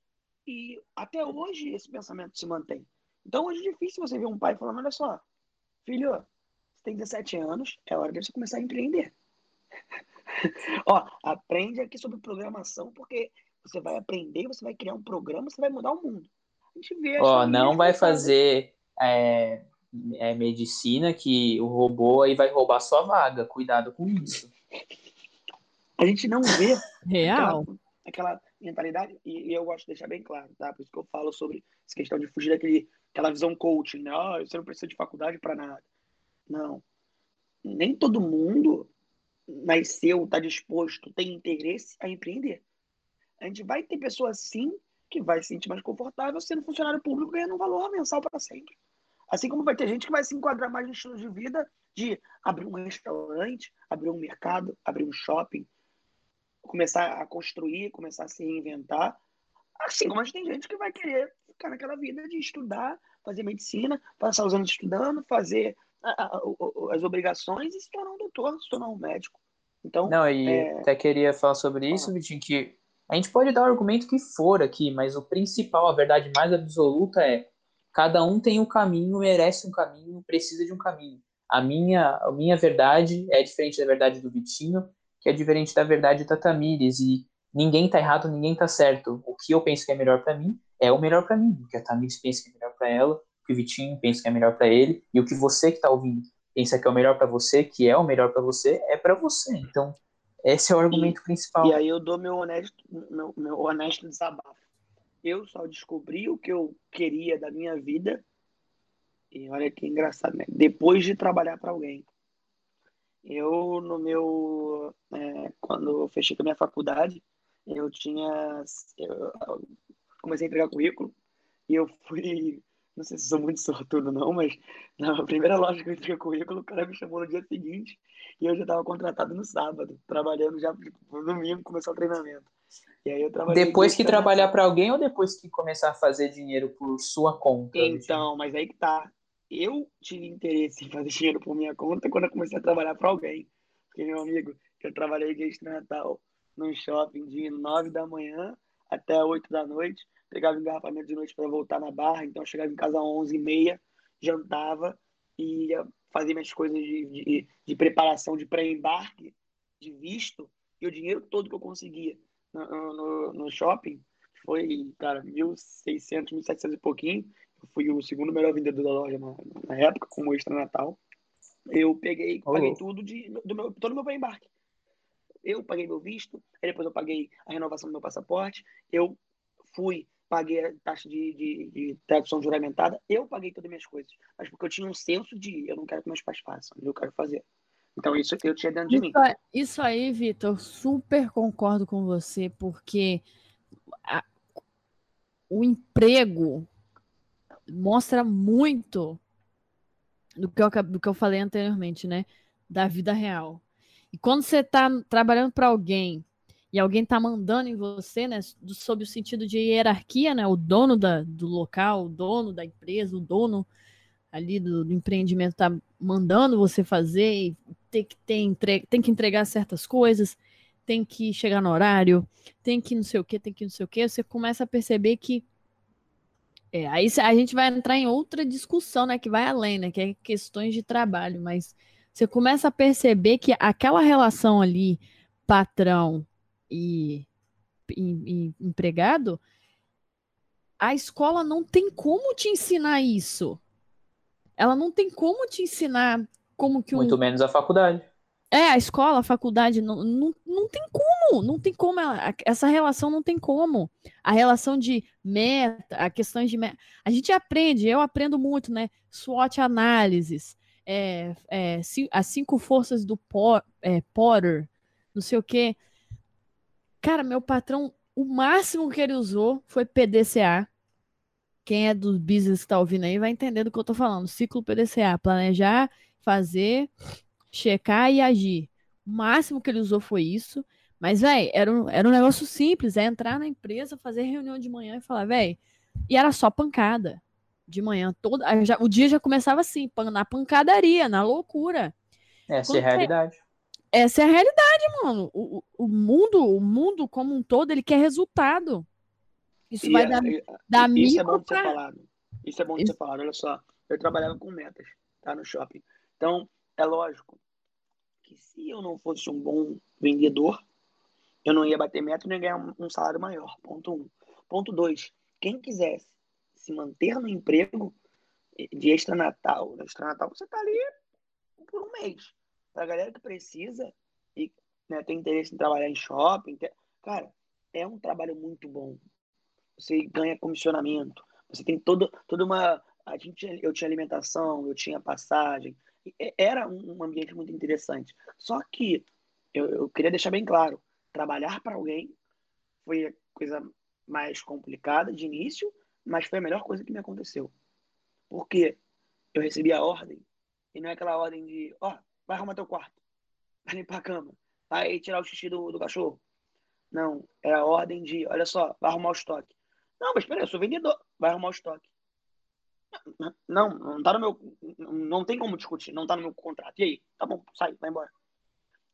E 0.48 0.82
até 0.96 1.26
hoje 1.26 1.69
esse 1.69 1.89
pensamento 1.89 2.38
se 2.38 2.46
mantém. 2.46 2.86
Então 3.26 3.46
hoje 3.46 3.65
é 3.65 3.72
difícil 3.72 4.06
você 4.06 4.17
ver 4.17 4.28
um 4.28 4.38
pai 4.38 4.56
falando, 4.56 4.78
olha 4.78 4.91
só, 4.91 5.19
filho, 5.86 6.12
você 6.76 6.84
tem 6.84 6.96
17 6.96 7.38
anos, 7.38 7.80
é 7.86 7.98
hora 7.98 8.12
de 8.12 8.24
você 8.24 8.32
começar 8.32 8.58
a 8.58 8.62
empreender. 8.62 9.13
Ó, 10.88 11.08
aprende 11.24 11.82
aqui 11.82 11.98
sobre 11.98 12.19
programação, 12.19 12.91
porque 12.91 13.32
você 13.63 13.80
vai 13.82 13.98
aprender, 13.98 14.48
você 14.48 14.63
vai 14.63 14.76
criar 14.76 14.93
um 14.93 15.04
programa, 15.04 15.50
você 15.50 15.60
vai 15.60 15.69
mudar 15.69 15.91
o 15.91 16.02
mundo. 16.02 16.30
A 16.76 16.80
gente 16.80 16.96
vê. 17.02 17.20
Ó, 17.22 17.48
não 17.48 17.76
vai 17.76 17.94
fazer 17.94 18.74
é, 19.02 19.62
é, 20.16 20.36
medicina 20.36 21.14
que 21.14 21.60
o 21.62 21.68
robô 21.68 22.22
aí 22.22 22.36
vai 22.36 22.50
roubar 22.50 22.80
sua 22.80 23.04
vaga. 23.04 23.46
Cuidado 23.46 23.94
com 23.94 24.08
isso. 24.08 24.52
A 25.98 26.06
gente 26.06 26.28
não 26.28 26.42
vê 26.42 26.76
real 27.06 27.62
aquela, 28.06 28.34
aquela 28.34 28.42
mentalidade 28.60 29.18
e, 29.26 29.52
e, 29.52 29.54
eu 29.54 29.64
gosto 29.64 29.82
de 29.82 29.88
deixar 29.88 30.08
bem 30.08 30.22
claro, 30.22 30.50
tá? 30.58 30.74
Por 30.74 30.82
isso 30.82 30.92
que 30.92 31.00
eu 31.00 31.08
falo 31.12 31.32
sobre 31.32 31.64
essa 31.86 31.96
questão 31.96 32.20
de 32.20 32.28
fugir 32.28 32.50
daquele 32.50 32.90
aquela 33.12 33.32
visão 33.32 33.56
coaching, 33.56 34.02
né? 34.02 34.12
Oh, 34.14 34.46
você 34.46 34.58
não 34.58 34.66
precisa 34.66 34.88
de 34.88 34.96
faculdade 34.96 35.40
para 35.40 35.56
nada. 35.56 35.84
Não. 36.50 36.84
Nem 37.64 37.96
todo 37.96 38.20
mundo 38.20 38.90
nasceu, 39.48 40.26
está 40.26 40.40
disposto, 40.40 41.14
tem 41.14 41.34
interesse 41.34 41.96
a 42.02 42.10
empreender. 42.10 42.62
A 43.40 43.46
gente 43.46 43.64
vai 43.64 43.84
ter 43.84 43.98
pessoas, 43.98 44.40
sim, 44.40 44.74
que 45.10 45.22
vai 45.22 45.41
se 45.41 45.50
sentir 45.50 45.70
mais 45.70 45.82
confortável 45.82 46.39
sendo 46.41 46.63
funcionário 46.63 47.02
público 47.02 47.32
ganhando 47.32 47.56
um 47.56 47.58
valor 47.58 47.91
mensal 47.91 48.22
para 48.22 48.39
sempre. 48.39 48.76
Assim 49.30 49.50
como 49.50 49.63
vai 49.63 49.76
ter 49.76 49.88
gente 49.88 50.06
que 50.06 50.12
vai 50.12 50.24
se 50.24 50.36
enquadrar 50.36 50.72
mais 50.72 50.86
no 50.86 50.94
estilo 50.94 51.18
de 51.18 51.28
vida 51.30 51.70
de 51.96 52.20
abrir 52.44 52.65
um 52.65 52.74
restaurante, 52.74 53.74
abrir 53.89 54.10
um 54.10 54.18
mercado, 54.18 54.78
abrir 54.84 55.06
um 55.06 55.12
shopping, 55.12 55.65
começar 56.62 57.22
a 57.22 57.26
construir, 57.26 57.89
começar 57.91 58.26
a 58.26 58.28
se 58.28 58.44
reinventar. 58.44 59.18
Assim 59.80 60.08
como 60.08 60.22
a 60.22 60.24
gente 60.24 60.34
tem 60.34 60.46
gente 60.46 60.68
que 60.68 60.78
vai 60.78 60.91
querer 60.91 61.32
ficar 61.48 61.70
naquela 61.70 61.96
vida 61.96 62.28
de 62.28 62.38
estudar, 62.38 63.00
fazer 63.24 63.44
medicina, 63.44 64.02
passar 64.20 64.46
os 64.46 64.54
anos 64.54 64.70
estudando, 64.70 65.24
fazer 65.28 65.76
as 66.91 67.04
obrigações 67.04 67.74
e 67.74 67.80
se 67.80 67.89
tornar 67.89 68.12
um 68.12 68.18
doutor, 68.18 68.62
se 68.62 68.70
tornar 68.70 68.89
um 68.89 68.98
médico. 68.98 69.39
Então, 69.84 70.10
Não, 70.10 70.30
e 70.30 70.48
é... 70.48 70.80
até 70.80 70.96
queria 70.96 71.34
falar 71.34 71.56
sobre 71.56 71.89
isso, 71.89 72.13
Vitinho, 72.13 72.39
que 72.39 72.78
a 73.10 73.15
gente 73.15 73.30
pode 73.30 73.52
dar 73.52 73.62
o 73.62 73.65
argumento 73.65 74.08
que 74.08 74.20
for 74.20 74.62
aqui, 74.62 74.91
mas 74.91 75.15
o 75.15 75.22
principal, 75.22 75.88
a 75.88 75.94
verdade 75.94 76.32
mais 76.36 76.52
absoluta 76.52 77.22
é 77.22 77.48
cada 77.94 78.24
um 78.24 78.39
tem 78.39 78.60
um 78.60 78.65
caminho, 78.65 79.20
merece 79.20 79.68
um 79.68 79.72
caminho, 79.72 80.24
precisa 80.26 80.65
de 80.65 80.74
um 80.74 80.78
caminho. 80.78 81.20
A 81.50 81.62
minha, 81.62 82.18
a 82.18 82.32
minha 82.32 82.58
verdade 82.58 83.28
é 83.32 83.41
diferente 83.44 83.78
da 83.78 83.86
verdade 83.86 84.20
do 84.20 84.32
Vitinho, 84.32 84.84
que 85.22 85.30
é 85.30 85.34
diferente 85.34 85.74
da 85.74 85.84
verdade 85.84 86.26
da 86.26 86.36
Tamires, 86.36 87.00
e 87.00 87.26
ninguém 87.54 87.89
tá 87.89 88.00
errado, 88.00 88.28
ninguém 88.28 88.56
tá 88.56 88.68
certo. 88.68 89.24
O 89.26 89.36
que 89.36 89.54
eu 89.54 89.62
penso 89.62 89.86
que 89.86 89.91
é 89.91 89.96
melhor 89.96 90.24
para 90.24 90.38
mim 90.38 90.60
é 90.80 90.91
o 90.91 91.00
melhor 91.00 91.26
para 91.26 91.38
mim, 91.38 91.58
o 91.63 91.68
que 91.68 91.78
a 91.78 91.84
Tamires 91.84 92.20
pensa 92.20 92.44
que 92.44 92.50
é 92.50 92.54
melhor 92.54 92.74
para 92.78 92.89
ela, 92.89 93.22
que 93.46 93.54
o 93.54 93.56
Vitinho 93.56 94.00
pensa 94.02 94.22
que 94.22 94.28
é 94.28 94.32
melhor 94.32 94.58
para 94.58 94.68
ele 94.68 95.04
e 95.13 95.20
o 95.20 95.26
que 95.26 95.36
você 95.36 95.72
que 95.72 95.78
está 95.78 95.89
ouvindo 95.89 96.22
pensa 96.56 96.80
que 96.80 96.88
é 96.88 96.89
o 96.89 96.94
melhor 96.94 97.18
para 97.18 97.28
você, 97.28 97.63
que 97.63 97.88
é 97.88 97.98
o 97.98 98.04
melhor 98.04 98.32
para 98.32 98.41
você, 98.41 98.82
é 98.88 98.96
para 98.96 99.13
você. 99.13 99.56
Então, 99.58 99.94
esse 100.45 100.71
é 100.71 100.75
o 100.75 100.79
argumento 100.79 101.21
e, 101.21 101.23
principal. 101.23 101.65
E 101.65 101.73
aí 101.73 101.88
eu 101.88 101.99
dou 101.99 102.19
meu 102.19 102.36
honesto, 102.36 102.75
meu, 103.10 103.34
meu 103.36 103.60
honesto 103.60 104.08
desabafo. 104.08 104.55
Eu 105.23 105.47
só 105.47 105.65
descobri 105.65 106.29
o 106.29 106.38
que 106.38 106.53
eu 106.53 106.75
queria 106.91 107.39
da 107.39 107.49
minha 107.49 107.75
vida, 107.75 108.23
e 109.31 109.49
olha 109.49 109.71
que 109.71 109.88
engraçado, 109.88 110.38
né? 110.38 110.45
Depois 110.47 111.03
de 111.03 111.15
trabalhar 111.15 111.58
para 111.58 111.71
alguém. 111.71 112.05
Eu, 113.23 113.81
no 113.81 113.97
meu. 113.97 114.93
É, 115.12 115.51
quando 115.60 116.03
eu 116.03 116.10
fechei 116.10 116.38
com 116.38 116.43
a 116.43 116.45
minha 116.45 116.55
faculdade, 116.55 117.23
eu 117.65 117.89
tinha. 117.89 118.63
Eu 118.99 119.34
comecei 120.21 120.45
a 120.45 120.47
entregar 120.47 120.69
currículo 120.69 121.12
e 121.67 121.73
eu 121.73 121.88
fui 122.08 122.62
não 122.95 123.03
sei 123.03 123.17
se 123.17 123.27
sou 123.27 123.39
muito 123.39 123.60
sortudo 123.60 124.12
não, 124.12 124.31
mas 124.31 124.58
na 124.97 125.21
primeira 125.25 125.58
loja 125.58 125.84
que 125.84 125.89
eu 125.89 125.93
entreguei 125.93 126.17
currículo, 126.17 126.62
o 126.62 126.63
cara 126.63 126.86
me 126.86 126.95
chamou 126.95 127.19
no 127.19 127.27
dia 127.27 127.43
seguinte 127.43 127.99
e 128.39 128.45
eu 128.45 128.56
já 128.56 128.63
estava 128.63 128.84
contratado 128.84 129.34
no 129.34 129.43
sábado, 129.43 130.00
trabalhando 130.08 130.60
já 130.60 130.74
no 131.12 131.24
domingo, 131.24 131.63
começou 131.63 131.93
o 131.93 131.95
treinamento. 131.95 132.45
E 133.06 133.10
aí 133.10 133.21
eu 133.21 133.32
trabalhei 133.32 133.65
depois 133.65 133.95
que 133.95 134.04
trabalhar 134.04 134.50
para 134.50 134.63
alguém 134.63 134.91
ou 134.91 134.98
depois 134.98 135.39
que 135.39 135.50
começar 135.50 135.91
a 135.91 135.93
fazer 135.93 136.30
dinheiro 136.30 136.69
por 136.69 137.00
sua 137.00 137.38
conta? 137.38 137.78
Então, 137.78 138.36
mas 138.36 138.54
aí 138.54 138.67
que 138.67 138.76
tá. 138.76 139.10
Eu 139.50 139.88
tive 140.02 140.26
interesse 140.26 140.84
em 140.84 140.89
fazer 140.89 141.10
dinheiro 141.10 141.39
por 141.39 141.56
minha 141.56 141.76
conta 141.76 142.10
quando 142.10 142.24
eu 142.24 142.32
comecei 142.32 142.58
a 142.58 142.62
trabalhar 142.62 142.95
para 142.95 143.10
alguém. 143.10 143.48
Porque, 143.88 144.04
meu 144.04 144.21
amigo, 144.21 144.56
eu 144.84 144.93
trabalhei 144.93 145.36
de 145.36 145.43
extra-natal 145.43 146.19
num 146.58 146.74
shopping 146.74 147.26
de 147.28 147.50
9 147.50 147.91
da 147.91 148.08
manhã 148.08 148.58
até 148.89 149.24
8 149.24 149.50
da 149.50 149.65
noite 149.65 150.04
pegava 150.30 150.60
engarrafamento 150.60 151.08
de 151.08 151.15
noite 151.15 151.34
para 151.34 151.48
voltar 151.48 151.80
na 151.80 151.91
barra, 151.91 152.26
então 152.26 152.43
eu 152.43 152.48
chegava 152.48 152.69
em 152.69 152.76
casa 152.76 152.98
às 152.98 153.04
11h30, 153.04 153.80
jantava 154.21 154.98
e 155.38 155.67
ia 155.67 155.86
fazer 156.12 156.34
minhas 156.34 156.54
coisas 156.54 156.78
de, 156.78 157.06
de, 157.06 157.48
de 157.65 157.76
preparação 157.76 158.38
de 158.38 158.45
pré-embarque, 158.45 159.34
de 159.82 159.91
visto, 159.91 160.50
e 160.82 160.88
o 160.88 160.91
dinheiro 160.91 161.21
todo 161.21 161.50
que 161.50 161.56
eu 161.56 161.60
conseguia 161.60 162.17
no, 162.54 162.93
no, 162.93 163.34
no 163.34 163.52
shopping, 163.52 164.02
foi, 164.45 164.93
cara, 164.98 165.24
1.600, 165.24 166.32
1.700 166.32 166.74
e 166.74 166.78
pouquinho. 166.78 167.26
Eu 167.62 167.69
fui 167.74 167.89
o 167.91 168.02
segundo 168.02 168.32
melhor 168.32 168.54
vendedor 168.54 168.84
da 168.84 168.91
loja 168.91 169.17
na, 169.17 169.36
na 169.67 169.80
época, 169.80 170.08
como 170.10 170.34
extra 170.34 170.56
Natal. 170.56 170.98
Eu 171.71 171.95
peguei, 171.95 172.41
oh. 172.45 172.54
paguei 172.54 172.74
tudo 172.76 173.04
de, 173.04 173.30
do 173.43 173.56
meu, 173.56 173.71
todo 173.74 173.91
o 173.91 174.04
meu 174.04 174.13
embarque. 174.13 174.48
Eu 175.43 175.63
paguei 175.63 175.86
meu 175.88 176.00
visto, 176.00 176.41
aí 176.62 176.69
depois 176.69 176.86
eu 176.86 176.91
paguei 176.91 177.30
a 177.45 177.54
renovação 177.54 177.89
do 177.89 177.91
meu 177.91 178.02
passaporte, 178.02 178.63
eu 178.91 179.17
fui, 179.76 180.08
paguei 180.30 180.66
a 180.66 180.74
taxa 180.84 181.08
de, 181.08 181.34
de, 181.34 181.70
de 181.72 181.98
tradução 182.08 182.42
juramentada, 182.42 183.00
eu 183.08 183.28
paguei 183.28 183.52
todas 183.52 183.66
as 183.66 183.70
minhas 183.70 183.86
coisas. 183.86 184.12
Mas 184.38 184.50
porque 184.50 184.66
eu 184.66 184.70
tinha 184.70 184.88
um 184.88 184.94
senso 184.94 185.38
de 185.38 185.70
eu 185.70 185.76
não 185.76 185.86
quero 185.86 186.02
que 186.02 186.10
meus 186.10 186.22
pais 186.22 186.40
façam, 186.40 186.78
eu 186.82 186.94
quero 186.94 187.12
fazer. 187.14 187.44
Então 187.98 188.16
isso 188.16 188.36
eu 188.44 188.56
tinha 188.56 188.72
dentro 188.72 188.90
de 188.90 188.96
isso, 188.96 189.02
mim. 189.02 189.12
Isso 189.54 189.82
aí, 189.82 190.12
Vitor, 190.12 190.60
super 190.60 191.30
concordo 191.30 191.86
com 191.86 192.06
você, 192.06 192.50
porque 192.50 193.22
a, 194.04 194.24
o 195.50 195.64
emprego 195.64 196.68
mostra 197.72 198.24
muito 198.24 199.20
do 200.36 200.50
que, 200.50 200.62
eu, 200.62 200.70
do 200.84 201.00
que 201.00 201.08
eu 201.08 201.14
falei 201.14 201.40
anteriormente, 201.40 202.08
né? 202.08 202.26
Da 202.70 202.88
vida 202.88 203.14
real. 203.14 203.62
E 204.12 204.18
quando 204.18 204.42
você 204.44 204.58
está 204.58 204.90
trabalhando 205.10 205.52
para 205.52 205.68
alguém 205.68 206.24
e 206.76 206.80
alguém 206.80 207.04
está 207.04 207.22
mandando 207.22 207.70
em 207.70 207.76
você, 207.78 208.28
né? 208.28 208.42
Sob 208.42 209.02
o 209.02 209.08
sentido 209.08 209.48
de 209.48 209.58
hierarquia, 209.58 210.36
né? 210.36 210.46
O 210.46 210.58
dono 210.58 210.98
da, 210.98 211.24
do 211.24 211.48
local, 211.48 212.08
o 212.08 212.10
dono 212.10 212.52
da 212.52 212.66
empresa, 212.66 213.16
o 213.16 213.22
dono 213.22 213.66
ali 214.30 214.60
do, 214.60 214.84
do 214.84 214.92
empreendimento 214.92 215.52
está 215.52 215.74
mandando 215.98 216.58
você 216.58 216.84
fazer, 216.84 217.56
tem 217.90 218.04
que, 218.04 218.18
ter 218.18 218.86
tem 218.90 219.02
que 219.02 219.10
entregar 219.10 219.46
certas 219.46 219.88
coisas, 219.88 220.38
tem 220.86 221.06
que 221.06 221.32
chegar 221.32 221.62
no 221.62 221.70
horário, 221.70 222.28
tem 222.62 222.82
que 222.82 222.94
não 222.94 223.04
sei 223.04 223.22
o 223.22 223.24
que, 223.24 223.40
tem 223.40 223.54
que 223.54 223.64
não 223.64 223.72
sei 223.72 223.86
o 223.86 223.88
que, 223.88 224.10
você 224.10 224.22
começa 224.22 224.66
a 224.66 224.68
perceber 224.68 225.16
que 225.16 225.46
é, 226.74 226.88
aí 226.88 227.08
a 227.22 227.34
gente 227.34 227.56
vai 227.56 227.70
entrar 227.70 227.96
em 227.98 228.06
outra 228.06 228.46
discussão, 228.46 229.06
né, 229.06 229.18
que 229.18 229.30
vai 229.30 229.48
além, 229.48 229.80
né, 229.80 229.92
que 229.92 230.02
é 230.02 230.14
questões 230.16 230.74
de 230.74 230.84
trabalho, 230.84 231.42
mas 231.42 231.74
você 232.14 232.28
começa 232.28 232.68
a 232.68 232.72
perceber 232.72 233.38
que 233.38 233.56
aquela 233.62 234.02
relação 234.02 234.62
ali, 234.62 235.00
patrão 235.48 236.28
e, 236.76 237.28
e, 237.96 238.02
e 238.02 238.56
empregado, 238.60 239.40
a 240.78 240.94
escola 240.94 241.44
não 241.44 241.64
tem 241.64 241.90
como 241.90 242.34
te 242.36 242.50
ensinar 242.50 243.02
isso. 243.02 243.60
Ela 244.58 244.76
não 244.76 244.92
tem 244.92 245.10
como 245.10 245.48
te 245.48 245.64
ensinar 245.64 246.28
como 246.56 246.84
que 246.84 246.96
um... 246.96 247.00
Muito 247.00 247.18
menos 247.18 247.42
a 247.42 247.48
faculdade. 247.48 248.02
É, 248.52 248.70
a 248.70 248.78
escola, 248.78 249.20
a 249.20 249.24
faculdade, 249.24 249.82
não, 249.82 250.04
não, 250.04 250.34
não 250.46 250.70
tem 250.70 250.84
como, 250.92 251.42
não 251.42 251.60
tem 251.60 251.74
como, 251.74 252.00
ela, 252.00 252.34
essa 252.46 252.68
relação 252.68 253.10
não 253.10 253.22
tem 253.22 253.38
como. 253.38 253.90
A 254.24 254.32
relação 254.32 254.78
de 254.78 255.04
meta, 255.24 255.96
a 255.96 256.10
questão 256.10 256.46
de 256.46 256.58
meta, 256.58 256.78
a 257.04 257.10
gente 257.10 257.32
aprende, 257.32 257.88
eu 257.88 258.00
aprendo 258.00 258.38
muito, 258.38 258.72
né? 258.72 258.90
SWOT 259.12 259.60
análises, 259.60 260.56
é, 260.86 261.36
é, 261.50 261.82
as 262.12 262.28
cinco 262.28 262.58
forças 262.58 263.04
do 263.04 263.18
Por, 263.18 263.62
é, 263.82 264.02
Potter, 264.14 264.70
não 265.14 265.22
sei 265.22 265.38
o 265.38 265.44
quê. 265.44 265.76
Cara, 267.06 267.24
meu 267.24 267.39
patrão, 267.39 267.94
o 268.15 268.26
máximo 268.26 268.89
que 268.89 269.00
ele 269.00 269.13
usou 269.13 269.63
foi 269.68 269.86
PDCA. 269.86 270.68
Quem 271.63 271.88
é 271.88 271.94
do 271.94 272.18
business 272.18 272.63
que 272.63 272.70
tá 272.70 272.80
ouvindo 272.80 273.04
aí 273.04 273.20
vai 273.20 273.30
entender 273.30 273.63
do 273.63 273.70
que 273.70 273.78
eu 273.78 273.84
tô 273.84 273.94
falando. 273.94 274.28
Ciclo 274.28 274.63
PDCA, 274.63 275.15
planejar, 275.22 275.88
fazer, 276.22 276.89
checar 277.52 278.12
e 278.12 278.22
agir. 278.22 278.68
O 279.06 279.12
máximo 279.12 279.62
que 279.62 279.70
ele 279.70 279.82
usou 279.82 280.00
foi 280.00 280.24
isso. 280.24 280.65
Mas, 281.00 281.22
velho, 281.22 281.52
era 281.54 281.72
um, 281.72 281.88
era 281.88 282.08
um 282.08 282.12
negócio 282.12 282.44
simples. 282.44 282.98
É 282.98 283.04
entrar 283.04 283.38
na 283.38 283.46
empresa, 283.46 283.96
fazer 283.98 284.24
reunião 284.24 284.58
de 284.58 284.68
manhã 284.68 284.96
e 284.96 285.02
falar, 285.02 285.26
velho. 285.26 285.56
E 286.10 286.18
era 286.18 286.32
só 286.32 286.50
pancada. 286.50 287.22
De 287.68 287.84
manhã, 287.84 288.15
toda, 288.20 288.65
já, 288.65 288.78
o 288.80 288.89
dia 288.89 289.08
já 289.08 289.20
começava 289.20 289.62
assim, 289.62 289.91
na 290.12 290.26
pancadaria, 290.26 291.08
na 291.08 291.22
loucura. 291.22 291.94
Essa 292.50 292.74
Quando 292.74 292.84
é 292.84 292.86
a 292.88 292.89
realidade. 292.89 293.44
Essa 293.95 294.21
é 294.21 294.25
a 294.25 294.27
realidade, 294.27 294.84
mano. 295.01 295.31
O, 295.34 295.63
o, 295.77 295.88
mundo, 295.88 296.45
o 296.45 296.60
mundo 296.60 297.08
como 297.08 297.34
um 297.34 297.41
todo, 297.41 297.71
ele 297.71 297.81
quer 297.81 297.97
resultado. 297.97 298.86
Isso 299.71 299.88
e 299.88 299.91
vai 299.91 300.03
é, 300.03 300.08
dar, 300.08 300.25
é, 300.25 300.43
dar 300.67 300.89
isso 300.89 301.19
é 301.19 301.23
bom 301.23 301.39
de 301.39 301.47
ser 301.47 301.63
falado. 301.63 302.10
Isso 302.45 302.62
é 302.62 302.65
bom 302.65 302.75
de 302.75 302.84
isso. 302.84 302.91
ser 302.91 302.97
falado. 302.97 303.19
Olha 303.21 303.34
só, 303.34 303.60
eu 303.89 303.97
trabalhava 303.97 304.38
com 304.38 304.51
metas, 304.51 304.86
tá? 305.21 305.34
No 305.34 305.45
shopping. 305.45 305.81
Então, 306.17 306.49
é 306.75 306.84
lógico 306.84 307.39
que 308.21 308.36
se 308.36 308.69
eu 308.69 308.81
não 308.81 308.99
fosse 308.99 309.29
um 309.29 309.39
bom 309.39 309.77
vendedor, 309.97 310.62
eu 311.45 311.53
não 311.53 311.63
ia 311.63 311.77
bater 311.77 312.01
meta 312.01 312.25
e 312.25 312.29
nem 312.29 312.41
ganhar 312.41 312.75
um 312.77 312.89
salário 312.89 313.19
maior. 313.19 313.58
Ponto 313.63 313.93
um. 313.93 314.10
Ponto 314.49 314.73
dois. 314.73 315.13
Quem 315.39 315.60
quisesse 315.60 316.10
se 316.53 316.73
manter 316.73 317.15
no 317.15 317.29
emprego 317.29 317.95
de 318.73 318.89
extra-natal, 318.89 319.77
extra-natal, 319.79 320.29
você 320.29 320.45
tá 320.47 320.60
ali 320.60 320.79
por 321.67 321.81
um 321.81 321.91
mês. 321.91 322.34
Pra 322.76 322.86
galera 322.86 323.10
que 323.10 323.22
precisa 323.22 323.90
e 324.36 324.52
né, 324.90 325.02
tem 325.02 325.18
interesse 325.18 325.56
em 325.56 325.58
trabalhar 325.58 325.88
em 325.88 325.96
shopping, 325.96 326.60
cara, 327.02 327.32
é 327.74 327.88
um 327.88 327.98
trabalho 327.98 328.36
muito 328.36 328.68
bom. 328.68 328.98
Você 329.80 330.06
ganha 330.08 330.38
comissionamento, 330.38 331.24
você 331.48 331.64
tem 331.64 331.80
todo, 331.80 332.12
toda 332.28 332.44
uma. 332.44 332.84
A 333.06 333.18
gente, 333.18 333.48
eu 333.64 333.72
tinha 333.72 333.88
alimentação, 333.88 334.68
eu 334.68 334.76
tinha 334.76 335.00
passagem, 335.00 335.74
era 336.38 336.68
um 336.68 337.02
ambiente 337.02 337.34
muito 337.34 337.54
interessante. 337.54 338.14
Só 338.38 338.60
que 338.70 339.06
eu, 339.54 339.70
eu 339.70 339.90
queria 339.90 340.12
deixar 340.12 340.32
bem 340.32 340.44
claro: 340.44 340.82
trabalhar 341.14 341.62
para 341.62 341.76
alguém 341.76 342.14
foi 342.84 343.06
a 343.06 343.14
coisa 343.34 343.66
mais 344.06 344.42
complicada 344.42 345.14
de 345.14 345.26
início, 345.26 345.72
mas 346.04 346.26
foi 346.26 346.40
a 346.40 346.42
melhor 346.42 346.64
coisa 346.64 346.84
que 346.84 346.92
me 346.92 347.00
aconteceu. 347.00 347.50
Porque 348.28 348.78
eu 349.34 349.42
recebi 349.42 349.72
a 349.72 349.82
ordem, 349.82 350.22
e 350.74 350.82
não 350.82 350.90
é 350.90 350.94
aquela 350.94 351.18
ordem 351.18 351.46
de: 351.46 351.74
ó, 351.80 351.94
oh, 351.94 352.14
vai 352.28 352.38
arrumar 352.38 352.56
teu 352.56 352.66
quarto, 352.66 353.02
vai 353.66 353.76
limpar 353.76 353.98
a 353.98 354.02
cama, 354.02 354.32
vai 354.70 355.00
tirar 355.00 355.22
o 355.22 355.24
xixi 355.24 355.50
do, 355.50 355.72
do 355.72 355.80
cachorro. 355.80 356.20
Não, 356.92 357.28
é 357.44 357.54
a 357.54 357.66
ordem 357.66 358.04
de: 358.04 358.28
olha 358.28 358.46
só, 358.46 358.76
vai 358.80 358.92
arrumar 358.92 359.10
o 359.10 359.14
estoque. 359.14 359.56
Não, 360.00 360.14
mas 360.14 360.24
espera, 360.24 360.42
eu 360.42 360.48
sou 360.48 360.60
vendedor, 360.60 360.98
vai 361.20 361.32
arrumar 361.32 361.50
o 361.50 361.52
estoque. 361.52 361.90
Não, 363.48 363.70
não 363.70 364.04
tá 364.04 364.14
no 364.14 364.20
meu. 364.20 364.58
Não 364.78 365.26
tem 365.26 365.38
como 365.38 365.58
discutir, 365.58 365.92
não 365.92 366.08
tá 366.08 366.16
no 366.16 366.22
meu 366.22 366.34
contrato. 366.34 366.80
E 366.80 366.84
aí? 366.84 367.02
Tá 367.18 367.26
bom, 367.26 367.44
sai, 367.54 367.76
vai 367.80 367.90
embora. 367.90 368.10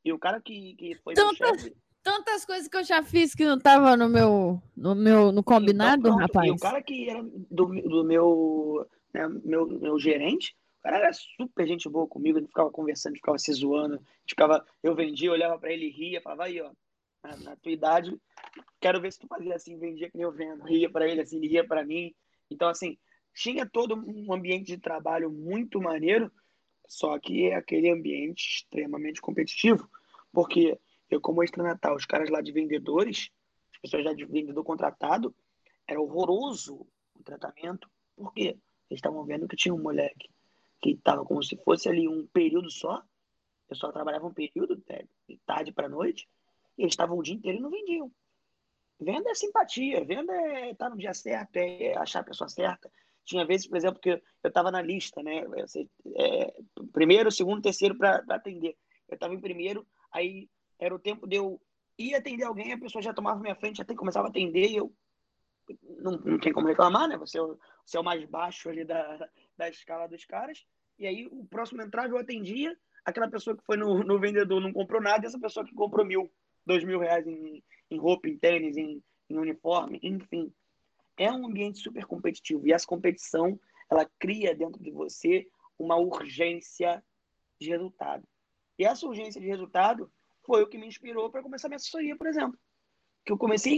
E 0.04 0.12
o 0.12 0.20
cara 0.20 0.42
que, 0.42 0.76
que 0.76 0.96
foi 0.96 1.14
tantas, 1.14 1.38
chefe, 1.38 1.78
tantas 2.02 2.46
coisas 2.46 2.68
que 2.68 2.78
eu 2.78 2.84
já 2.84 3.04
fiz 3.04 3.36
que 3.36 3.46
não 3.46 3.60
tava 3.60 3.96
no 3.96 4.10
meu 4.10 4.62
no 4.76 4.96
meu 4.96 5.32
no 5.32 5.44
combinado, 5.44 6.08
então, 6.08 6.18
rapaz. 6.18 6.48
E 6.48 6.52
o 6.52 6.58
cara 6.58 6.82
que 6.82 7.10
era 7.10 7.22
do, 7.24 7.66
do 7.68 8.04
meu, 8.04 8.88
né, 9.14 9.28
meu 9.44 9.68
meu 9.68 10.00
gerente, 10.00 10.56
o 10.82 10.84
cara 10.84 10.98
era 10.98 11.14
super 11.14 11.68
gente 11.68 11.88
boa 11.88 12.08
comigo, 12.08 12.40
ele 12.40 12.48
ficava 12.48 12.72
conversando, 12.72 13.14
ficava 13.14 13.38
se 13.38 13.54
zoando, 13.54 14.02
ficava, 14.28 14.66
eu 14.82 14.96
vendia, 14.96 15.32
olhava 15.32 15.60
para 15.60 15.72
ele, 15.72 15.88
ria, 15.92 16.20
falava 16.20 16.46
aí, 16.46 16.60
ó, 16.60 16.72
na, 17.24 17.38
na, 17.38 17.56
tua 17.56 17.72
idade, 17.72 18.20
quero 18.80 19.00
ver 19.00 19.14
se 19.14 19.20
tu 19.20 19.28
fazia 19.28 19.54
assim, 19.54 19.78
vendia 19.78 20.10
que 20.10 20.18
nem 20.18 20.24
eu 20.24 20.32
vendo, 20.32 20.64
ria 20.64 20.90
para 20.90 21.08
ele 21.08 21.22
assim, 21.22 21.40
ria 21.40 21.64
para 21.64 21.86
mim. 21.86 22.16
Então 22.50 22.68
assim, 22.68 22.98
tinha 23.36 23.64
todo 23.64 23.94
um 23.94 24.34
ambiente 24.34 24.76
de 24.76 24.80
trabalho 24.80 25.32
muito 25.32 25.80
maneiro, 25.80 26.32
só 26.88 27.20
que 27.20 27.46
é 27.46 27.56
aquele 27.56 27.92
ambiente 27.92 28.64
extremamente 28.64 29.22
competitivo, 29.22 29.88
porque 30.34 30.80
eu, 31.12 31.22
como 31.22 31.44
extra-natal, 31.44 31.96
os 31.96 32.08
caras 32.08 32.32
lá 32.32 32.42
de 32.42 32.52
vendedores, 32.52 33.30
as 33.76 33.82
pessoas 33.82 34.04
já 34.04 34.14
de 34.14 34.26
vendedor 34.26 34.64
contratado, 34.64 35.36
era 35.88 36.02
horroroso 36.02 36.88
o 37.14 37.22
tratamento, 37.24 37.88
porque 38.16 38.58
eles 38.90 38.98
estavam 38.98 39.24
vendo 39.24 39.48
que 39.48 39.56
tinha 39.56 39.76
um 39.76 39.82
moleque 39.82 40.28
que 40.82 40.92
estava 40.92 41.24
como 41.24 41.44
se 41.44 41.56
fosse 41.58 41.88
ali 41.88 42.08
um 42.08 42.26
período 42.28 42.70
só, 42.70 43.04
eu 43.70 43.76
só 43.76 43.92
trabalhava 43.92 44.28
um 44.28 44.34
período, 44.34 44.76
de 45.28 45.38
tarde 45.46 45.72
para 45.72 45.88
noite, 45.88 46.28
e 46.78 46.84
eles 46.84 46.94
estavam 46.94 47.18
o 47.18 47.24
dia 47.24 47.36
inteiro 47.36 47.60
e 47.60 47.62
não 47.62 47.70
vendiam. 47.70 48.12
Venda 49.00 49.30
é 49.30 49.36
simpatia, 49.36 50.04
venda 50.04 50.34
é 50.34 50.72
estar 50.72 50.86
tá 50.86 50.90
no 50.90 50.98
dia 50.98 51.14
certo, 51.14 51.56
é 51.56 51.96
achar 51.98 52.20
a 52.20 52.24
pessoa 52.24 52.50
certa, 52.50 52.92
tinha 53.26 53.46
vezes, 53.46 53.68
por 53.68 53.78
exemplo, 53.78 54.00
que 54.00 54.10
eu 54.10 54.22
estava 54.44 54.72
na 54.72 54.82
lista, 54.82 55.22
né? 55.24 55.44
É, 56.18 56.54
primeiro, 56.92 57.32
segundo, 57.32 57.62
terceiro 57.62 57.96
para 57.98 58.24
atender. 58.30 58.76
Eu 59.08 59.16
estava 59.16 59.34
em 59.34 59.40
primeiro, 59.40 59.88
aí 60.12 60.50
era 60.80 60.94
o 60.94 61.00
tempo 61.00 61.28
de 61.28 61.38
eu 61.38 61.62
ir 61.98 62.16
atender 62.16 62.44
alguém, 62.44 62.74
a 62.74 62.80
pessoa 62.80 63.02
já 63.02 63.14
tomava 63.14 63.40
minha 63.40 63.56
frente, 63.56 63.82
até 63.82 63.94
começava 63.94 64.28
a 64.28 64.30
atender 64.30 64.70
e 64.70 64.76
eu 64.76 64.92
não, 66.02 66.12
não 66.14 66.40
tem 66.40 66.52
como 66.52 66.68
reclamar, 66.68 67.08
né? 67.08 67.18
Você, 67.18 67.40
é 67.40 67.42
você 67.86 67.98
é 67.98 68.00
o 68.00 68.04
mais 68.04 68.24
baixo 68.26 68.70
ali 68.70 68.84
da, 68.84 69.30
da 69.58 69.70
escala 69.70 70.08
dos 70.08 70.26
caras. 70.26 70.66
E 70.98 71.08
aí 71.08 71.28
o 71.32 71.46
próximo 71.46 71.82
entrava, 71.82 72.10
eu 72.10 72.18
atendia. 72.18 72.78
Aquela 73.06 73.30
pessoa 73.30 73.56
que 73.56 73.64
foi 73.66 73.78
no, 73.78 74.04
no 74.04 74.20
vendedor 74.20 74.62
não 74.62 74.72
comprou 74.72 75.02
nada, 75.02 75.26
e 75.26 75.28
essa 75.28 75.40
pessoa 75.40 75.66
que 75.66 75.74
comprou 75.74 76.06
mil, 76.06 76.32
dois 76.66 76.84
mil 76.84 77.00
reais 77.00 77.26
em, 77.26 77.64
em 77.90 77.98
roupa, 77.98 78.28
em 78.28 78.38
tênis, 78.38 78.78
em, 78.78 79.04
em 79.30 79.38
uniforme, 79.38 80.00
enfim 80.04 80.54
é 81.18 81.32
um 81.32 81.46
ambiente 81.46 81.80
super 81.80 82.06
competitivo 82.06 82.66
e 82.68 82.74
essa 82.74 82.86
competição 82.86 83.60
ela 83.90 84.10
cria 84.18 84.56
dentro 84.56 84.82
de 84.82 84.90
você 84.90 85.48
uma 85.78 85.96
urgência 85.96 87.04
de 87.60 87.70
resultado. 87.70 88.28
E 88.78 88.86
essa 88.86 89.06
urgência 89.06 89.40
de 89.40 89.48
resultado 89.48 90.12
foi 90.44 90.64
o 90.64 90.68
que 90.68 90.78
me 90.78 90.88
inspirou 90.88 91.30
para 91.30 91.44
começar 91.44 91.68
minha 91.68 91.76
assessoria, 91.76 92.16
por 92.16 92.26
exemplo. 92.26 92.58
Que 93.24 93.32
eu 93.32 93.38
comecei 93.38 93.74
a 93.74 93.76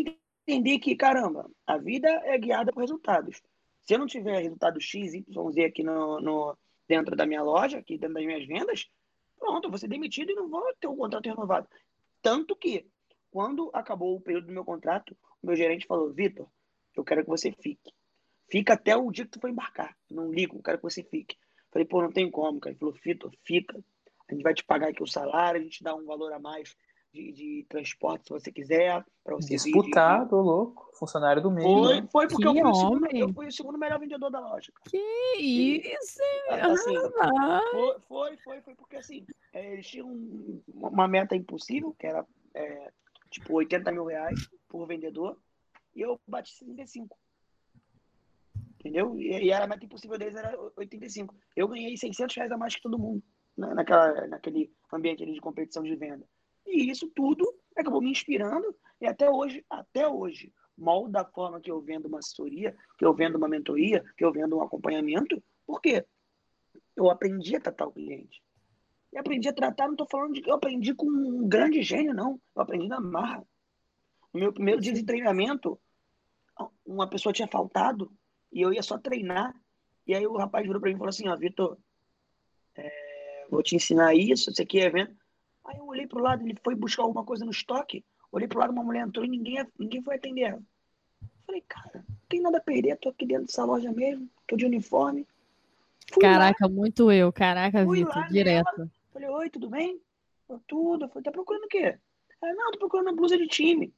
entender 0.48 0.80
que, 0.80 0.96
caramba, 0.96 1.50
a 1.66 1.78
vida 1.78 2.10
é 2.26 2.38
guiada 2.38 2.72
por 2.72 2.82
resultados. 2.82 3.42
Se 3.86 3.96
eu 3.96 4.00
não 4.00 4.08
tiver 4.08 4.42
resultado 4.42 4.80
X, 4.80 5.14
Y, 5.14 5.52
Z 5.52 5.66
aqui 5.66 5.84
no, 5.84 6.20
no, 6.22 6.58
dentro 6.88 7.16
da 7.16 7.26
minha 7.26 7.42
loja, 7.42 7.78
aqui 7.78 7.98
dentro 7.98 8.16
das 8.16 8.26
minhas 8.26 8.46
vendas, 8.46 8.90
pronto, 9.38 9.66
eu 9.66 9.70
vou 9.70 9.78
ser 9.78 9.88
demitido 9.88 10.32
e 10.32 10.36
não 10.36 10.50
vou 10.50 10.64
ter 10.80 10.88
o 10.88 10.96
contrato 10.96 11.28
renovado. 11.28 11.68
Tanto 12.22 12.56
que, 12.56 12.86
quando 13.32 13.70
acabou 13.74 14.16
o 14.16 14.22
período 14.22 14.48
do 14.48 14.54
meu 14.54 14.64
contrato, 14.64 15.16
o 15.42 15.48
meu 15.48 15.56
gerente 15.56 15.86
falou, 15.86 16.12
Vitor, 16.14 16.48
eu 16.96 17.04
quero 17.04 17.24
que 17.24 17.30
você 17.30 17.52
fique. 17.52 17.92
Fica 18.50 18.74
até 18.74 18.96
o 18.96 19.12
dia 19.12 19.26
que 19.26 19.32
tu 19.32 19.40
for 19.40 19.50
embarcar. 19.50 19.98
não 20.10 20.32
ligo, 20.32 20.58
eu 20.58 20.64
quero 20.64 20.78
que 20.78 20.84
você 20.84 21.04
fique. 21.04 21.38
Falei, 21.72 21.88
pô, 21.88 22.02
não 22.02 22.12
tem 22.12 22.30
como, 22.30 22.60
cara. 22.60 22.72
Ele 22.72 22.80
falou, 22.80 22.94
Vitor, 22.94 23.32
fica. 23.44 23.84
A 24.30 24.34
gente 24.34 24.44
vai 24.44 24.54
te 24.54 24.64
pagar 24.64 24.90
aqui 24.90 25.04
o 25.04 25.08
salário, 25.08 25.60
a 25.60 25.64
gente 25.64 25.84
dá 25.84 25.96
um 25.96 26.06
valor 26.06 26.32
a 26.32 26.40
mais 26.40 26.76
de, 27.14 27.32
de 27.32 27.66
transporte, 27.70 28.26
se 28.26 28.30
você 28.32 28.52
quiser. 28.52 29.06
Pra 29.24 29.36
você 29.36 29.56
Disputado, 29.56 30.30
de... 30.30 30.36
louco. 30.36 30.90
Funcionário 30.94 31.42
do 31.42 31.52
meio. 31.52 31.68
Foi, 31.68 32.02
né? 32.02 32.08
foi 32.12 32.28
porque 32.28 32.48
eu 32.48 32.54
fui, 32.54 32.74
segundo, 32.74 33.08
eu 33.16 33.34
fui, 33.34 33.48
o 33.48 33.52
segundo, 33.52 33.78
melhor 33.78 34.00
vendedor 34.00 34.32
da 34.32 34.40
loja. 34.40 34.72
Que 34.90 34.98
isso! 35.38 36.20
Assim, 36.50 36.96
foi, 37.72 38.00
foi, 38.08 38.38
foi, 38.38 38.62
foi, 38.62 38.76
porque 38.76 38.98
assim, 38.98 39.26
é, 39.54 39.74
eles 39.74 39.88
tinham 39.88 40.10
uma 40.74 41.08
meta 41.08 41.36
impossível, 41.36 41.96
que 41.98 42.08
era 42.08 42.26
é, 42.54 42.92
tipo 43.30 43.54
80 43.54 43.92
mil 43.92 44.06
reais 44.06 44.50
por 44.68 44.86
vendedor, 44.88 45.38
e 45.96 46.02
eu 46.02 46.20
bati 46.28 46.52
65. 46.52 47.18
Entendeu? 48.80 49.18
E, 49.18 49.46
e 49.46 49.54
a 49.54 49.68
meta 49.68 49.86
impossível 49.86 50.18
deles 50.18 50.36
era 50.36 50.58
85. 50.76 51.34
Eu 51.56 51.68
ganhei 51.68 51.96
600 51.96 52.36
reais 52.36 52.52
a 52.52 52.58
mais 52.58 52.76
que 52.76 52.82
todo 52.82 53.00
mundo 53.00 53.24
né, 53.58 53.74
naquela, 53.74 54.28
naquele 54.28 54.72
ambiente 54.92 55.26
de 55.26 55.40
competição 55.40 55.84
de 55.84 55.96
venda. 55.96 56.26
E 56.66 56.90
isso 56.90 57.10
tudo 57.16 57.46
acabou 57.76 58.02
me 58.02 58.12
inspirando 58.12 58.76
e 59.02 59.06
até 59.06 59.30
hoje, 59.30 59.66
até 59.70 60.08
hoje, 60.08 60.52
molda 60.78 61.22
a 61.22 61.26
forma 61.26 61.60
que 61.60 61.70
eu 61.70 61.82
vendo 61.82 62.08
uma 62.08 62.20
assessoria, 62.20 62.76
que 62.98 63.06
eu 63.06 63.14
vendo 63.14 63.36
uma 63.36 63.48
mentoria, 63.48 64.04
que 64.18 64.24
eu 64.24 64.32
vendo 64.32 64.58
um 64.58 64.62
acompanhamento. 64.62 65.44
Por 65.66 65.82
quê? 65.82 66.06
Eu 66.96 67.10
aprendi 67.10 67.56
a 67.56 67.60
tratar 67.60 67.88
o 67.88 67.92
cliente. 67.92 68.42
E 69.12 69.18
aprendi 69.18 69.48
a 69.48 69.54
tratar, 69.54 69.86
não 69.86 69.94
estou 69.94 70.08
falando 70.10 70.34
de 70.34 70.42
que 70.42 70.50
eu 70.50 70.56
aprendi 70.56 70.94
com 70.94 71.06
um 71.06 71.48
grande 71.48 71.82
gênio, 71.84 72.14
não. 72.14 72.40
Eu 72.56 72.62
aprendi 72.62 72.88
na 72.88 73.00
marra. 73.00 73.46
No 74.34 74.40
meu 74.40 74.54
primeiro 74.54 74.82
dia 74.82 74.94
de 74.94 75.04
treinamento, 75.04 75.80
uma 76.86 77.08
pessoa 77.08 77.34
tinha 77.34 77.48
faltado 77.48 78.12
e 78.52 78.62
eu 78.62 78.74
ia 78.74 78.82
só 78.82 78.98
treinar. 78.98 79.54
E 80.08 80.16
aí 80.16 80.26
o 80.26 80.38
rapaz 80.38 80.66
virou 80.66 80.82
para 80.82 80.90
mim 80.90 80.96
e 80.96 80.98
falou 80.98 81.10
assim, 81.10 81.28
ó, 81.28 81.38
Vitor, 81.38 81.78
é, 82.76 83.48
vou 83.50 83.62
te 83.62 83.76
ensinar 83.76 84.16
isso, 84.16 84.50
isso 84.50 84.62
aqui 84.62 84.80
é 84.80 84.86
evento. 84.86 85.23
Aí 85.66 85.78
eu 85.78 85.88
olhei 85.88 86.08
pro 86.08 86.22
lado, 86.22 86.44
ele 86.44 86.58
foi 86.64 86.76
buscar 86.76 87.04
alguma 87.04 87.24
coisa 87.24 87.46
no 87.46 87.52
estoque. 87.52 88.04
Olhei 88.32 88.48
pro 88.48 88.60
lado, 88.60 88.72
uma 88.72 88.84
mulher 88.84 89.06
entrou 89.06 89.26
e 89.26 89.30
ninguém, 89.30 89.66
ninguém 89.78 90.02
foi 90.02 90.16
atender 90.16 90.42
ela. 90.42 90.62
Falei, 91.46 91.62
cara, 91.68 92.04
não 92.08 92.18
tem 92.28 92.42
nada 92.42 92.58
a 92.58 92.62
perder, 92.62 92.98
tô 92.98 93.10
aqui 93.10 93.26
dentro 93.26 93.46
dessa 93.46 93.64
loja 93.64 93.92
mesmo, 93.92 94.28
tô 94.48 94.56
de 94.56 94.66
uniforme. 94.66 95.28
Fui 96.12 96.22
Caraca, 96.22 96.68
lá, 96.68 96.70
muito 96.70 97.12
eu. 97.12 97.32
Caraca, 97.32 97.86
Vitor, 97.86 98.28
direto. 98.28 98.78
Nela, 98.78 98.92
falei, 99.12 99.30
oi, 99.30 99.50
tudo 99.50 99.70
bem? 99.70 100.02
Eu, 100.50 100.60
tudo. 100.68 101.06
Eu 101.06 101.10
falei, 101.10 101.24
tá 101.24 101.32
procurando 101.32 101.64
o 101.64 101.68
quê? 101.68 101.98
Ela, 102.42 102.54
não, 102.54 102.72
tô 102.72 102.80
procurando 102.80 103.08
uma 103.08 103.16
blusa 103.16 103.38
de 103.38 103.48
time. 103.48 103.94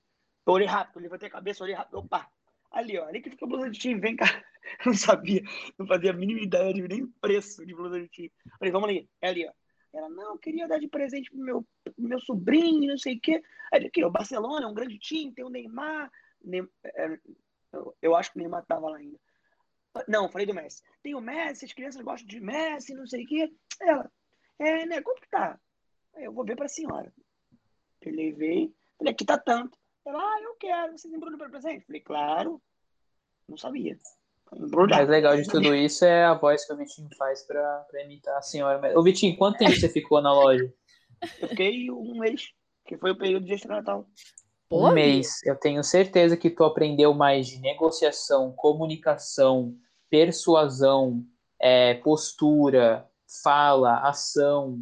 Eu 0.46 0.54
olhei 0.54 0.68
rápido, 0.68 1.02
levantei 1.02 1.28
a 1.28 1.32
cabeça, 1.32 1.64
olhei 1.64 1.76
rápido. 1.76 2.00
Opa, 2.00 2.30
ali, 2.72 2.98
ó, 2.98 3.08
ali 3.08 3.22
que 3.22 3.30
fica 3.30 3.46
a 3.46 3.48
blusa 3.48 3.70
de 3.70 3.80
time, 3.80 4.00
vem 4.00 4.16
cá. 4.16 4.26
Eu 4.80 4.88
não 4.88 4.94
sabia, 4.96 5.44
não 5.78 5.86
fazia 5.86 6.10
a 6.10 6.14
mínima 6.14 6.42
ideia 6.42 6.74
de 6.74 6.88
nem 6.88 7.06
preço 7.22 7.64
de 7.66 7.76
blusa 7.76 8.02
de 8.02 8.08
time. 8.08 8.32
Falei, 8.58 8.72
vamos 8.72 8.90
ali, 8.90 9.10
é 9.22 9.30
ali, 9.30 9.48
ó. 9.48 9.52
Ela, 9.96 10.10
não, 10.10 10.38
queria 10.38 10.68
dar 10.68 10.78
de 10.78 10.90
presente 10.90 11.32
pro 11.32 11.40
meu, 11.40 11.66
pro 11.84 11.94
meu 11.98 12.20
sobrinho, 12.20 12.90
não 12.90 12.98
sei 12.98 13.16
o 13.16 13.22
quê. 13.22 13.42
Aí, 13.72 13.86
aqui, 13.86 14.04
o 14.04 14.12
Barcelona 14.12 14.66
é 14.66 14.70
um 14.70 14.74
grande 14.74 15.00
time, 15.00 15.34
tem 15.34 15.46
o 15.46 15.50
Neymar. 15.50 16.12
É, 16.84 17.20
eu 18.02 18.14
acho 18.14 18.32
que 18.32 18.38
o 18.38 18.40
Neymar 18.40 18.66
tava 18.66 18.90
lá 18.90 18.98
ainda. 18.98 19.18
Não, 20.06 20.30
falei 20.30 20.46
do 20.46 20.54
Messi. 20.54 20.84
Tem 21.02 21.16
o 21.16 21.22
Messi, 21.22 21.64
as 21.64 21.72
crianças 21.72 22.02
gostam 22.02 22.28
de 22.28 22.42
Messi, 22.42 22.94
não 22.94 23.08
sei 23.08 23.24
o 23.24 23.28
quê. 23.28 23.54
Ela, 23.80 24.12
é, 24.60 24.86
né, 24.86 25.02
quanto 25.02 25.22
que 25.22 25.30
tá? 25.30 25.58
Eu 26.16 26.34
vou 26.34 26.44
ver 26.44 26.58
pra 26.58 26.68
senhora. 26.68 27.14
Eu 28.02 28.14
levei, 28.14 28.76
falei, 28.98 29.14
aqui 29.14 29.26
tá 29.26 29.38
tanto. 29.38 29.78
Ela, 30.06 30.20
ah, 30.20 30.42
eu 30.42 30.56
quero, 30.56 30.98
vocês 30.98 31.14
embrulham 31.14 31.38
para 31.38 31.50
presente? 31.50 31.86
Falei, 31.86 32.02
claro. 32.02 32.62
Não 33.48 33.58
sabia. 33.58 33.98
O 34.52 34.88
mais 34.88 35.10
legal 35.10 35.36
de 35.36 35.48
tudo 35.48 35.76
isso 35.76 36.06
é 36.06 36.24
a 36.24 36.34
voz 36.34 36.66
que 36.66 36.74
o 36.74 36.78
Vitinho 36.78 37.10
faz 37.18 37.44
para 37.44 37.86
imitar 38.04 38.38
a 38.38 38.42
senhora. 38.42 38.98
Ô, 38.98 39.04
Vitinho, 39.04 39.36
quanto 39.38 39.58
tempo 39.58 39.76
você 39.76 39.90
ficou 39.90 40.22
na 40.22 40.34
loja? 40.34 40.72
Eu 41.42 41.48
fiquei 41.48 41.90
um 41.92 42.20
mês, 42.20 42.50
que 42.86 42.98
foi 42.98 43.12
o 43.12 43.18
período 43.18 43.46
de 43.46 43.54
extra-natal. 43.54 44.08
Um 44.72 44.92
mês. 44.92 45.44
Eu 45.44 45.56
tenho 45.56 45.84
certeza 45.84 46.38
que 46.38 46.50
tu 46.50 46.64
aprendeu 46.64 47.14
mais 47.14 47.48
de 47.48 47.60
negociação, 47.60 48.52
comunicação, 48.52 49.76
persuasão, 50.10 51.24
é, 51.60 51.96
postura, 51.96 53.08
fala, 53.44 54.00
ação 54.00 54.80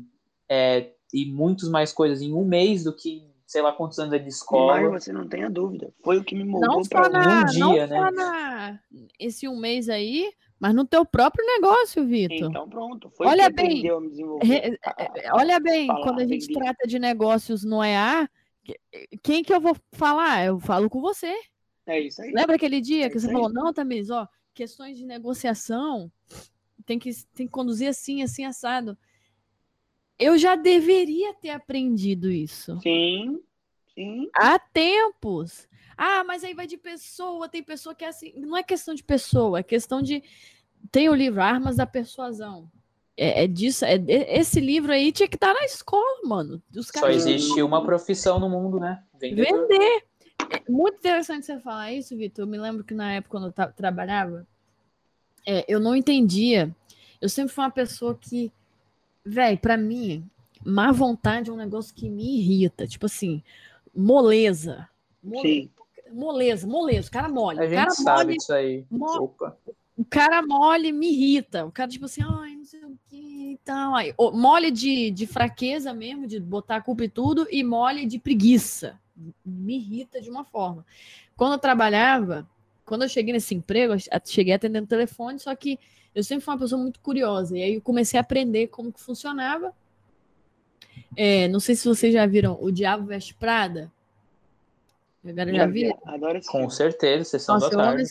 é, 0.50 0.92
e 1.14 1.26
muitos 1.26 1.70
mais 1.70 1.92
coisas 1.92 2.22
em 2.22 2.34
um 2.34 2.46
mês 2.46 2.84
do 2.84 2.96
que 2.96 3.33
sei 3.54 3.62
lá 3.62 3.72
quantos 3.72 4.00
anos 4.00 4.20
de 4.20 4.28
escola. 4.28 4.82
Mas 4.90 5.04
você 5.04 5.14
não 5.14 5.28
tenha 5.28 5.48
dúvida. 5.48 5.94
Foi 6.04 6.18
o 6.18 6.24
que 6.24 6.34
me 6.34 6.44
moldou 6.44 6.82
para 6.90 7.08
um 7.08 7.46
dia, 7.46 7.86
não 7.86 8.02
né? 8.02 8.12
Na, 8.12 8.80
esse 9.20 9.48
um 9.48 9.56
mês 9.56 9.90
aí, 9.90 10.34
mas 10.60 10.74
no 10.74 10.84
teu 10.84 11.06
próprio 11.06 11.46
negócio, 11.46 12.04
Vitor. 12.04 12.50
Então 12.50 12.68
pronto. 12.68 13.12
Foi 13.12 13.28
olha 13.28 13.52
bem, 13.52 13.84
re, 14.42 14.80
olha 15.34 15.60
bem, 15.60 15.86
falar, 15.86 16.02
quando 16.02 16.20
a 16.22 16.26
gente 16.26 16.52
trata 16.52 16.88
de 16.88 16.98
negócios 16.98 17.64
no 17.64 17.84
EA, 17.84 18.28
quem 19.22 19.44
que 19.44 19.54
eu 19.54 19.62
vou 19.62 19.78
falar? 19.92 20.46
Eu 20.46 20.60
falo 20.60 20.90
com 20.90 21.00
você. 21.00 21.32
É 21.86 22.00
isso 22.00 22.24
aí. 22.24 22.32
Lembra 22.32 22.56
aquele 22.56 22.82
dia 22.82 23.06
é 23.06 23.10
que 23.10 23.20
você 23.20 23.28
aí. 23.28 23.34
falou, 23.34 23.54
não, 23.54 23.72
Tamires, 23.72 24.10
ó, 24.10 24.28
questões 24.52 24.98
de 24.98 25.06
negociação 25.06 26.12
tem 26.88 26.98
que, 26.98 27.12
tem 27.36 27.46
que 27.46 27.52
conduzir 27.52 27.88
assim, 27.88 28.24
assim, 28.24 28.46
assado 28.46 28.98
eu 30.20 30.38
já 30.38 30.56
deveria 30.56 31.34
ter 31.34 31.50
aprendido 31.50 32.32
isso. 32.32 32.80
Sim, 32.82 33.42
sim. 33.94 34.30
Há 34.36 34.60
tempos. 34.60 35.68
Ah, 35.98 36.24
mas 36.24 36.44
aí 36.44 36.54
vai 36.54 36.68
de 36.68 36.78
pessoa, 36.78 37.50
tem 37.50 37.64
pessoa 37.64 37.94
que 37.94 38.04
é 38.04 38.08
assim. 38.08 38.34
Não 38.36 38.58
é 38.58 38.64
questão 38.64 38.94
de 38.94 39.04
pessoa, 39.04 39.60
é 39.60 39.64
questão 39.64 40.02
de. 40.02 40.24
Tem 40.92 41.10
o 41.10 41.16
livro 41.16 41.42
Armas 41.42 41.78
da 41.78 41.86
Persuasão. 41.86 42.70
É, 43.16 43.44
é 43.44 43.48
disso. 43.48 43.86
É, 43.86 43.96
esse 44.08 44.60
livro 44.60 44.92
aí 44.92 45.12
tinha 45.12 45.28
que 45.28 45.36
estar 45.36 45.54
na 45.54 45.64
escola, 45.66 46.22
mano. 46.24 46.62
Os 46.76 46.88
Só 46.88 47.10
existe 47.10 47.62
uma 47.62 47.84
profissão 47.84 48.40
no 48.40 48.50
mundo, 48.50 48.80
né? 48.80 49.04
Vendedor. 49.20 49.68
Vender. 49.68 50.04
É 50.50 50.72
muito 50.72 50.98
interessante 50.98 51.46
você 51.46 51.60
falar 51.60 51.94
isso, 51.94 52.18
Vitor. 52.18 52.44
Eu 52.44 52.50
me 52.50 52.58
lembro 52.58 52.84
que 52.84 52.94
na 52.94 53.14
época, 53.14 53.40
quando 53.40 53.48
eu 53.48 53.74
trabalhava, 53.74 54.48
é, 55.46 55.64
eu 55.68 55.80
não 55.80 55.96
entendia. 55.96 56.76
Eu 57.22 57.30
sempre 57.30 57.54
fui 57.54 57.64
uma 57.64 57.72
pessoa 57.72 58.16
que 58.16 58.52
Véi, 59.26 59.58
pra 59.58 59.78
mim, 59.78 60.30
má 60.66 60.92
vontade 60.92 61.50
é 61.50 61.54
um 61.54 61.58
negócio 61.58 61.94
que 61.94 62.10
me 62.10 62.40
irrita. 62.40 62.88
Tipo 62.88 63.06
assim, 63.06 63.42
moleza. 63.96 64.88
Sim. 65.42 65.70
Moleza, 66.12 66.68
moleza. 66.68 67.08
O 67.08 67.12
cara 67.12 67.30
mole. 67.30 67.60
A 67.60 67.68
gente 67.68 67.76
cara 67.76 67.92
sabe 67.92 68.24
mole, 68.24 68.38
disso 68.38 68.54
aí. 68.54 68.86
Mo 68.90 69.06
Opa. 69.24 69.58
O 69.96 70.04
cara 70.04 70.42
mole 70.42 70.92
me 70.92 71.12
irrita. 71.12 71.66
O 71.66 71.72
cara, 71.72 71.90
tipo 71.90 72.06
assim, 72.06 72.22
ai, 72.24 72.56
não 72.56 72.66
sei 72.66 72.84
o 72.84 72.98
que 73.08 73.54
e 73.54 73.60
tal. 73.64 73.96
Aí, 73.96 74.14
mole 74.34 74.72
de, 74.72 75.12
de 75.12 75.28
fraqueza 75.28 75.94
mesmo, 75.94 76.28
de 76.28 76.40
botar 76.40 76.78
a 76.78 76.82
culpa 76.82 77.04
e 77.06 77.10
tudo, 77.10 77.48
e 77.52 77.64
mole 77.64 78.06
de 78.06 78.20
preguiça. 78.20 79.00
Me 79.46 79.78
irrita 79.78 80.20
de 80.20 80.30
uma 80.30 80.44
forma. 80.44 80.86
Quando 81.36 81.54
eu 81.54 81.60
trabalhava, 81.60 82.48
quando 82.86 83.04
eu 83.04 83.10
cheguei 83.10 83.34
nesse 83.34 83.54
emprego, 83.54 83.94
eu 83.94 84.00
cheguei 84.26 84.54
atendendo 84.54 84.88
telefone, 84.88 85.40
só 85.40 85.56
que 85.56 85.80
eu 86.14 86.24
sempre 86.24 86.44
fui 86.44 86.54
uma 86.54 86.60
pessoa 86.60 86.82
muito 86.82 87.00
curiosa. 87.00 87.58
E 87.58 87.64
aí 87.64 87.76
eu 87.76 87.82
comecei 87.82 88.18
a 88.18 88.22
aprender 88.22 88.68
como 88.68 88.92
que 88.92 89.02
funcionava. 89.02 89.74
É, 91.16 91.48
não 91.48 91.60
sei 91.60 91.76
se 91.76 91.88
vocês 91.88 92.14
já 92.14 92.26
viram 92.26 92.58
O 92.62 92.72
Diabo 92.72 93.06
Veste 93.06 93.34
Prada. 93.34 93.92
Agora 95.26 95.54
já 95.54 95.66
viram? 95.66 95.98
Adoro 96.06 96.38
esse 96.38 96.50
Com 96.50 96.70
certeza, 96.70 97.24
sessão 97.24 97.56
Nossa, 97.56 97.70
da 97.70 97.84
tarde. 97.84 98.04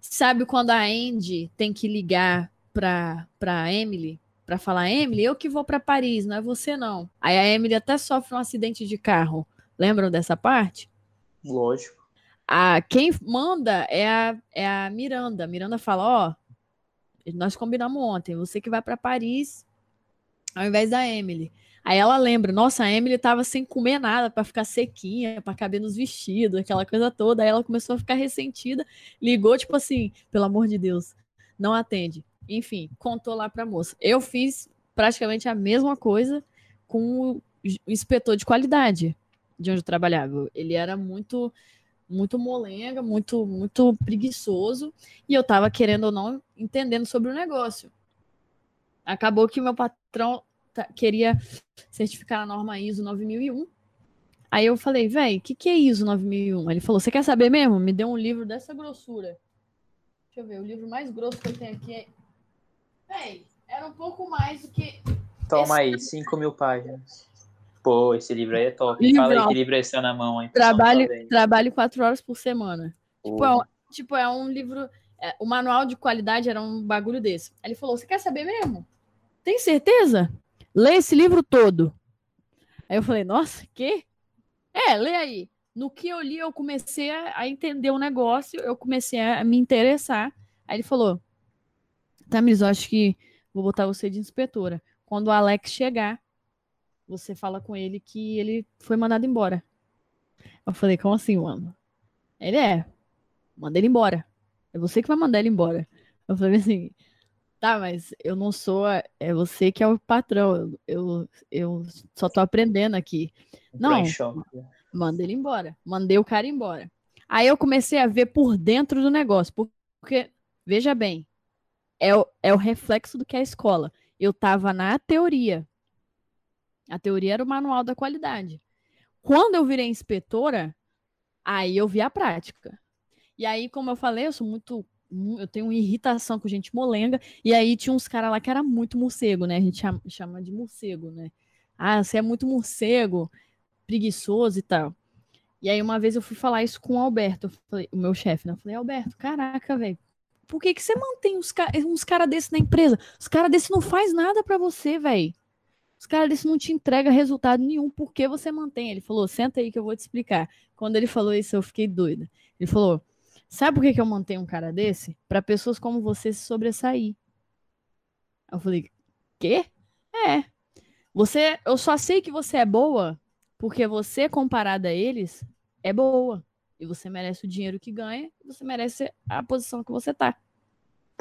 Sabe 0.00 0.44
quando 0.44 0.70
a 0.70 0.82
Andy 0.82 1.50
tem 1.56 1.72
que 1.72 1.88
ligar 1.88 2.52
para 2.72 3.26
para 3.38 3.72
Emily 3.72 4.20
para 4.44 4.58
falar 4.58 4.90
Emily, 4.90 5.24
eu 5.24 5.34
que 5.34 5.48
vou 5.48 5.64
para 5.64 5.80
Paris, 5.80 6.26
não 6.26 6.36
é 6.36 6.40
você 6.40 6.76
não. 6.76 7.08
Aí 7.20 7.38
a 7.38 7.46
Emily 7.46 7.74
até 7.74 7.96
sofre 7.96 8.34
um 8.34 8.38
acidente 8.38 8.86
de 8.86 8.98
carro. 8.98 9.46
Lembram 9.78 10.10
dessa 10.10 10.36
parte? 10.36 10.90
Lógico. 11.44 12.02
A, 12.46 12.82
quem 12.82 13.12
manda 13.22 13.86
é 13.88 14.06
a, 14.06 14.36
é 14.54 14.68
a 14.68 14.90
Miranda. 14.90 15.44
A 15.44 15.46
Miranda 15.46 15.78
fala: 15.78 16.02
Ó, 16.02 16.28
oh, 16.28 16.34
nós 17.32 17.54
combinamos 17.54 18.02
ontem, 18.02 18.34
você 18.34 18.60
que 18.60 18.70
vai 18.70 18.80
para 18.82 18.96
Paris 18.96 19.64
ao 20.54 20.66
invés 20.66 20.90
da 20.90 21.06
Emily. 21.06 21.52
Aí 21.84 21.98
ela 21.98 22.16
lembra, 22.16 22.52
nossa, 22.52 22.84
a 22.84 22.92
Emily 22.92 23.18
tava 23.18 23.42
sem 23.42 23.64
comer 23.64 23.98
nada 23.98 24.30
para 24.30 24.44
ficar 24.44 24.64
sequinha, 24.64 25.42
para 25.42 25.54
caber 25.54 25.80
nos 25.80 25.96
vestidos, 25.96 26.60
aquela 26.60 26.86
coisa 26.86 27.10
toda. 27.10 27.42
Aí 27.42 27.48
ela 27.48 27.64
começou 27.64 27.96
a 27.96 27.98
ficar 27.98 28.14
ressentida, 28.14 28.86
ligou 29.20 29.56
tipo 29.58 29.74
assim, 29.74 30.12
pelo 30.30 30.44
amor 30.44 30.68
de 30.68 30.78
Deus, 30.78 31.14
não 31.58 31.74
atende. 31.74 32.24
Enfim, 32.48 32.88
contou 32.98 33.34
lá 33.34 33.48
para 33.48 33.64
a 33.64 33.66
moça. 33.66 33.96
Eu 34.00 34.20
fiz 34.20 34.68
praticamente 34.94 35.48
a 35.48 35.54
mesma 35.54 35.96
coisa 35.96 36.44
com 36.86 37.30
o 37.30 37.42
inspetor 37.86 38.36
de 38.36 38.44
qualidade 38.44 39.16
de 39.58 39.70
onde 39.70 39.80
eu 39.80 39.84
trabalhava. 39.84 40.48
Ele 40.54 40.74
era 40.74 40.96
muito 40.96 41.52
muito 42.12 42.38
molenga, 42.38 43.02
muito, 43.02 43.46
muito 43.46 43.96
preguiçoso, 44.04 44.92
e 45.28 45.34
eu 45.34 45.42
tava 45.42 45.70
querendo 45.70 46.04
ou 46.04 46.12
não 46.12 46.42
entendendo 46.56 47.06
sobre 47.06 47.30
o 47.30 47.34
negócio. 47.34 47.90
Acabou 49.04 49.48
que 49.48 49.60
meu 49.60 49.74
patrão 49.74 50.42
queria 50.94 51.38
certificar 51.90 52.42
a 52.42 52.46
norma 52.46 52.78
ISO 52.78 53.02
9001. 53.02 53.66
Aí 54.50 54.66
eu 54.66 54.76
falei, 54.76 55.08
velho, 55.08 55.38
o 55.38 55.40
que, 55.40 55.54
que 55.54 55.68
é 55.68 55.76
ISO 55.76 56.04
9001? 56.04 56.70
Ele 56.70 56.80
falou, 56.80 57.00
você 57.00 57.10
quer 57.10 57.24
saber 57.24 57.50
mesmo? 57.50 57.80
Me 57.80 57.92
deu 57.92 58.08
um 58.08 58.16
livro 58.16 58.44
dessa 58.44 58.74
grossura. 58.74 59.38
Deixa 60.26 60.40
eu 60.40 60.46
ver, 60.46 60.60
o 60.60 60.66
livro 60.66 60.88
mais 60.88 61.10
grosso 61.10 61.38
que 61.38 61.48
eu 61.48 61.56
tenho 61.56 61.74
aqui 61.74 61.94
é. 61.94 62.06
Véi, 63.08 63.46
era 63.68 63.86
um 63.86 63.92
pouco 63.92 64.28
mais 64.28 64.62
do 64.62 64.68
que. 64.68 65.02
Toma 65.48 65.82
esse... 65.84 66.16
aí, 66.16 66.22
5 66.22 66.36
mil 66.36 66.52
páginas. 66.52 67.26
Pô, 67.82 68.14
esse 68.14 68.32
livro 68.32 68.56
aí 68.56 68.66
é 68.66 68.70
top. 68.70 69.04
Livro, 69.04 69.22
Fala 69.22 69.34
aí 69.34 69.48
que 69.48 69.54
livro 69.54 69.74
é 69.74 69.80
esse 69.80 70.00
na 70.00 70.14
mão, 70.14 70.40
hein? 70.40 70.50
Trabalho, 70.54 71.08
trabalho 71.28 71.72
quatro 71.72 72.04
horas 72.04 72.20
por 72.20 72.36
semana. 72.36 72.96
Tipo 73.24 73.44
é, 73.44 73.54
um, 73.54 73.60
tipo, 73.90 74.16
é 74.16 74.28
um 74.28 74.48
livro. 74.48 74.88
É, 75.20 75.34
o 75.40 75.46
manual 75.46 75.84
de 75.84 75.96
qualidade 75.96 76.48
era 76.48 76.62
um 76.62 76.82
bagulho 76.82 77.20
desse. 77.20 77.52
Aí 77.62 77.70
ele 77.70 77.74
falou: 77.74 77.96
Você 77.96 78.06
quer 78.06 78.18
saber 78.18 78.44
mesmo? 78.44 78.86
Tem 79.42 79.58
certeza? 79.58 80.30
Lê 80.74 80.94
esse 80.94 81.14
livro 81.14 81.42
todo. 81.42 81.92
Aí 82.88 82.96
eu 82.96 83.02
falei: 83.02 83.24
Nossa, 83.24 83.66
que? 83.74 84.04
É, 84.72 84.96
lê 84.96 85.14
aí. 85.16 85.50
No 85.74 85.90
que 85.90 86.08
eu 86.08 86.20
li, 86.20 86.38
eu 86.38 86.52
comecei 86.52 87.10
a, 87.10 87.48
entender 87.48 87.90
o 87.90 87.98
negócio, 87.98 88.60
eu 88.60 88.76
comecei 88.76 89.18
a 89.18 89.42
me 89.42 89.56
interessar. 89.56 90.32
Aí 90.68 90.76
ele 90.76 90.82
falou: 90.84 91.20
Tamiris, 92.30 92.60
eu 92.60 92.68
acho 92.68 92.88
que 92.88 93.16
vou 93.52 93.64
botar 93.64 93.86
você 93.86 94.08
de 94.08 94.20
inspetora. 94.20 94.80
Quando 95.04 95.28
o 95.28 95.32
Alex 95.32 95.70
chegar, 95.70 96.20
você 97.18 97.34
fala 97.34 97.60
com 97.60 97.76
ele 97.76 98.00
que 98.00 98.38
ele 98.38 98.66
foi 98.78 98.96
mandado 98.96 99.26
embora. 99.26 99.62
Eu 100.66 100.72
falei, 100.72 100.96
como 100.96 101.14
assim, 101.14 101.36
mano? 101.36 101.74
Ele 102.40 102.56
é, 102.56 102.84
manda 103.56 103.78
ele 103.78 103.86
embora. 103.86 104.24
É 104.72 104.78
você 104.78 105.02
que 105.02 105.08
vai 105.08 105.16
mandar 105.16 105.38
ele 105.38 105.48
embora. 105.48 105.86
Eu 106.26 106.36
falei 106.36 106.56
assim, 106.56 106.90
tá, 107.60 107.78
mas 107.78 108.14
eu 108.24 108.34
não 108.34 108.50
sou, 108.50 108.86
é 108.88 109.34
você 109.34 109.70
que 109.70 109.82
é 109.82 109.86
o 109.86 109.98
patrão. 109.98 110.76
Eu, 110.86 111.28
eu 111.50 111.84
só 112.14 112.28
tô 112.28 112.40
aprendendo 112.40 112.94
aqui. 112.94 113.32
Não, 113.72 114.02
manda 114.92 115.22
ele 115.22 115.34
embora. 115.34 115.76
Mandei 115.84 116.18
o 116.18 116.24
cara 116.24 116.46
embora. 116.46 116.90
Aí 117.28 117.46
eu 117.46 117.56
comecei 117.56 117.98
a 117.98 118.06
ver 118.06 118.26
por 118.26 118.58
dentro 118.58 119.00
do 119.00 119.10
negócio, 119.10 119.54
porque, 120.00 120.30
veja 120.66 120.94
bem, 120.94 121.26
é 121.98 122.14
o, 122.14 122.26
é 122.42 122.52
o 122.52 122.58
reflexo 122.58 123.16
do 123.16 123.24
que 123.24 123.36
é 123.36 123.38
a 123.38 123.42
escola. 123.42 123.92
Eu 124.18 124.32
tava 124.32 124.72
na 124.72 124.98
teoria, 124.98 125.66
a 126.92 126.98
teoria 126.98 127.32
era 127.32 127.42
o 127.42 127.46
manual 127.46 127.82
da 127.82 127.94
qualidade. 127.94 128.60
Quando 129.22 129.54
eu 129.54 129.64
virei 129.64 129.88
inspetora, 129.88 130.76
aí 131.42 131.74
eu 131.74 131.88
vi 131.88 132.02
a 132.02 132.10
prática. 132.10 132.78
E 133.38 133.46
aí, 133.46 133.66
como 133.66 133.88
eu 133.90 133.96
falei, 133.96 134.26
eu 134.26 134.32
sou 134.32 134.46
muito. 134.46 134.84
Eu 135.38 135.46
tenho 135.46 135.72
irritação 135.72 136.38
com 136.38 136.48
gente 136.48 136.74
molenga. 136.74 137.18
E 137.42 137.54
aí 137.54 137.78
tinha 137.78 137.94
uns 137.94 138.06
caras 138.06 138.30
lá 138.30 138.40
que 138.40 138.50
era 138.50 138.62
muito 138.62 138.98
morcego, 138.98 139.46
né? 139.46 139.56
A 139.56 139.60
gente 139.60 139.82
chama, 140.08 140.42
de 140.42 140.52
morcego, 140.52 141.10
né? 141.10 141.32
Ah, 141.78 142.04
você 142.04 142.18
é 142.18 142.22
muito 142.22 142.46
morcego, 142.46 143.30
preguiçoso 143.86 144.58
e 144.58 144.62
tal. 144.62 144.94
E 145.62 145.70
aí, 145.70 145.80
uma 145.80 145.98
vez 145.98 146.14
eu 146.14 146.20
fui 146.20 146.36
falar 146.36 146.62
isso 146.62 146.78
com 146.78 146.96
o 146.96 146.98
Alberto, 146.98 147.48
falei, 147.70 147.88
o 147.90 147.96
meu 147.96 148.12
chefe, 148.12 148.46
né? 148.46 148.52
Eu 148.52 148.58
falei, 148.58 148.76
Alberto, 148.76 149.16
caraca, 149.16 149.78
velho, 149.78 149.98
por 150.46 150.60
que, 150.60 150.74
que 150.74 150.82
você 150.82 150.94
mantém 150.94 151.38
uns, 151.38 151.54
uns 151.86 152.04
caras 152.04 152.28
desses 152.28 152.50
na 152.50 152.58
empresa? 152.58 152.98
Os 153.18 153.28
caras 153.28 153.50
desses 153.50 153.70
não 153.70 153.80
faz 153.80 154.12
nada 154.12 154.42
para 154.42 154.58
você, 154.58 154.98
velho. 154.98 155.32
Os 156.02 156.06
caras 156.06 156.28
desse 156.28 156.48
não 156.48 156.58
te 156.58 156.72
entrega 156.72 157.12
resultado 157.12 157.62
nenhum, 157.62 157.88
por 157.88 158.12
que 158.12 158.26
você 158.26 158.50
mantém? 158.50 158.90
Ele 158.90 159.00
falou, 159.00 159.28
senta 159.28 159.60
aí 159.60 159.70
que 159.70 159.78
eu 159.78 159.84
vou 159.84 159.94
te 159.94 160.00
explicar. 160.00 160.50
Quando 160.74 160.96
ele 160.96 161.06
falou 161.06 161.32
isso, 161.32 161.54
eu 161.54 161.62
fiquei 161.62 161.86
doida. 161.86 162.28
Ele 162.58 162.68
falou, 162.68 163.00
sabe 163.48 163.76
por 163.76 163.82
que, 163.82 163.94
que 163.94 164.00
eu 164.00 164.04
mantenho 164.04 164.40
um 164.40 164.44
cara 164.44 164.72
desse? 164.72 165.16
Para 165.28 165.40
pessoas 165.40 165.78
como 165.78 166.00
você 166.00 166.32
se 166.32 166.44
sobressair. 166.44 167.14
Eu 168.50 168.58
falei, 168.58 168.90
quê? 169.38 169.64
É. 170.12 170.44
Você, 171.14 171.60
eu 171.64 171.78
só 171.78 171.96
sei 171.96 172.20
que 172.20 172.32
você 172.32 172.56
é 172.56 172.66
boa 172.66 173.16
porque 173.56 173.86
você, 173.86 174.28
comparada 174.28 174.88
a 174.88 174.92
eles, 174.92 175.44
é 175.84 175.92
boa. 175.92 176.44
E 176.80 176.84
você 176.84 177.08
merece 177.08 177.46
o 177.46 177.48
dinheiro 177.48 177.78
que 177.78 177.92
ganha, 177.92 178.28
você 178.44 178.64
merece 178.64 179.08
a 179.28 179.40
posição 179.40 179.84
que 179.84 179.92
você 179.92 180.12
tá. 180.12 180.36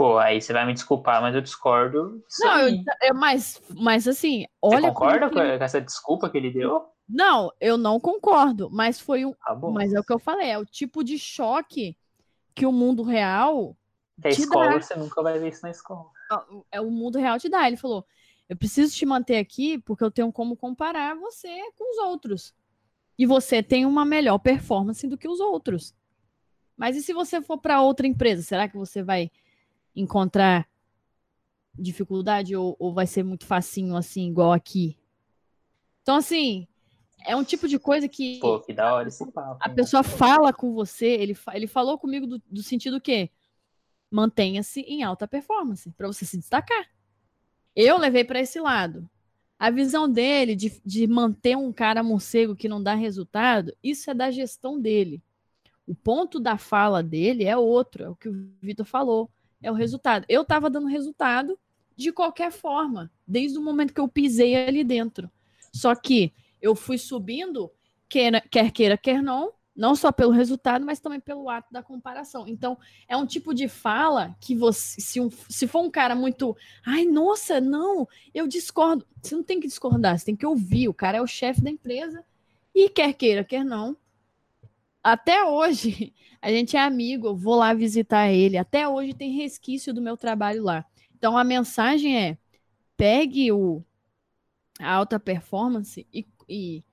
Pô, 0.01 0.17
aí 0.17 0.41
você 0.41 0.51
vai 0.51 0.65
me 0.65 0.73
desculpar, 0.73 1.21
mas 1.21 1.35
eu 1.35 1.41
discordo. 1.41 2.23
Não, 2.39 2.59
eu, 2.67 2.83
eu, 3.03 3.13
mas, 3.13 3.61
mas 3.69 4.07
assim, 4.07 4.47
olha. 4.59 4.81
Você 4.81 4.87
concorda 4.87 5.29
com 5.29 5.39
essa 5.39 5.79
desculpa 5.79 6.27
que 6.27 6.39
ele 6.39 6.49
deu? 6.49 6.87
Não, 7.07 7.51
eu 7.61 7.77
não 7.77 7.99
concordo, 7.99 8.67
mas 8.71 8.99
foi 8.99 9.25
um. 9.25 9.35
Ah, 9.45 9.53
mas 9.55 9.93
é 9.93 9.99
o 9.99 10.03
que 10.03 10.11
eu 10.11 10.17
falei, 10.17 10.49
é 10.49 10.57
o 10.57 10.65
tipo 10.65 11.03
de 11.03 11.19
choque 11.19 11.95
que 12.55 12.65
o 12.65 12.71
mundo 12.71 13.03
real. 13.03 13.77
Que 14.19 14.29
a 14.29 14.31
escola, 14.31 14.71
dá. 14.71 14.81
você 14.81 14.95
nunca 14.95 15.21
vai 15.21 15.37
ver 15.37 15.49
isso 15.49 15.61
na 15.61 15.69
escola. 15.69 16.09
É 16.71 16.81
o 16.81 16.89
mundo 16.89 17.19
real 17.19 17.37
te 17.37 17.47
dá. 17.47 17.67
Ele 17.67 17.77
falou: 17.77 18.03
eu 18.49 18.57
preciso 18.57 18.95
te 18.95 19.05
manter 19.05 19.37
aqui 19.37 19.77
porque 19.77 20.03
eu 20.03 20.09
tenho 20.09 20.31
como 20.31 20.57
comparar 20.57 21.15
você 21.15 21.47
com 21.77 21.91
os 21.91 21.99
outros. 21.99 22.55
E 23.19 23.27
você 23.27 23.61
tem 23.61 23.85
uma 23.85 24.03
melhor 24.03 24.39
performance 24.39 25.07
do 25.07 25.15
que 25.15 25.27
os 25.27 25.39
outros. 25.39 25.93
Mas 26.75 26.95
e 26.95 27.03
se 27.03 27.13
você 27.13 27.39
for 27.39 27.59
para 27.59 27.83
outra 27.83 28.07
empresa, 28.07 28.41
será 28.41 28.67
que 28.67 28.75
você 28.75 29.03
vai 29.03 29.29
encontrar 29.95 30.67
dificuldade 31.73 32.55
ou, 32.55 32.75
ou 32.79 32.93
vai 32.93 33.07
ser 33.07 33.23
muito 33.23 33.45
facinho 33.45 33.95
assim, 33.95 34.27
igual 34.29 34.51
aqui? 34.51 34.97
Então, 36.01 36.15
assim, 36.15 36.67
é 37.25 37.35
um 37.35 37.43
tipo 37.43 37.67
de 37.67 37.79
coisa 37.79 38.07
que. 38.07 38.39
Pô, 38.39 38.59
que 38.59 38.73
da 38.73 38.93
hora 38.93 39.07
esse 39.07 39.25
papo. 39.31 39.57
A 39.59 39.69
pessoa 39.69 40.03
fala 40.03 40.51
com 40.51 40.73
você, 40.73 41.07
ele, 41.07 41.37
ele 41.53 41.67
falou 41.67 41.97
comigo 41.97 42.25
do, 42.27 42.41
do 42.49 42.63
sentido 42.63 42.99
que 42.99 43.29
mantenha-se 44.09 44.81
em 44.81 45.03
alta 45.03 45.27
performance, 45.27 45.89
para 45.91 46.07
você 46.07 46.25
se 46.25 46.37
destacar. 46.37 46.87
Eu 47.75 47.97
levei 47.97 48.23
para 48.23 48.41
esse 48.41 48.59
lado. 48.59 49.09
A 49.57 49.69
visão 49.69 50.09
dele 50.09 50.55
de, 50.55 50.81
de 50.83 51.07
manter 51.07 51.55
um 51.55 51.71
cara 51.71 52.01
morcego 52.01 52.55
que 52.55 52.67
não 52.67 52.81
dá 52.81 52.95
resultado, 52.95 53.73
isso 53.81 54.09
é 54.09 54.13
da 54.13 54.31
gestão 54.31 54.81
dele. 54.81 55.23
O 55.85 55.93
ponto 55.93 56.39
da 56.39 56.57
fala 56.57 57.03
dele 57.03 57.45
é 57.45 57.55
outro, 57.55 58.03
é 58.03 58.09
o 58.09 58.15
que 58.15 58.27
o 58.27 58.51
Vitor 58.59 58.85
falou 58.85 59.29
é 59.61 59.71
o 59.71 59.75
resultado. 59.75 60.25
Eu 60.27 60.41
estava 60.41 60.69
dando 60.69 60.87
resultado 60.87 61.57
de 61.95 62.11
qualquer 62.11 62.51
forma, 62.51 63.11
desde 63.27 63.57
o 63.57 63.61
momento 63.61 63.93
que 63.93 64.01
eu 64.01 64.07
pisei 64.07 64.55
ali 64.55 64.83
dentro. 64.83 65.29
Só 65.73 65.93
que 65.95 66.33
eu 66.61 66.75
fui 66.75 66.97
subindo, 66.97 67.71
quer, 68.09 68.41
quer 68.49 68.71
queira, 68.71 68.97
quer 68.97 69.21
não, 69.21 69.53
não 69.75 69.95
só 69.95 70.11
pelo 70.11 70.31
resultado, 70.31 70.85
mas 70.85 70.99
também 70.99 71.19
pelo 71.19 71.49
ato 71.49 71.71
da 71.71 71.81
comparação. 71.81 72.47
Então, 72.47 72.77
é 73.07 73.15
um 73.15 73.25
tipo 73.25 73.53
de 73.53 73.67
fala 73.67 74.35
que 74.39 74.55
você, 74.55 74.99
se, 74.99 75.19
um, 75.19 75.29
se 75.49 75.67
for 75.67 75.81
um 75.81 75.89
cara 75.89 76.15
muito, 76.15 76.55
ai, 76.85 77.05
nossa, 77.05 77.61
não, 77.61 78.07
eu 78.33 78.47
discordo. 78.47 79.05
Você 79.21 79.35
não 79.35 79.43
tem 79.43 79.59
que 79.59 79.67
discordar, 79.67 80.17
você 80.17 80.25
tem 80.25 80.35
que 80.35 80.45
ouvir. 80.45 80.89
O 80.89 80.93
cara 80.93 81.17
é 81.17 81.21
o 81.21 81.27
chefe 81.27 81.61
da 81.61 81.69
empresa 81.69 82.23
e 82.75 82.89
quer 82.89 83.13
queira, 83.13 83.43
quer 83.43 83.63
não, 83.63 83.95
até 85.03 85.43
hoje 85.43 86.13
a 86.41 86.49
gente 86.51 86.75
é 86.75 86.79
amigo, 86.79 87.27
eu 87.27 87.35
vou 87.35 87.55
lá 87.55 87.73
visitar 87.73 88.29
ele. 88.31 88.57
Até 88.57 88.87
hoje 88.87 89.13
tem 89.13 89.31
resquício 89.31 89.93
do 89.93 90.01
meu 90.01 90.17
trabalho 90.17 90.63
lá. 90.63 90.85
Então 91.15 91.37
a 91.37 91.43
mensagem 91.43 92.17
é: 92.17 92.37
pegue 92.97 93.51
o 93.51 93.83
a 94.79 94.93
alta 94.93 95.19
performance 95.19 96.07
e, 96.11 96.25
e, 96.49 96.83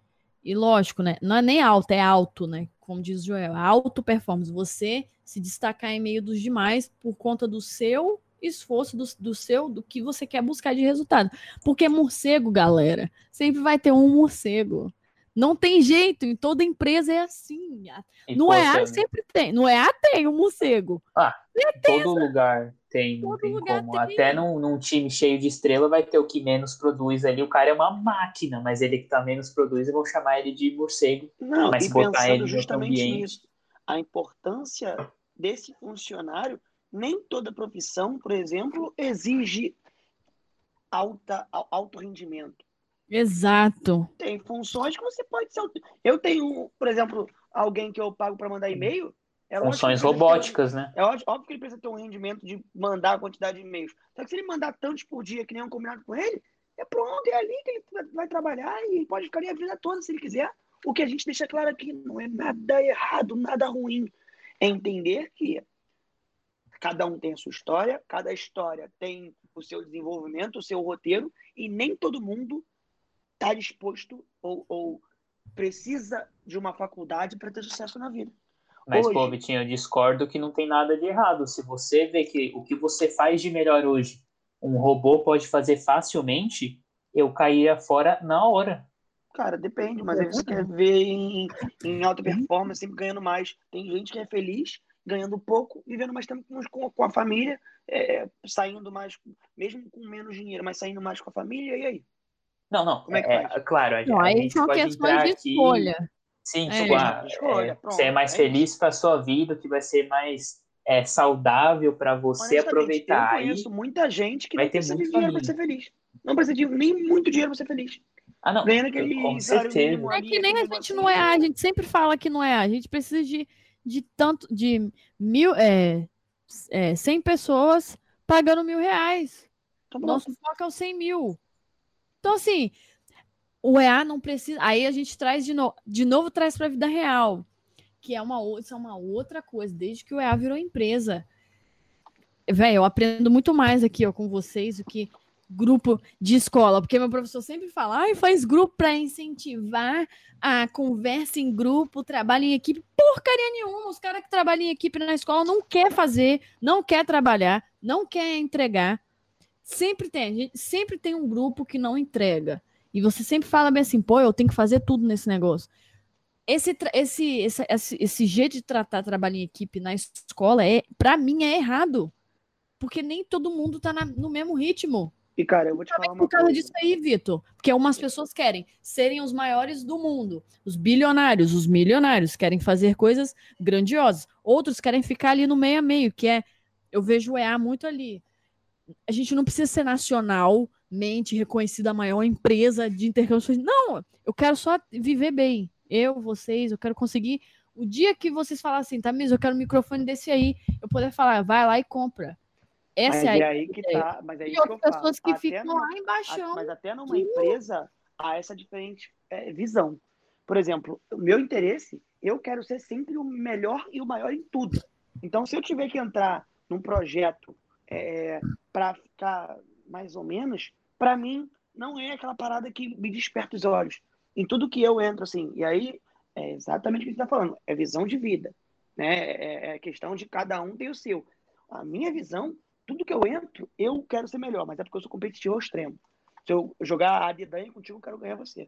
e 0.45 0.55
lógico, 0.55 1.03
né? 1.03 1.17
Não 1.23 1.37
é 1.37 1.43
nem 1.43 1.63
alta, 1.63 1.95
é 1.95 2.01
alto, 2.01 2.47
né? 2.47 2.69
Como 2.79 3.01
diz 3.01 3.25
Joel, 3.25 3.57
alto 3.57 4.03
performance. 4.03 4.53
Você 4.53 5.07
se 5.25 5.41
destacar 5.41 5.91
em 5.91 6.01
meio 6.01 6.23
dos 6.23 6.41
demais 6.41 6.91
por 7.01 7.15
conta 7.17 7.49
do 7.49 7.61
seu 7.61 8.21
esforço, 8.41 8.97
do, 8.97 9.05
do 9.19 9.35
seu, 9.35 9.69
do 9.69 9.83
que 9.83 10.01
você 10.01 10.27
quer 10.27 10.43
buscar 10.43 10.75
de 10.75 10.81
resultado. 10.83 11.31
Porque 11.65 11.89
morcego, 11.89 12.51
galera, 12.51 13.11
sempre 13.33 13.61
vai 13.61 13.79
ter 13.79 13.93
um 13.93 14.09
morcego. 14.09 14.93
Não 15.35 15.55
tem 15.55 15.81
jeito, 15.81 16.25
em 16.25 16.35
toda 16.35 16.65
empresa 16.65 17.13
é 17.13 17.21
assim. 17.21 17.85
no 18.37 18.53
EA 18.53 18.87
sempre 18.87 19.25
tem. 19.33 19.53
No 19.53 19.69
EA 19.69 19.89
tem 20.03 20.27
o 20.27 20.31
um 20.31 20.37
morcego. 20.37 21.03
Ah, 21.15 21.35
em 21.57 21.81
todo 21.81 22.15
lugar 22.15 22.75
tem. 22.89 23.21
Todo 23.21 23.39
tem 23.39 23.53
lugar 23.53 23.81
como. 23.81 23.93
Tem. 23.93 24.15
Até 24.15 24.33
num, 24.33 24.59
num, 24.59 24.79
time 24.79 25.11
cheio 25.11 25.39
de 25.39 25.47
estrela 25.47 25.89
vai 25.89 26.03
ter 26.03 26.19
o 26.19 26.27
que 26.27 26.43
menos 26.43 26.75
produz 26.75 27.25
ali. 27.25 27.43
O 27.43 27.49
cara 27.49 27.71
é 27.71 27.73
uma 27.73 27.91
máquina, 27.91 28.61
mas 28.61 28.81
ele 28.81 28.99
que 28.99 29.09
tá 29.09 29.23
menos 29.23 29.51
produz, 29.51 29.89
eu 29.89 29.95
vou 29.95 30.07
chamar 30.07 30.41
ele 30.41 30.53
de 30.53 30.75
morcego. 30.75 31.31
Não, 31.41 31.71
mas 31.71 31.87
e 31.87 31.91
botar 31.91 32.31
ele 32.31 32.47
justamente 32.47 33.03
nisso. 33.03 33.47
A 33.87 33.99
importância 33.99 34.97
desse 35.37 35.73
funcionário, 35.75 36.61
nem 36.93 37.23
toda 37.23 37.53
profissão, 37.53 38.19
por 38.19 38.33
exemplo, 38.33 38.93
exige 38.97 39.75
alta, 40.91 41.47
alto 41.53 41.99
rendimento. 41.99 42.65
Exato. 43.11 44.09
Tem 44.19 44.39
funções 44.39 44.97
que 44.97 45.03
você 45.03 45.25
pode 45.25 45.53
ser. 45.53 45.63
Eu 46.05 46.19
tenho, 46.19 46.71
por 46.79 46.89
exemplo, 46.89 47.29
alguém 47.51 47.93
que 47.93 48.01
eu 48.01 48.13
pago 48.13 48.37
para 48.37 48.49
mandar 48.49 48.71
e-mail. 48.71 49.15
É 49.51 49.59
funções 49.59 50.03
robóticas, 50.03 50.75
né? 50.75 50.93
É 50.95 51.03
óbvio, 51.03 51.25
óbvio, 51.27 51.47
que 51.47 51.53
ele 51.55 51.61
precisa 51.61 51.81
ter 51.81 51.89
um 51.89 51.95
rendimento 51.95 52.45
de 52.45 52.63
mandar 52.75 53.15
a 53.15 53.19
quantidade 53.19 53.59
de 53.59 53.67
e-mails. 53.67 53.95
Só 54.15 54.23
que 54.23 54.29
se 54.29 54.37
ele 54.37 54.47
mandar 54.47 54.75
tantos 54.75 55.05
por 55.05 55.25
dia 55.25 55.45
que 55.47 55.61
um 55.63 55.71
combinado 55.71 56.05
com 56.05 56.15
ele, 56.15 56.43
é 56.77 56.85
pronto, 56.85 57.27
é 57.27 57.35
ali 57.35 57.55
que 57.65 57.71
ele 57.71 58.09
vai 58.13 58.29
trabalhar 58.29 58.79
e 58.91 59.07
pode 59.07 59.25
ficar 59.25 59.39
ali 59.39 59.49
a 59.49 59.55
vida 59.55 59.79
toda 59.81 60.03
se 60.03 60.13
ele 60.13 60.21
quiser. 60.21 60.51
O 60.85 60.93
que 60.93 61.03
a 61.03 61.07
gente 61.07 61.25
deixa 61.25 61.47
claro 61.47 61.71
aqui 61.71 61.93
não 61.93 62.21
é 62.21 62.29
nada 62.29 62.83
errado, 62.83 63.35
nada 63.35 63.67
ruim. 63.67 64.13
É 64.61 64.67
entender 64.67 65.33
que 65.35 65.63
cada 66.79 67.07
um 67.07 67.19
tem 67.19 67.33
a 67.33 67.37
sua 67.37 67.51
história, 67.51 68.03
cada 68.07 68.33
história 68.33 68.93
tem 68.99 69.35
o 69.55 69.63
seu 69.63 69.83
desenvolvimento, 69.83 70.59
o 70.59 70.63
seu 70.63 70.81
roteiro, 70.81 71.33
e 71.57 71.69
nem 71.69 71.97
todo 71.97 72.21
mundo 72.21 72.65
está 73.39 73.55
disposto 73.55 74.25
ou, 74.43 74.67
ou, 74.69 75.01
precisa 75.55 76.29
de 76.45 76.59
uma 76.59 76.75
faculdade 76.75 77.37
para 77.37 77.51
ter 77.51 77.63
sucesso 77.63 77.99
na 77.99 78.09
vida. 78.09 78.31
Mas, 78.87 79.07
hoje... 79.07 79.15
pô, 79.15 79.31
Vitinho, 79.31 79.63
eu 79.63 79.69
discordo 79.69 80.27
que 80.27 80.39
não 80.39 80.53
tem 80.53 80.67
nada 80.67 80.97
de 80.97 81.07
errado. 81.07 81.47
Se 81.47 81.63
você 81.63 82.07
vê 82.07 82.25
que 82.25 82.53
o 82.55 82.63
que 82.63 82.75
você 82.75 83.09
faz 83.09 83.41
de 83.41 83.51
melhor 83.51 83.85
hoje, 83.85 84.23
um 84.61 84.79
robô 84.79 85.21
pode 85.21 85.47
fazer 85.47 85.77
facilmente, 85.77 86.81
eu 87.15 87.33
caía 87.33 87.79
fora 87.79 88.19
na 88.23 88.47
hora. 88.47 88.87
Cara, 89.35 89.57
depende, 89.57 90.03
mas 90.03 90.19
aí 90.19 90.27
você 90.27 90.45
quer 90.45 90.65
ver 90.67 91.03
em, 91.03 91.47
em 91.85 92.03
alta 92.03 92.23
performance, 92.23 92.81
sempre 92.81 92.97
ganhando 92.97 93.23
mais. 93.23 93.57
Tem 93.71 93.89
gente 93.91 94.13
que 94.13 94.19
é 94.19 94.27
feliz 94.27 94.81
ganhando 95.07 95.39
pouco, 95.39 95.83
vivendo 95.87 96.13
mais 96.13 96.27
tempo 96.27 96.45
com, 96.71 96.91
com 96.91 97.05
a 97.05 97.11
família, 97.11 97.59
é, 97.89 98.29
saindo 98.47 98.93
mais, 98.93 99.19
mesmo 99.57 99.91
com 99.91 100.07
menos 100.07 100.37
dinheiro, 100.37 100.63
mas 100.63 100.77
saindo 100.77 101.01
mais 101.01 101.21
com 101.21 101.31
a 101.31 101.33
família, 101.33 101.77
e 101.77 101.87
aí? 101.87 102.05
Não, 102.71 102.85
não. 102.85 103.03
Como 103.05 103.17
é 103.17 103.23
que 103.23 103.31
é, 103.31 103.49
faz? 103.49 103.63
Claro, 103.65 103.97
a, 103.97 104.07
não, 104.07 104.21
a 104.21 104.27
aí 104.27 104.51
são 104.51 104.67
questões 104.67 105.23
de 105.23 105.31
aqui... 105.31 105.51
escolha. 105.51 106.11
Sim, 106.45 106.69
é, 106.71 106.83
tipo, 106.83 106.95
ah, 106.95 107.25
escolha, 107.27 107.73
é, 107.73 107.79
você 107.83 108.03
é 108.05 108.11
mais 108.11 108.33
é 108.33 108.37
feliz 108.37 108.75
para 108.77 108.91
sua 108.91 109.21
vida, 109.21 109.55
que 109.55 109.69
vai 109.69 109.83
ser 109.83 110.09
mais 110.09 110.63
é, 110.87 111.05
saudável 111.05 111.93
para 111.93 112.17
você 112.17 112.59
aproveitar. 112.59 113.35
Eu 113.35 113.43
conheço 113.43 113.69
aí, 113.69 113.75
muita 113.75 114.09
gente 114.09 114.49
que 114.49 114.57
não 114.57 114.67
precisa 114.67 114.97
de 114.97 115.05
dinheiro 115.11 115.33
para 115.33 115.45
ser 115.45 115.55
feliz. 115.55 115.91
Não 116.25 116.35
precisa 116.35 116.55
de 116.55 116.67
nem 116.67 117.05
muito 117.05 117.31
dinheiro 117.31 117.51
para 117.51 117.59
ser 117.59 117.67
feliz. 117.67 118.01
Ah, 118.43 118.53
não. 118.53 118.65
Ganhando 118.65 118.87
aquele 118.87 119.21
com 119.21 119.39
certeza. 119.39 120.03
É 120.15 120.23
que 120.23 120.39
nem 120.39 120.59
a 120.59 120.65
gente 120.65 120.95
não 120.95 121.09
é 121.09 121.17
A, 121.17 121.33
a 121.33 121.39
gente 121.39 121.61
sempre 121.61 121.87
fala 121.87 122.17
que 122.17 122.31
não 122.31 122.43
é 122.43 122.55
A. 122.55 122.61
A 122.61 122.69
gente 122.69 122.89
precisa 122.89 123.23
de, 123.23 123.47
de 123.85 124.01
tanto, 124.17 124.47
de 124.51 124.91
mil, 125.21 125.55
é, 125.55 126.09
é, 126.71 126.95
100 126.95 127.21
pessoas 127.21 127.99
pagando 128.27 128.65
mil 128.65 128.79
reais. 128.79 129.47
Tá 129.91 129.99
Nosso 129.99 130.33
foco 130.33 130.63
é 130.63 130.67
o 130.67 130.71
100 130.71 130.95
mil. 130.97 131.39
Então, 132.19 132.35
assim, 132.35 132.71
o 133.63 133.81
EA 133.81 134.05
não 134.05 134.21
precisa. 134.21 134.59
Aí 134.63 134.87
a 134.87 134.91
gente 134.91 135.17
traz 135.17 135.45
de 135.45 135.55
novo, 135.55 135.75
de 135.87 136.05
novo 136.05 136.31
traz 136.31 136.57
para 136.57 136.67
a 136.67 136.71
vida 136.71 136.87
real, 136.87 137.45
que 138.01 138.15
é 138.15 138.23
uma, 138.23 138.39
isso 138.61 138.75
é 138.75 138.77
uma 138.77 138.97
outra 138.97 139.43
coisa, 139.43 139.75
desde 139.75 140.05
que 140.05 140.15
o 140.15 140.21
EA 140.21 140.37
virou 140.37 140.57
empresa. 140.57 141.27
Velho, 142.51 142.77
eu 142.77 142.85
aprendo 142.85 143.31
muito 143.31 143.53
mais 143.53 143.85
aqui 143.85 144.07
ó, 144.07 144.13
com 144.13 144.29
vocês 144.29 144.79
do 144.79 144.85
que 144.85 145.11
grupo 145.51 146.01
de 146.21 146.35
escola, 146.35 146.81
porque 146.81 146.99
meu 146.99 147.09
professor 147.09 147.43
sempre 147.43 147.69
fala, 147.69 147.99
ai, 147.99 148.15
faz 148.15 148.45
grupo 148.45 148.75
para 148.77 148.95
incentivar 148.95 150.07
a 150.41 150.69
conversa 150.69 151.41
em 151.41 151.55
grupo, 151.55 152.05
trabalho 152.05 152.45
em 152.45 152.55
equipe. 152.55 152.85
Porcaria 152.97 153.51
nenhuma, 153.53 153.89
os 153.89 153.99
caras 153.99 154.23
que 154.23 154.31
trabalham 154.31 154.65
em 154.65 154.71
equipe 154.71 154.99
na 154.99 155.15
escola 155.15 155.45
não 155.45 155.63
quer 155.63 155.91
fazer, 155.91 156.41
não 156.61 156.83
quer 156.83 157.05
trabalhar, 157.05 157.65
não 157.83 158.07
quer 158.07 158.37
entregar. 158.37 159.01
Sempre 159.69 160.09
tem, 160.09 160.35
gente, 160.35 160.59
sempre 160.59 160.97
tem 160.97 161.15
um 161.15 161.29
grupo 161.29 161.63
que 161.63 161.79
não 161.79 161.99
entrega. 161.99 162.63
E 162.93 163.03
você 163.03 163.23
sempre 163.23 163.47
fala 163.47 163.71
bem 163.71 163.83
assim, 163.83 164.01
pô, 164.01 164.19
eu 164.19 164.33
tenho 164.33 164.49
que 164.49 164.55
fazer 164.55 164.81
tudo 164.81 165.07
nesse 165.07 165.29
negócio. 165.29 165.69
Esse, 166.47 166.75
esse, 166.95 167.39
esse, 167.41 167.67
esse, 167.69 167.99
esse 168.01 168.27
jeito 168.27 168.55
de 168.55 168.63
tratar 168.63 169.03
trabalho 169.03 169.37
em 169.37 169.43
equipe 169.43 169.79
na 169.79 169.93
escola, 169.93 170.65
é, 170.65 170.83
para 170.97 171.19
mim, 171.19 171.45
é 171.45 171.59
errado. 171.59 172.11
Porque 172.79 173.03
nem 173.03 173.23
todo 173.23 173.51
mundo 173.51 173.79
tá 173.79 173.93
na, 173.93 174.07
no 174.07 174.31
mesmo 174.31 174.55
ritmo. 174.55 175.13
E, 175.37 175.45
cara, 175.45 175.69
eu 175.69 175.77
vou 175.77 175.85
te 175.85 175.95
falar 175.95 176.13
uma 176.13 176.17
por 176.17 176.31
causa 176.31 176.47
coisa. 176.47 176.59
disso 176.59 176.73
aí, 176.83 176.97
Vitor. 176.97 177.45
Porque 177.55 177.71
umas 177.71 177.99
pessoas 177.99 178.33
querem 178.33 178.67
serem 178.81 179.21
os 179.21 179.35
maiores 179.35 179.85
do 179.85 179.99
mundo. 179.99 180.43
Os 180.65 180.77
bilionários, 180.77 181.53
os 181.53 181.67
milionários 181.67 182.37
querem 182.37 182.59
fazer 182.59 182.95
coisas 182.95 183.35
grandiosas. 183.61 184.27
Outros 184.43 184.81
querem 184.81 185.03
ficar 185.03 185.33
ali 185.33 185.47
no 185.47 185.55
meio 185.55 185.79
a 185.81 185.83
meio, 185.83 186.11
que 186.11 186.27
é. 186.27 186.43
Eu 186.91 187.03
vejo 187.03 187.35
o 187.35 187.39
EA 187.39 187.59
muito 187.59 187.87
ali. 187.87 188.23
A 189.09 189.13
gente 189.13 189.35
não 189.35 189.45
precisa 189.45 189.67
ser 189.67 189.85
nacionalmente 189.85 191.37
reconhecida 191.37 191.91
a 191.91 191.95
maior 191.95 192.23
empresa 192.23 192.89
de 192.89 193.07
intercâmbio. 193.07 193.63
Não, 193.63 194.05
eu 194.25 194.35
quero 194.35 194.57
só 194.57 194.79
viver 194.91 195.31
bem. 195.31 195.71
Eu, 195.89 196.21
vocês, 196.21 196.73
eu 196.73 196.79
quero 196.79 196.95
conseguir. 196.95 197.41
O 197.75 197.87
dia 197.87 198.15
que 198.15 198.31
vocês 198.31 198.61
falarem 198.61 198.81
assim, 198.81 199.01
tá, 199.01 199.13
Miss, 199.13 199.31
eu 199.31 199.39
quero 199.39 199.55
um 199.55 199.59
microfone 199.59 200.05
desse 200.05 200.31
aí, 200.31 200.57
eu 200.83 200.89
poder 200.89 201.13
falar, 201.13 201.43
vai 201.43 201.65
lá 201.65 201.79
e 201.79 201.85
compra. 201.85 202.37
Essa 202.97 203.27
mas 203.27 203.41
é 203.41 203.45
aí 203.45 203.69
que 203.69 203.81
tá, 203.81 204.21
mas 204.25 204.41
é 204.41 204.49
e 204.49 204.53
isso 204.53 204.63
que 204.63 204.79
pessoas 204.79 205.21
que 205.21 205.31
até 205.31 205.41
ficam 205.41 205.65
numa, 205.65 205.81
lá 205.83 205.97
embaixo. 205.97 206.55
Mas 206.57 206.69
até 206.69 206.95
numa 206.97 207.17
empresa 207.17 207.89
há 208.19 208.37
essa 208.37 208.57
diferente 208.57 209.13
é, 209.31 209.53
visão. 209.53 210.01
Por 210.45 210.57
exemplo, 210.57 211.01
o 211.13 211.17
meu 211.17 211.39
interesse, 211.39 212.03
eu 212.21 212.41
quero 212.41 212.65
ser 212.65 212.81
sempre 212.81 213.17
o 213.17 213.23
melhor 213.23 213.85
e 213.93 214.01
o 214.01 214.07
maior 214.07 214.33
em 214.33 214.43
tudo. 214.51 214.83
Então, 215.23 215.47
se 215.47 215.55
eu 215.55 215.63
tiver 215.63 215.89
que 215.89 215.99
entrar 215.99 216.45
num 216.69 216.83
projeto 216.83 217.57
é, 217.89 218.41
para 218.73 218.95
ficar 218.95 219.59
mais 219.87 220.17
ou 220.17 220.25
menos, 220.25 220.73
para 220.99 221.17
mim 221.17 221.49
não 221.75 221.99
é 221.99 222.13
aquela 222.13 222.35
parada 222.35 222.71
que 222.71 222.97
me 222.97 223.11
desperta 223.11 223.57
os 223.57 223.65
olhos. 223.65 224.01
Em 224.37 224.47
tudo 224.47 224.69
que 224.69 224.83
eu 224.83 225.01
entro, 225.01 225.25
assim, 225.25 225.53
e 225.55 225.65
aí 225.65 226.01
é 226.35 226.53
exatamente 226.53 227.03
o 227.03 227.05
que 227.05 227.11
você 227.11 227.23
está 227.23 227.27
falando, 227.27 227.57
é 227.67 227.75
visão 227.75 228.07
de 228.07 228.17
vida, 228.17 228.55
né? 228.97 229.31
É, 229.31 229.75
é 229.75 229.79
questão 229.79 230.15
de 230.15 230.27
cada 230.27 230.61
um 230.61 230.77
ter 230.77 230.89
o 230.91 230.95
seu. 230.95 231.27
A 231.71 231.85
minha 231.85 232.13
visão 232.13 232.57
tudo 232.89 233.05
que 233.05 233.13
eu 233.13 233.21
entro, 233.27 233.69
eu 233.79 234.03
quero 234.09 234.27
ser 234.27 234.39
melhor, 234.39 234.67
mas 234.67 234.79
é 234.79 234.83
porque 234.83 234.97
eu 234.97 235.03
sou 235.03 235.11
competitivo 235.11 235.53
ao 235.53 235.61
extremo. 235.61 235.95
Se 236.47 236.55
eu 236.55 236.75
jogar 236.81 237.23
a 237.23 237.33
dedanha 237.33 237.71
contigo, 237.71 237.99
eu 237.99 238.03
quero 238.03 238.19
ganhar 238.19 238.35
você. 238.35 238.67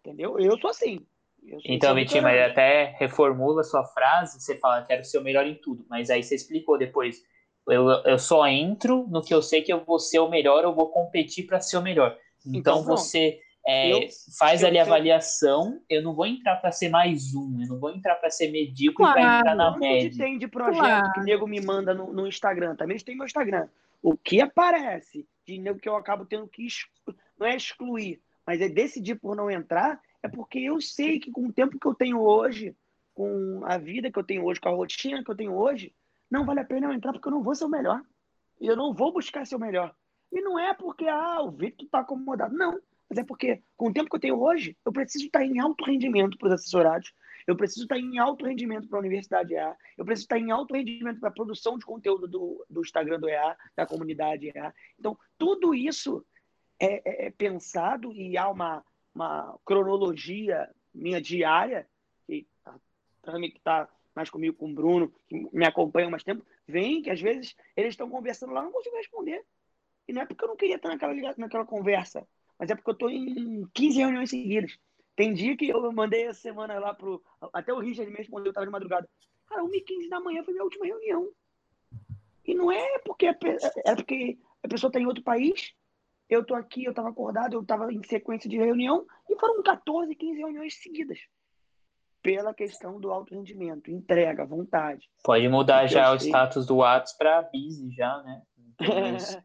Entendeu? 0.00 0.38
Eu 0.38 0.58
sou 0.58 0.68
assim. 0.68 1.00
Eu 1.42 1.58
sou 1.60 1.70
então, 1.70 1.94
Vitinho, 1.94 2.22
mas 2.22 2.38
até 2.50 2.94
reformula 2.98 3.62
a 3.62 3.64
sua 3.64 3.82
frase, 3.86 4.38
você 4.38 4.58
fala, 4.58 4.84
quero 4.84 5.02
ser 5.02 5.16
o 5.16 5.22
melhor 5.22 5.46
em 5.46 5.54
tudo, 5.54 5.86
mas 5.88 6.10
aí 6.10 6.22
você 6.22 6.34
explicou 6.34 6.76
depois. 6.76 7.24
Eu, 7.68 7.88
eu 7.88 8.18
só 8.18 8.46
entro 8.46 9.06
no 9.08 9.22
que 9.22 9.32
eu 9.32 9.40
sei 9.40 9.62
que 9.62 9.72
eu 9.72 9.84
vou 9.84 9.98
ser 9.98 10.18
o 10.18 10.28
melhor, 10.28 10.62
eu 10.64 10.74
vou 10.74 10.88
competir 10.88 11.46
para 11.46 11.60
ser 11.60 11.78
o 11.78 11.82
melhor. 11.82 12.16
Então, 12.46 12.80
então 12.80 12.82
você 12.82 13.40
é, 13.66 13.90
eu, 13.90 14.08
faz 14.38 14.62
ali 14.62 14.78
a 14.78 14.82
avaliação, 14.82 15.80
eu 15.88 16.02
não 16.02 16.14
vou 16.14 16.26
entrar 16.26 16.56
para 16.56 16.70
ser 16.70 16.90
mais 16.90 17.34
um, 17.34 17.62
eu 17.62 17.68
não 17.68 17.78
vou 17.78 17.90
entrar 17.90 18.16
para 18.16 18.28
ser 18.28 18.50
medíocre 18.50 18.96
claro, 18.96 19.14
para 19.14 19.38
entrar 19.38 19.54
na 19.54 19.76
média. 19.78 20.10
que 20.10 20.18
tem 20.18 20.36
de 20.36 20.46
projeto 20.46 20.78
claro. 20.78 21.12
que 21.14 21.20
o 21.20 21.22
nego 21.22 21.46
me 21.46 21.60
manda 21.62 21.94
no, 21.94 22.12
no 22.12 22.26
Instagram, 22.26 22.76
também 22.76 22.98
tem 22.98 23.16
meu 23.16 23.24
Instagram. 23.24 23.66
O 24.02 24.14
que 24.18 24.42
aparece 24.42 25.26
de 25.46 25.58
nego 25.58 25.78
que 25.78 25.88
eu 25.88 25.96
acabo 25.96 26.26
tendo 26.26 26.46
que 26.46 26.66
não 27.38 27.46
é 27.46 27.56
excluir, 27.56 28.20
mas 28.46 28.60
é 28.60 28.68
decidir 28.68 29.14
por 29.14 29.34
não 29.34 29.50
entrar, 29.50 29.98
é 30.22 30.28
porque 30.28 30.58
eu 30.58 30.78
sei 30.78 31.18
que 31.18 31.30
com 31.30 31.46
o 31.46 31.52
tempo 31.52 31.78
que 31.78 31.86
eu 31.86 31.94
tenho 31.94 32.20
hoje, 32.20 32.76
com 33.14 33.62
a 33.64 33.78
vida 33.78 34.10
que 34.10 34.18
eu 34.18 34.24
tenho 34.24 34.44
hoje, 34.44 34.60
com 34.60 34.68
a 34.68 34.72
rotina 34.72 35.24
que 35.24 35.30
eu 35.30 35.36
tenho 35.36 35.54
hoje, 35.54 35.90
não 36.30 36.44
vale 36.44 36.60
a 36.60 36.64
pena 36.64 36.86
eu 36.86 36.92
entrar 36.92 37.12
porque 37.12 37.28
eu 37.28 37.32
não 37.32 37.42
vou 37.42 37.54
ser 37.54 37.64
o 37.64 37.68
melhor. 37.68 38.02
E 38.60 38.66
eu 38.66 38.76
não 38.76 38.92
vou 38.92 39.12
buscar 39.12 39.46
ser 39.46 39.56
o 39.56 39.60
melhor. 39.60 39.94
E 40.32 40.40
não 40.40 40.58
é 40.58 40.74
porque 40.74 41.06
ah, 41.06 41.42
o 41.42 41.50
Victor 41.50 41.86
está 41.86 42.00
acomodado. 42.00 42.56
Não 42.56 42.80
mas 43.08 43.18
é 43.18 43.24
porque, 43.24 43.62
com 43.76 43.88
o 43.88 43.92
tempo 43.92 44.10
que 44.10 44.16
eu 44.16 44.20
tenho 44.20 44.42
hoje, 44.42 44.76
eu 44.84 44.92
preciso 44.92 45.26
estar 45.26 45.44
em 45.44 45.60
alto 45.60 45.84
rendimento 45.84 46.36
para 46.38 46.48
os 46.48 46.54
assessorados, 46.54 47.12
eu 47.46 47.56
preciso 47.56 47.82
estar 47.82 47.98
em 47.98 48.18
alto 48.18 48.44
rendimento 48.44 48.88
para 48.88 48.98
a 48.98 49.00
Universidade 49.00 49.54
EA, 49.54 49.76
eu 49.96 50.04
preciso 50.04 50.24
estar 50.24 50.38
em 50.38 50.50
alto 50.50 50.74
rendimento 50.74 51.20
para 51.20 51.28
a 51.28 51.32
produção 51.32 51.78
de 51.78 51.84
conteúdo 51.84 52.26
do, 52.26 52.66
do 52.68 52.80
Instagram 52.80 53.20
do 53.20 53.28
EA, 53.28 53.56
da 53.76 53.86
comunidade 53.86 54.50
EA. 54.54 54.74
Então, 54.98 55.18
tudo 55.36 55.74
isso 55.74 56.24
é, 56.80 57.26
é, 57.26 57.26
é 57.26 57.30
pensado 57.30 58.12
e 58.12 58.36
há 58.36 58.48
uma, 58.48 58.84
uma 59.14 59.58
cronologia 59.64 60.68
minha 60.92 61.20
diária, 61.20 61.86
que 62.26 62.46
está 63.20 63.88
mais 64.14 64.30
comigo 64.30 64.56
com 64.56 64.70
o 64.70 64.74
Bruno, 64.74 65.12
que 65.28 65.48
me 65.52 65.66
acompanha 65.66 66.06
há 66.06 66.10
mais 66.10 66.22
tempo, 66.22 66.44
vem 66.66 67.02
que 67.02 67.10
às 67.10 67.20
vezes 67.20 67.54
eles 67.76 67.90
estão 67.90 68.08
conversando 68.08 68.52
lá, 68.52 68.62
não 68.62 68.72
consigo 68.72 68.96
responder. 68.96 69.44
E 70.06 70.12
não 70.12 70.22
é 70.22 70.26
porque 70.26 70.44
eu 70.44 70.48
não 70.48 70.56
queria 70.56 70.76
estar 70.76 70.88
naquela, 70.90 71.14
naquela 71.36 71.64
conversa, 71.64 72.26
mas 72.58 72.70
é 72.70 72.74
porque 72.74 72.90
eu 72.90 72.94
tô 72.94 73.08
em 73.08 73.66
15 73.72 73.98
reuniões 73.98 74.30
seguidas. 74.30 74.78
Tem 75.16 75.32
dia 75.32 75.56
que 75.56 75.68
eu 75.68 75.92
mandei 75.92 76.24
essa 76.24 76.40
semana 76.40 76.78
lá 76.78 76.92
pro. 76.92 77.22
Até 77.52 77.72
o 77.72 77.78
Richard 77.78 78.10
me 78.10 78.18
respondeu, 78.18 78.46
eu 78.46 78.52
tava 78.52 78.66
de 78.66 78.72
madrugada. 78.72 79.08
Cara, 79.46 79.62
1h15 79.62 80.08
da 80.08 80.20
manhã 80.20 80.42
foi 80.42 80.52
minha 80.52 80.64
última 80.64 80.86
reunião. 80.86 81.30
E 82.44 82.54
não 82.54 82.70
é 82.70 82.98
porque, 82.98 83.26
é 83.26 83.32
porque 83.32 84.38
a 84.62 84.68
pessoa 84.68 84.88
está 84.88 85.00
em 85.00 85.06
outro 85.06 85.22
país, 85.22 85.74
eu 86.28 86.40
estou 86.40 86.56
aqui, 86.56 86.84
eu 86.84 86.90
estava 86.90 87.08
acordado, 87.08 87.54
eu 87.54 87.62
estava 87.62 87.92
em 87.92 88.02
sequência 88.02 88.50
de 88.50 88.56
reunião, 88.56 89.06
e 89.28 89.38
foram 89.38 89.62
14, 89.62 90.14
15 90.14 90.38
reuniões 90.38 90.74
seguidas. 90.74 91.18
Pela 92.24 92.54
questão 92.54 92.98
do 92.98 93.12
alto 93.12 93.34
rendimento, 93.34 93.90
entrega, 93.90 94.46
vontade. 94.46 95.10
Pode 95.22 95.46
mudar 95.46 95.86
já 95.86 96.10
o 96.10 96.16
status 96.16 96.64
do 96.64 96.76
WhatsApp 96.76 97.18
para 97.18 97.42
busy 97.42 97.94
já, 97.94 98.22
né? 98.22 98.42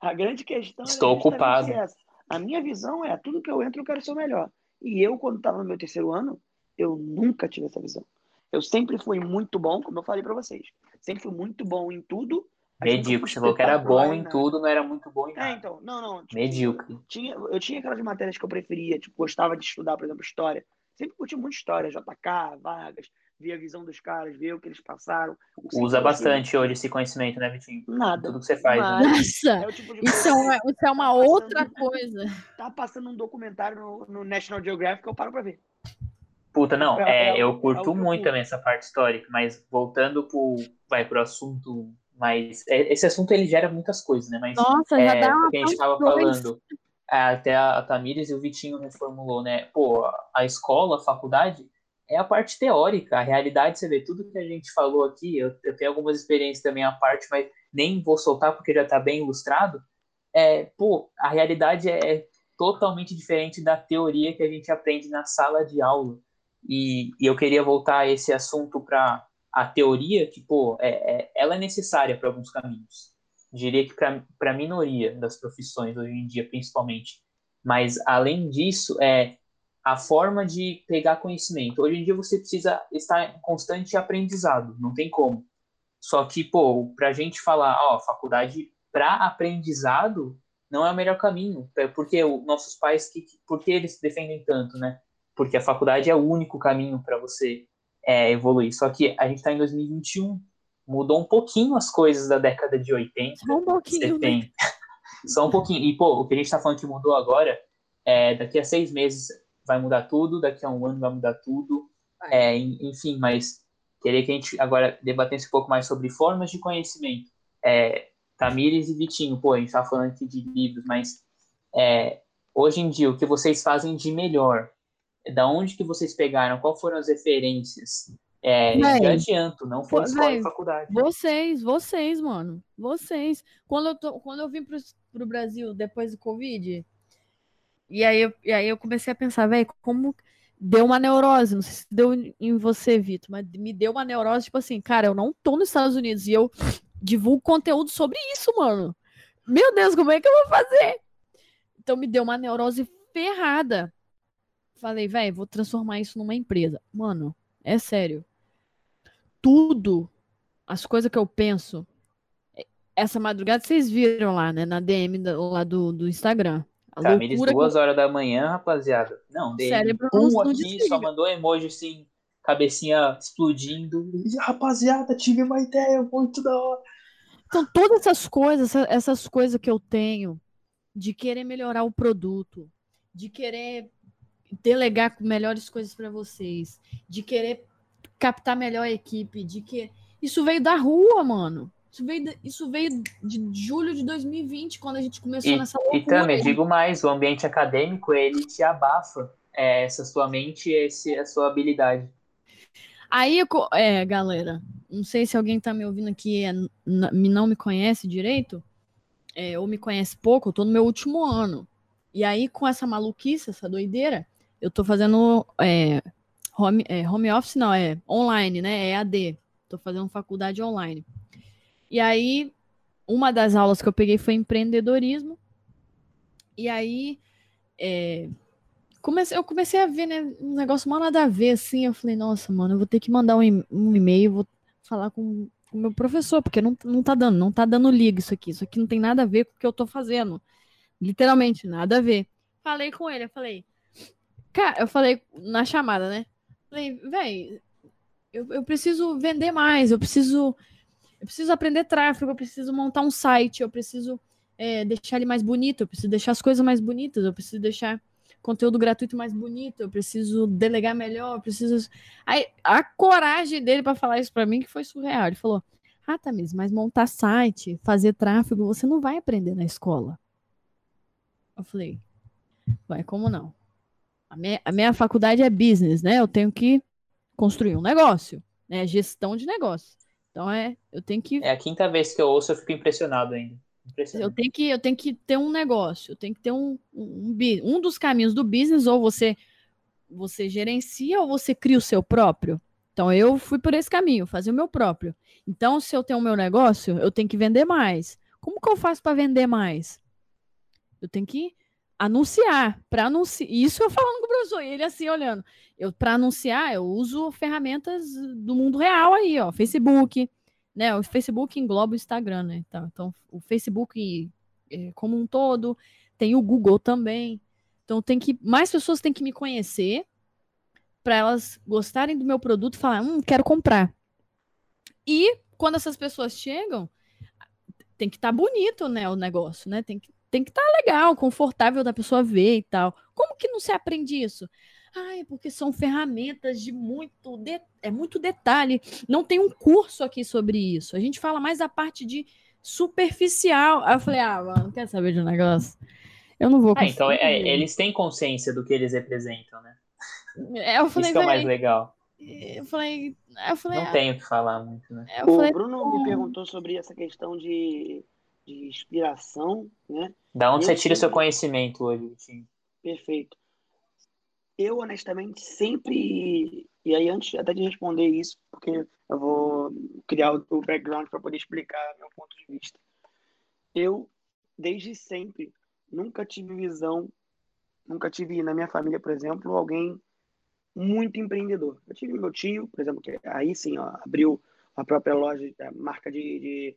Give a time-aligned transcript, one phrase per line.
[0.00, 1.72] a grande questão Estou é ocupado.
[1.72, 1.96] Essa.
[2.30, 4.48] A minha visão é, tudo que eu entro, eu quero ser o melhor.
[4.80, 6.40] E eu, quando estava no meu terceiro ano,
[6.78, 8.06] eu nunca tive essa visão.
[8.52, 10.68] Eu sempre fui muito bom, como eu falei para vocês.
[11.00, 12.46] Sempre fui muito bom em tudo.
[12.80, 13.28] Medíocre.
[13.28, 15.50] Você falou que era bom em tudo, não era muito bom em é, nada.
[15.50, 16.20] É, então, não, não.
[16.20, 16.96] Tipo, Medíocre.
[17.08, 20.64] Tinha, eu tinha aquelas matérias que eu preferia, tipo, gostava de estudar, por exemplo, história.
[20.94, 23.08] Sempre curti muita história, JK, Vargas,
[23.40, 25.36] ver a visão dos caras, ver o que eles passaram.
[25.74, 27.84] Usa bastante hoje esse conhecimento, né, Vitinho?
[27.88, 28.22] Nada.
[28.28, 28.80] Tudo que você faz.
[28.80, 29.02] Nada.
[29.04, 29.08] Né?
[29.16, 31.74] Nossa, É o tipo de isso coisa é uma, isso é uma tá outra passando-
[31.74, 32.24] coisa.
[32.56, 35.60] Tá passando um documentário no, no National Geographic, eu paro pra ver.
[36.52, 38.24] Puta, não, É, é, é eu curto é o que eu muito curto.
[38.24, 40.54] também essa parte histórica, mas voltando pro,
[40.88, 42.64] vai, pro assunto mais...
[42.68, 45.50] é, Esse assunto, ele gera muitas coisas, né, mas Nossa, já é, dá uma o
[45.50, 45.78] que a gente dois.
[45.98, 46.74] falando, é,
[47.22, 50.04] até a, Tamires e o Vitinho reformulou, né, pô,
[50.34, 51.66] a escola, a faculdade,
[52.08, 55.54] é a parte teórica, a realidade, você vê, tudo que a gente falou aqui, eu,
[55.64, 59.20] eu tenho algumas experiências também à parte, mas nem vou soltar porque já está bem
[59.20, 59.82] ilustrado,
[60.34, 62.26] é, pô, a realidade é
[62.58, 66.18] totalmente diferente da teoria que a gente aprende na sala de aula.
[66.68, 71.54] E, e eu queria voltar esse assunto para a teoria, que, pô, é, é- ela
[71.56, 73.13] é necessária para alguns caminhos.
[73.54, 77.22] Diria que para a minoria das profissões, hoje em dia, principalmente.
[77.62, 79.36] Mas, além disso, é
[79.84, 81.80] a forma de pegar conhecimento.
[81.80, 85.46] Hoje em dia, você precisa estar em constante aprendizado, não tem como.
[86.00, 90.38] Só que, pô, para a gente falar, ó, faculdade para aprendizado
[90.70, 91.70] não é o melhor caminho.
[91.76, 94.98] É Porque os nossos pais, que, por que eles defendem tanto, né?
[95.34, 97.66] Porque a faculdade é o único caminho para você
[98.06, 98.74] é, evoluir.
[98.74, 100.40] Só que a gente está em 2021,
[100.86, 104.40] mudou um pouquinho as coisas da década de 80, Só um pouquinho, né?
[104.42, 104.52] 70.
[105.26, 105.82] Só um pouquinho.
[105.82, 107.58] E, pô, o que a gente está falando que mudou agora,
[108.04, 109.28] é, daqui a seis meses
[109.66, 111.88] vai mudar tudo, daqui a um ano vai mudar tudo.
[112.24, 113.60] É, en- enfim, mas
[114.02, 117.30] queria que a gente agora debatesse um pouco mais sobre formas de conhecimento.
[117.64, 121.22] É, Tamires e Vitinho, pô, a gente estava falando aqui de livros, mas
[121.74, 122.20] é,
[122.54, 124.70] hoje em dia, o que vocês fazem de melhor?
[125.34, 126.60] Da onde que vocês pegaram?
[126.60, 128.12] Qual foram as referências?
[128.46, 130.92] É, Véi, de adianto, não foi escola véi, e faculdade.
[130.92, 132.62] Vocês, vocês, mano.
[132.76, 133.42] Vocês.
[133.66, 134.76] Quando eu, tô, quando eu vim pro,
[135.10, 136.84] pro Brasil depois do Covid,
[137.88, 140.14] e aí, eu, e aí eu comecei a pensar, velho, como
[140.60, 141.54] deu uma neurose.
[141.54, 145.06] Não sei se deu em você, Vitor, mas me deu uma neurose, tipo assim, cara,
[145.06, 146.50] eu não tô nos Estados Unidos e eu
[147.00, 148.94] divulgo conteúdo sobre isso, mano.
[149.48, 151.00] Meu Deus, como é que eu vou fazer?
[151.78, 153.90] Então me deu uma neurose ferrada.
[154.74, 156.78] Falei, velho, vou transformar isso numa empresa.
[156.92, 158.22] Mano, é sério.
[159.44, 160.08] Tudo,
[160.66, 161.86] as coisas que eu penso.
[162.56, 162.66] é-
[162.96, 164.64] Essa madrugada vocês viram lá, né?
[164.64, 166.64] Na DM da- lá do, do Instagram.
[166.96, 169.20] A Tamires, loucura que duas horas da manhã, rapaziada.
[169.30, 169.68] Não, dele.
[169.68, 170.86] cérebro um não- aqui, desliga.
[170.86, 172.06] só mandou emoji assim,
[172.42, 174.10] cabecinha explodindo.
[174.40, 176.80] Rapaziada, tive uma ideia muito da hora.
[177.46, 180.40] Então, todas essas coisas, essa- essas coisas que eu tenho
[180.96, 182.70] de querer melhorar o produto,
[183.12, 183.90] de querer
[184.62, 187.66] delegar melhores coisas para vocês, de querer
[188.18, 189.90] captar melhor a equipe, de que
[190.22, 191.72] isso veio da rua, mano.
[191.92, 195.78] Isso veio, da- isso veio de julho de 2020, quando a gente começou E, nessa
[195.92, 196.06] e loucura.
[196.06, 201.14] também, digo mais, o ambiente acadêmico, ele te abafa é, essa sua mente e esse,
[201.16, 202.08] a sua habilidade.
[203.10, 203.40] Aí,
[203.72, 204.60] é, galera,
[204.90, 206.52] não sei se alguém tá me ouvindo aqui e é,
[206.84, 208.62] não me conhece direito,
[209.34, 211.66] é, ou me conhece pouco, eu tô no meu último ano.
[212.14, 214.26] E aí, com essa maluquice, essa doideira,
[214.60, 216.02] eu tô fazendo é,
[216.56, 218.90] home, é, home office, não, é online, né?
[218.90, 219.38] É AD.
[219.68, 221.04] Tô fazendo faculdade online.
[221.90, 222.52] E aí,
[223.06, 225.38] uma das aulas que eu peguei foi empreendedorismo.
[226.56, 227.18] E aí,
[227.78, 228.28] é,
[229.02, 231.86] comecei, eu comecei a ver, né, um negócio mal nada a ver, assim.
[231.86, 233.42] Eu falei, nossa, mano, eu vou ter que mandar um
[233.94, 234.46] e-mail, vou
[234.82, 238.32] falar com o meu professor, porque não, não tá dando, não tá dando liga isso
[238.32, 238.50] aqui.
[238.50, 240.40] Isso aqui não tem nada a ver com o que eu tô fazendo.
[241.00, 242.26] Literalmente, nada a ver.
[242.62, 243.64] Falei com ele, eu falei,
[244.52, 246.24] cara, eu falei na chamada, né?
[246.74, 247.62] Falei, véi,
[248.32, 250.56] eu, eu preciso vender mais, eu preciso,
[251.20, 254.18] eu preciso aprender tráfego, eu preciso montar um site, eu preciso
[254.58, 258.02] é, deixar ele mais bonito, eu preciso deixar as coisas mais bonitas, eu preciso deixar
[258.42, 261.88] conteúdo gratuito mais bonito, eu preciso delegar melhor, eu preciso.
[262.26, 265.28] Aí a coragem dele para falar isso para mim que foi surreal.
[265.28, 265.62] Ele falou:
[266.04, 270.18] "Ah, Tamis, mas montar site, fazer tráfego, você não vai aprender na escola".
[271.56, 272.00] Eu falei:
[272.88, 273.54] "Vai, como não?
[274.34, 276.18] A minha, a minha faculdade é business, né?
[276.18, 276.82] Eu tenho que
[277.36, 278.86] construir um negócio, né?
[278.86, 279.96] Gestão de negócio.
[280.30, 283.34] Então é, eu tenho que É a quinta vez que eu ouço, eu fico impressionado
[283.34, 283.56] ainda.
[283.84, 284.34] eu Impressionante.
[284.34, 287.76] tenho que, eu tenho que ter um negócio, eu tenho que ter um, um, um,
[287.76, 289.36] um dos caminhos do business, ou você
[290.10, 292.60] você gerencia ou você cria o seu próprio.
[292.92, 295.14] Então eu fui por esse caminho, fazer o meu próprio.
[295.46, 298.18] Então, se eu tenho o meu negócio, eu tenho que vender mais.
[298.40, 300.00] Como que eu faço para vender mais?
[301.00, 301.54] Eu tenho que
[301.98, 303.50] anunciar, para anunciar.
[303.50, 305.44] Isso eu falando com o professor, e ele assim olhando.
[305.78, 308.04] Eu para anunciar, eu uso ferramentas
[308.36, 310.30] do mundo real aí, ó, Facebook,
[310.74, 310.94] né?
[310.96, 312.56] O Facebook engloba o Instagram, né?
[312.56, 314.30] Então, então o Facebook
[314.70, 315.76] eh, como um todo,
[316.18, 317.40] tem o Google também.
[317.84, 320.06] Então tem que mais pessoas têm que me conhecer,
[321.04, 323.94] para elas gostarem do meu produto falar, hum, quero comprar.
[325.06, 326.88] E quando essas pessoas chegam,
[327.96, 329.82] tem que estar tá bonito, né, o negócio, né?
[329.82, 332.92] Tem que tem que estar tá legal, confortável da pessoa ver e tal.
[333.14, 334.50] Como que não se aprende isso?
[334.92, 337.60] Ah, é porque são ferramentas de muito de...
[337.80, 338.80] é muito detalhe.
[339.08, 340.96] Não tem um curso aqui sobre isso.
[340.96, 342.26] A gente fala mais da parte de
[342.60, 343.84] superficial.
[343.84, 345.78] Aí eu falei, ah, mano, não quer saber de um negócio?
[346.40, 346.74] Eu não vou.
[346.76, 349.76] Ah, então é, eles têm consciência do que eles representam, né?
[350.56, 351.96] É, eu falei, Isso que é o mais legal.
[352.18, 353.16] Eu falei,
[353.48, 355.06] eu falei não ah, tenho o que falar muito, né?
[355.22, 358.04] o falei, Bruno me perguntou sobre essa questão de,
[358.46, 360.14] de inspiração, né?
[360.34, 362.48] Da onde eu você tira o seu conhecimento hoje, Vitinho?
[362.82, 363.36] Perfeito.
[364.56, 366.68] Eu, honestamente, sempre.
[366.84, 369.72] E aí, antes até de responder isso, porque eu vou
[370.06, 372.78] criar o background para poder explicar meu ponto de vista.
[373.74, 374.08] Eu,
[374.56, 375.52] desde sempre,
[375.90, 377.08] nunca tive visão,
[377.86, 380.00] nunca tive na minha família, por exemplo, alguém
[380.74, 381.80] muito empreendedor.
[381.86, 384.40] Eu tive meu tio, por exemplo, que aí sim ó, abriu
[384.76, 386.76] a própria loja, a marca de, de,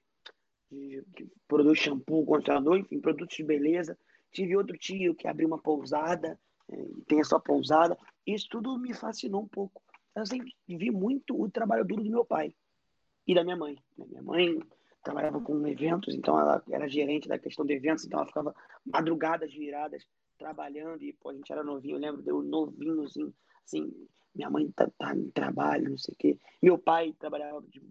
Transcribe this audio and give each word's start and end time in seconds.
de, 0.72 1.04
de 1.16 1.28
produtos 1.48 1.80
shampoo, 1.80 2.26
condicionador, 2.26 2.78
enfim, 2.78 3.00
produtos 3.00 3.36
de 3.36 3.44
beleza. 3.44 3.98
Tive 4.32 4.56
outro 4.56 4.78
tio 4.78 5.16
que 5.16 5.28
abriu 5.28 5.48
uma 5.48 5.58
pousada, 5.58 6.40
é, 6.72 6.78
tem 7.08 7.20
a 7.20 7.24
sua 7.24 7.40
pousada. 7.40 7.98
Isso 8.26 8.48
tudo 8.50 8.78
me 8.78 8.94
fascinou 8.94 9.42
um 9.42 9.48
pouco. 9.48 9.82
Eu 10.16 10.26
sempre 10.26 10.54
vi 10.68 10.92
muito 10.92 11.40
o 11.40 11.50
trabalho 11.50 11.86
duro 11.86 12.04
do 12.04 12.10
meu 12.10 12.26
pai 12.26 12.54
e 13.26 13.36
da 13.36 13.44
minha 13.44 13.56
mãe. 13.56 13.78
Né? 13.98 14.06
Minha 14.10 14.22
mãe 14.24 14.60
trabalhava 15.04 15.40
com 15.40 15.66
eventos, 15.66 16.14
então 16.16 16.40
ela 16.40 16.62
era 16.70 16.88
gerente 16.88 17.28
da 17.28 17.40
questão 17.40 17.66
de 17.66 17.74
eventos, 17.74 18.06
então 18.06 18.20
ela 18.20 18.28
ficava 18.28 18.56
madrugadas 18.86 19.54
viradas 19.54 20.06
trabalhando 20.38 21.02
e 21.02 21.14
pô, 21.14 21.30
a 21.30 21.34
gente 21.34 21.52
era 21.52 21.64
novinho, 21.64 21.96
eu 21.96 22.00
lembro 22.00 22.22
de 22.22 22.30
eu 22.30 22.42
novinho 22.42 23.04
assim, 23.04 23.34
assim 23.66 24.08
minha 24.36 24.50
mãe 24.50 24.70
tá, 24.72 24.90
tá 24.98 25.16
em 25.16 25.30
trabalho, 25.32 25.90
não 25.90 25.98
sei 25.98 26.14
o 26.14 26.18
quê. 26.18 26.40
Meu 26.62 26.78
pai 26.78 27.14
trabalhava, 27.18 27.62
de, 27.64 27.82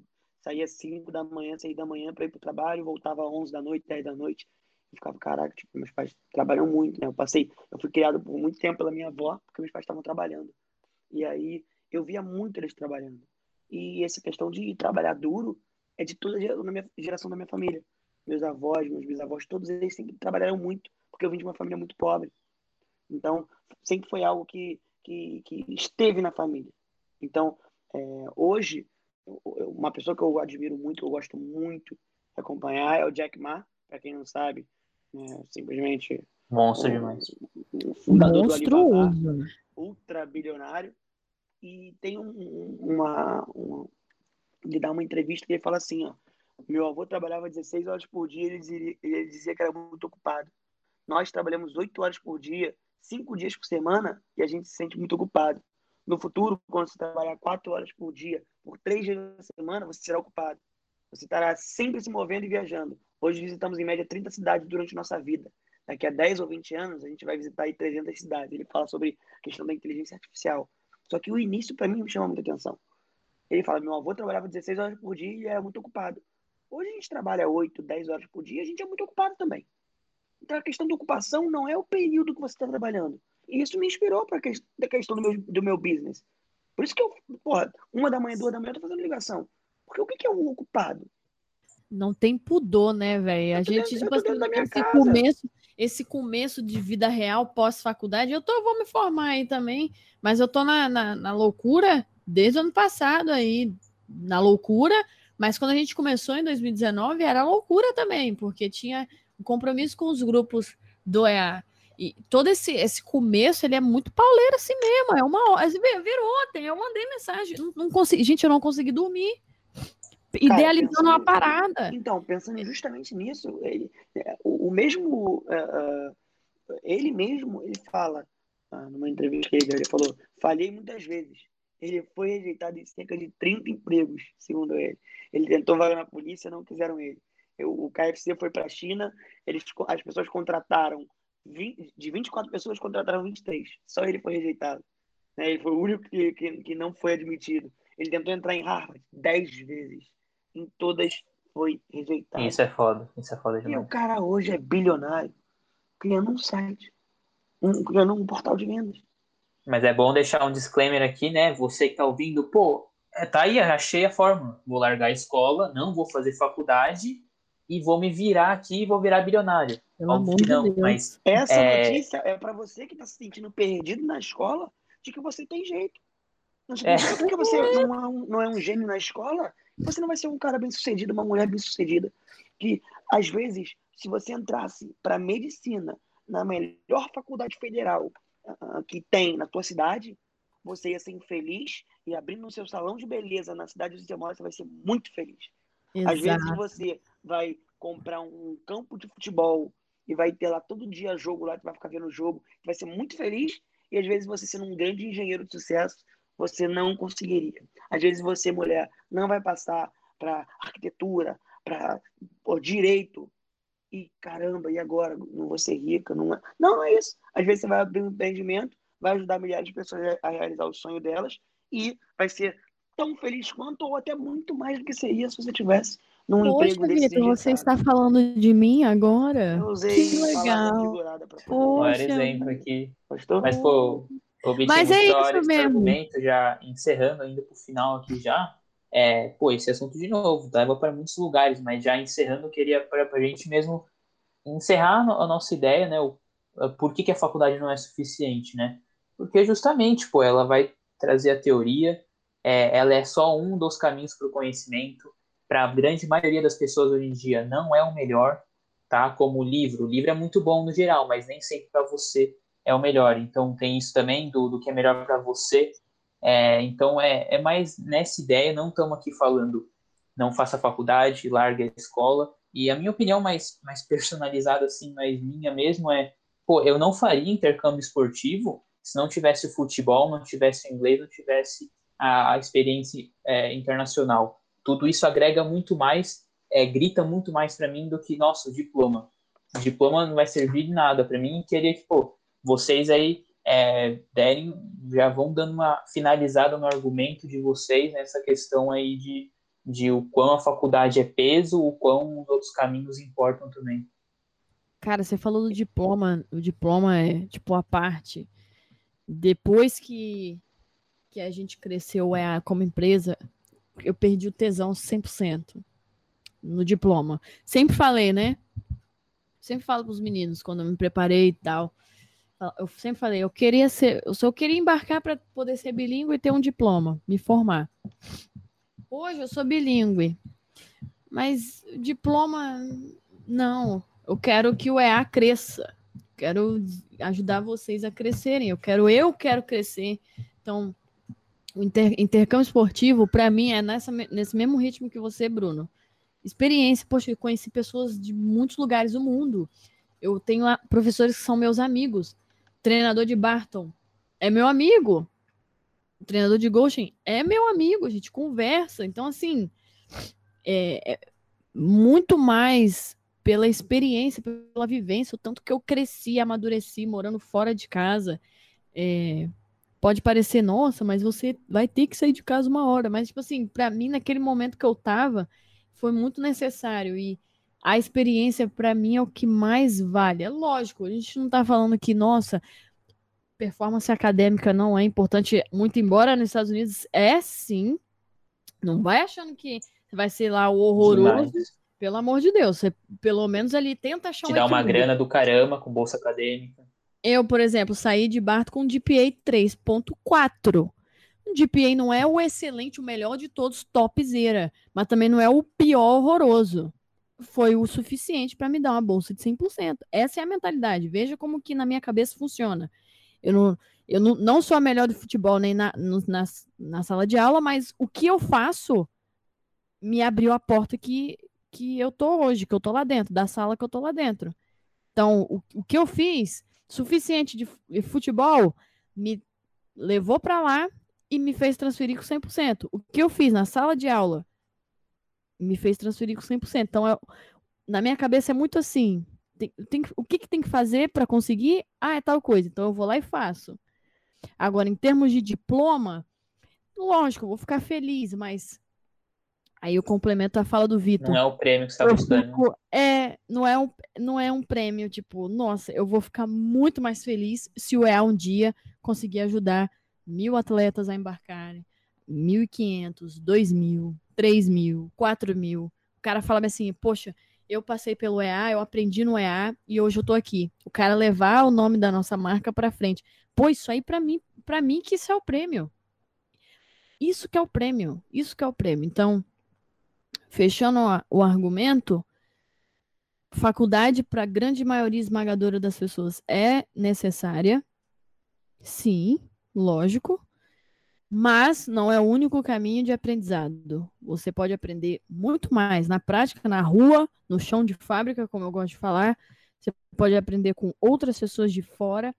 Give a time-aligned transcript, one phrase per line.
[0.47, 3.61] saía 5 da manhã, 6 da manhã para ir pro trabalho, voltava às 11 da
[3.61, 4.47] noite, 10 da noite.
[4.92, 7.09] Eu ficava, caraca, tipo, meus pais trabalham muito, né?
[7.09, 10.03] Eu passei, eu fui criado por muito tempo pela minha avó, porque meus pais estavam
[10.03, 10.55] trabalhando.
[11.11, 13.20] E aí eu via muito eles trabalhando.
[13.68, 15.59] E essa questão de trabalhar duro
[15.99, 17.82] é de toda a geração da minha família.
[18.24, 21.76] Meus avós, meus bisavós, todos eles sempre trabalharam muito, porque eu vim de uma família
[21.76, 22.30] muito pobre.
[23.11, 23.49] Então,
[23.82, 26.70] sempre foi algo que, que, que esteve na família.
[27.20, 27.59] Então,
[27.92, 28.86] é, hoje,
[29.27, 33.39] uma pessoa que eu admiro muito, que eu gosto muito de acompanhar, é o Jack
[33.39, 34.66] Ma, para quem não sabe,
[35.14, 37.35] é, simplesmente monstro um, demais,
[37.72, 39.20] um fundador Monstruoso.
[39.20, 40.95] do Alibaba, ultra bilionário,
[41.62, 43.89] e tem um, uma, uma
[44.64, 46.14] ele dá uma entrevista que ele fala assim, ó,
[46.68, 50.51] meu avô trabalhava 16 horas por dia, ele dizia, ele dizia que era muito ocupado.
[51.07, 54.99] Nós trabalhamos 8 horas por dia, 5 dias por semana, e a gente se sente
[54.99, 55.62] muito ocupado.
[56.07, 60.00] No futuro, quando você trabalhar 4 horas por dia, por 3 dias na semana, você
[60.00, 60.61] será ocupado.
[61.11, 62.98] Você estará sempre se movendo e viajando.
[63.20, 65.50] Hoje visitamos em média 30 cidades durante nossa vida.
[65.86, 68.52] Daqui a 10 ou 20 anos, a gente vai visitar aí 300 cidades.
[68.52, 70.70] Ele fala sobre a questão da inteligência artificial.
[71.11, 72.78] Só que o início, para mim, me chama muita atenção.
[73.50, 76.22] Ele fala: meu avô trabalhava 16 horas por dia e era muito ocupado.
[76.70, 79.34] Hoje a gente trabalha 8, 10 horas por dia e a gente é muito ocupado
[79.36, 79.66] também.
[80.42, 83.20] Então a questão da ocupação não é o período que você está trabalhando.
[83.49, 86.24] E isso me inspirou para a questão do meu, do meu business.
[86.74, 87.11] Por isso que eu,
[87.42, 89.49] porra, uma da manhã, duas da manhã, eu tô fazendo ligação.
[89.86, 91.07] Porque o que é um ocupado?
[91.90, 93.57] Não tem pudor, né, velho?
[93.57, 94.90] A gente, tipo assim, esse casa.
[94.92, 100.40] começo, esse começo de vida real pós-faculdade, eu tô, vou me formar aí também, mas
[100.40, 103.72] eu tô na, na, na loucura desde o ano passado aí,
[104.09, 104.94] na loucura,
[105.38, 110.07] mas quando a gente começou em 2019 era loucura também, porque tinha um compromisso com
[110.07, 111.62] os grupos do EA.
[111.99, 115.18] E todo esse, esse começo, ele é muito pauleiro assim mesmo.
[115.18, 115.68] É uma hora.
[115.68, 117.57] Virou ontem, eu mandei mensagem.
[117.59, 119.40] Não, não consegui, gente, eu não consegui dormir.
[119.74, 121.90] Cara, idealizando pensando, uma parada.
[121.94, 125.44] Então, pensando justamente nisso, ele, é, o, o, mesmo.
[125.47, 126.16] Uh,
[126.82, 128.26] ele mesmo, ele fala,
[128.72, 131.44] uh, numa entrevista que ele, ele falou: falhei muitas vezes.
[131.80, 134.99] Ele foi rejeitado em cerca de 30 empregos, segundo ele.
[135.32, 137.18] Ele tentou vaga na polícia, não quiseram ele.
[137.59, 139.12] O KFC foi para a China,
[139.47, 141.07] eles, as pessoas contrataram
[141.53, 143.68] 20, de 24 pessoas, contrataram 23.
[143.86, 144.84] Só ele foi rejeitado.
[145.36, 145.51] Né?
[145.51, 147.70] Ele foi o único que, que, que não foi admitido.
[147.99, 150.05] Ele tentou entrar em Harvard 10 vezes.
[150.55, 151.22] Em todas
[151.53, 152.44] foi rejeitado.
[152.44, 153.09] Isso é foda.
[153.16, 153.82] Isso é foda demais.
[153.82, 155.34] E o cara hoje é bilionário,
[155.99, 156.92] criando um site,
[157.62, 158.97] um, criando um portal de vendas.
[159.66, 161.53] Mas é bom deixar um disclaimer aqui, né?
[161.55, 164.61] Você que tá ouvindo, pô, é, tá aí, achei a fórmula.
[164.66, 167.26] Vou largar a escola, não vou fazer faculdade
[167.68, 169.80] e vou me virar aqui e vou virar bilionário.
[169.98, 170.76] Pelo amor de não, Deus.
[170.76, 171.88] mas essa é...
[171.88, 174.70] notícia é para você que está se sentindo perdido na escola,
[175.02, 176.00] de que você tem jeito.
[176.68, 177.16] Não significa é.
[177.16, 177.56] porque você
[177.86, 180.58] não é, um, não é um gênio na escola, você não vai ser um cara
[180.58, 182.12] bem sucedido, uma mulher bem sucedida.
[182.58, 185.96] Que às vezes, se você entrasse para medicina
[186.28, 188.10] na melhor faculdade federal
[188.44, 190.18] uh, que tem na tua cidade,
[190.64, 194.16] você ia ser infeliz e abrindo o seu salão de beleza na cidade onde você
[194.16, 195.48] mora, você vai ser muito feliz.
[195.97, 196.14] Exato.
[196.14, 199.72] Às vezes você vai comprar um campo de futebol
[200.07, 202.74] e vai ter lá todo dia jogo lá, tu vai ficar vendo o jogo, vai
[202.74, 205.97] ser muito feliz, e às vezes você sendo um grande engenheiro de sucesso,
[206.36, 207.61] você não conseguiria.
[207.90, 212.01] Às vezes você, mulher, não vai passar para arquitetura, para
[212.61, 213.30] direito.
[213.90, 215.16] E caramba, e agora?
[215.16, 216.14] Não vou ser rica?
[216.14, 216.40] Não, é...
[216.59, 217.16] não, não é isso.
[217.34, 220.74] Às vezes você vai abrir um empreendimento, vai ajudar milhares de pessoas a realizar o
[220.74, 221.38] sonho delas
[221.72, 222.59] e vai ser
[222.97, 226.72] tão feliz quanto ou até muito mais do que seria se você tivesse num Poxa,
[226.72, 229.59] emprego desse Vitor, você está falando de mim agora?
[229.59, 230.92] Eu usei que legal.
[231.49, 232.90] Um exemplo aqui.
[233.09, 233.40] Gostou?
[233.40, 234.09] Mas, pô,
[234.44, 235.78] o Mas é isso mesmo.
[235.78, 238.57] Argumento, já encerrando ainda pro final aqui já,
[238.92, 242.80] é, pô, esse assunto de novo, leva para muitos lugares, mas já encerrando, eu queria
[242.80, 243.86] para a gente mesmo
[244.44, 246.01] encerrar a nossa ideia, né?
[246.01, 246.18] O,
[246.76, 248.80] por que, que a faculdade não é suficiente, né?
[249.16, 252.03] Porque justamente, pô, ela vai trazer a teoria,
[252.47, 255.12] é, ela é só um dos caminhos para o conhecimento.
[255.49, 258.40] Para a grande maioria das pessoas hoje em dia, não é o melhor,
[258.88, 259.11] tá?
[259.11, 259.84] Como o livro.
[259.84, 263.18] O livro é muito bom no geral, mas nem sempre para você é o melhor.
[263.18, 265.72] Então, tem isso também do, do que é melhor para você.
[266.22, 268.53] É, então, é, é mais nessa ideia.
[268.53, 269.68] Não estamos aqui falando
[270.16, 272.32] não faça faculdade, largue a escola.
[272.55, 276.14] E a minha opinião mais, mais personalizada, assim, mais minha mesmo, é:
[276.47, 281.70] pô, eu não faria intercâmbio esportivo se não tivesse futebol, não tivesse inglês, não tivesse
[281.99, 284.40] a, a experiência é, internacional.
[284.64, 289.11] Tudo isso agrega muito mais, é, grita muito mais para mim do que, nosso diploma.
[289.55, 291.44] O diploma não vai servir de nada para mim.
[291.49, 294.55] Queria que, pô, vocês aí é, derem,
[294.92, 299.30] já vão dando uma finalizada no argumento de vocês nessa questão aí de,
[299.64, 303.88] de o quão a faculdade é peso, o quão os outros caminhos importam também.
[304.80, 308.28] Cara, você falou do diploma, o diploma é tipo a parte.
[309.07, 310.40] Depois que
[311.16, 313.16] que a gente cresceu é, como empresa,
[313.82, 315.64] eu perdi o tesão 100%
[316.42, 317.18] no diploma.
[317.42, 318.36] Sempre falei, né?
[319.40, 321.74] Sempre falo para os meninos quando eu me preparei e tal.
[322.58, 326.18] Eu sempre falei, eu queria ser, eu só queria embarcar para poder ser bilíngue e
[326.18, 327.70] ter um diploma, me formar.
[328.90, 330.18] Hoje eu sou bilíngue,
[331.10, 332.58] mas diploma
[333.26, 333.82] não.
[334.06, 335.74] Eu quero que o EA cresça.
[336.14, 336.62] Quero
[337.00, 338.50] ajudar vocês a crescerem.
[338.50, 339.98] Eu quero, eu quero crescer.
[340.42, 340.74] Então,
[341.57, 345.68] o inter, intercâmbio esportivo, para mim, é nessa, nesse mesmo ritmo que você, Bruno.
[346.22, 349.48] Experiência, poxa, eu conheci pessoas de muitos lugares do mundo.
[350.00, 352.14] Eu tenho professores que são meus amigos.
[352.62, 353.72] Treinador de Barton
[354.20, 355.09] é meu amigo.
[355.98, 357.86] O treinador de Goshen é meu amigo.
[357.86, 358.84] A gente conversa.
[358.84, 359.50] Então, assim,
[360.44, 361.00] é, é
[361.54, 362.94] muito mais
[363.24, 368.20] pela experiência, pela vivência, o tanto que eu cresci, amadureci morando fora de casa.
[368.74, 369.28] É,
[369.87, 372.91] pode parecer, nossa, mas você vai ter que sair de casa uma hora.
[372.91, 375.28] Mas, tipo assim, para mim, naquele momento que eu tava,
[375.74, 376.99] foi muito necessário.
[376.99, 377.20] E
[377.62, 380.24] a experiência, para mim, é o que mais vale.
[380.24, 382.43] É lógico, a gente não tá falando que, nossa,
[383.39, 387.78] performance acadêmica não é importante, muito embora nos Estados Unidos é sim.
[388.61, 389.61] Não vai achando que
[389.93, 391.30] vai ser lá o horroroso.
[391.30, 391.57] Demais.
[391.78, 394.97] Pelo amor de Deus, você pelo menos ali tenta achar Te um dá uma grana
[394.97, 396.66] do caramba com bolsa acadêmica.
[397.09, 400.72] Eu, por exemplo, saí de Barto com GPA 3.4.
[401.24, 405.28] O GPA não é o excelente, o melhor de todos, topzera, mas também não é
[405.28, 406.74] o pior horroroso.
[407.20, 409.76] Foi o suficiente para me dar uma bolsa de 100%.
[409.92, 410.88] Essa é a mentalidade.
[410.88, 412.68] Veja como que na minha cabeça funciona.
[413.22, 416.24] Eu não, eu não, não sou a melhor do futebol nem na, na,
[416.59, 418.86] na sala de aula, mas o que eu faço
[419.80, 421.16] me abriu a porta que,
[421.52, 423.92] que eu tô hoje, que eu tô lá dentro, da sala que eu tô lá
[423.92, 424.34] dentro.
[424.90, 428.54] Então, o, o que eu fiz suficiente de futebol
[428.94, 429.22] me
[429.74, 430.68] levou para lá
[431.10, 432.68] e me fez transferir com 100%.
[432.72, 434.26] O que eu fiz na sala de aula
[435.38, 436.62] me fez transferir com 100%.
[436.62, 436.98] Então, eu,
[437.66, 439.04] na minha cabeça é muito assim.
[439.38, 441.64] Tem, tem, o que, que tem que fazer para conseguir?
[441.80, 442.48] Ah, é tal coisa.
[442.48, 443.58] Então, eu vou lá e faço.
[444.38, 446.06] Agora, em termos de diploma,
[446.76, 448.60] lógico, eu vou ficar feliz, mas
[449.61, 451.09] Aí eu complemento a fala do Vitor.
[451.09, 452.54] Não é o prêmio que você está buscando.
[452.70, 457.02] é, não é, um, não é um prêmio, tipo, nossa, eu vou ficar muito mais
[457.02, 459.70] feliz se o EA um dia conseguir ajudar
[460.07, 461.64] mil atletas a embarcarem.
[462.09, 465.64] 1.500, 2.000, 3.000, 4.000.
[465.64, 467.14] O cara fala assim, poxa,
[467.48, 470.52] eu passei pelo EA, eu aprendi no EA e hoje eu tô aqui.
[470.64, 473.02] O cara levar o nome da nossa marca para frente.
[473.34, 475.70] Pô, isso aí para mim, para mim que isso é o prêmio.
[477.00, 478.84] Isso que é o prêmio, isso que é o prêmio.
[478.84, 479.24] Então,
[480.29, 482.05] fechando o argumento,
[483.33, 487.64] faculdade para a grande maioria esmagadora das pessoas é necessária.
[488.61, 489.18] Sim,
[489.55, 490.20] lógico.
[491.09, 493.89] Mas não é o único caminho de aprendizado.
[494.03, 498.51] Você pode aprender muito mais na prática, na rua, no chão de fábrica, como eu
[498.51, 499.16] gosto de falar.
[499.61, 502.14] Você pode aprender com outras pessoas de fora.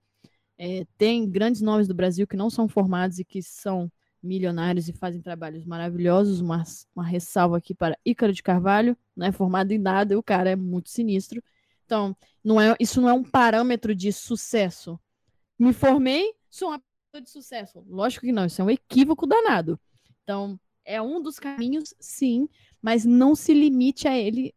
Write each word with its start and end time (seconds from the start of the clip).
É, 0.56 0.86
tem 0.96 1.28
grandes 1.28 1.60
nomes 1.60 1.86
do 1.86 1.94
Brasil 1.94 2.26
que 2.26 2.36
não 2.36 2.48
são 2.48 2.66
formados 2.66 3.18
e 3.18 3.24
que 3.24 3.42
são 3.42 3.92
milionários 4.22 4.88
e 4.88 4.92
fazem 4.92 5.20
trabalhos 5.20 5.64
maravilhosos. 5.64 6.40
Uma, 6.40 6.62
uma 6.94 7.04
ressalva 7.04 7.58
aqui 7.58 7.74
para 7.74 7.98
Ícaro 8.04 8.32
de 8.32 8.42
Carvalho, 8.42 8.96
não 9.16 9.26
é 9.26 9.32
formado 9.32 9.72
em 9.72 9.78
nada 9.78 10.14
e 10.14 10.16
o 10.16 10.22
cara 10.22 10.50
é 10.50 10.56
muito 10.56 10.90
sinistro. 10.90 11.42
Então, 11.84 12.16
não 12.44 12.60
é, 12.60 12.76
isso 12.78 13.00
não 13.00 13.08
é 13.08 13.12
um 13.12 13.24
parâmetro 13.24 13.94
de 13.94 14.12
sucesso. 14.12 14.98
Me 15.58 15.72
formei, 15.72 16.34
sou 16.50 16.68
uma 16.68 16.82
pessoa 17.10 17.22
de 17.22 17.30
sucesso. 17.30 17.84
Lógico 17.88 18.26
que 18.26 18.32
não, 18.32 18.44
isso 18.44 18.60
é 18.60 18.64
um 18.64 18.70
equívoco 18.70 19.26
danado. 19.26 19.80
Então, 20.22 20.60
é 20.84 21.00
um 21.00 21.22
dos 21.22 21.38
caminhos, 21.38 21.94
sim, 21.98 22.48
mas 22.80 23.04
não 23.04 23.34
se 23.34 23.54
limite 23.54 24.06
a 24.06 24.16
ele. 24.16 24.54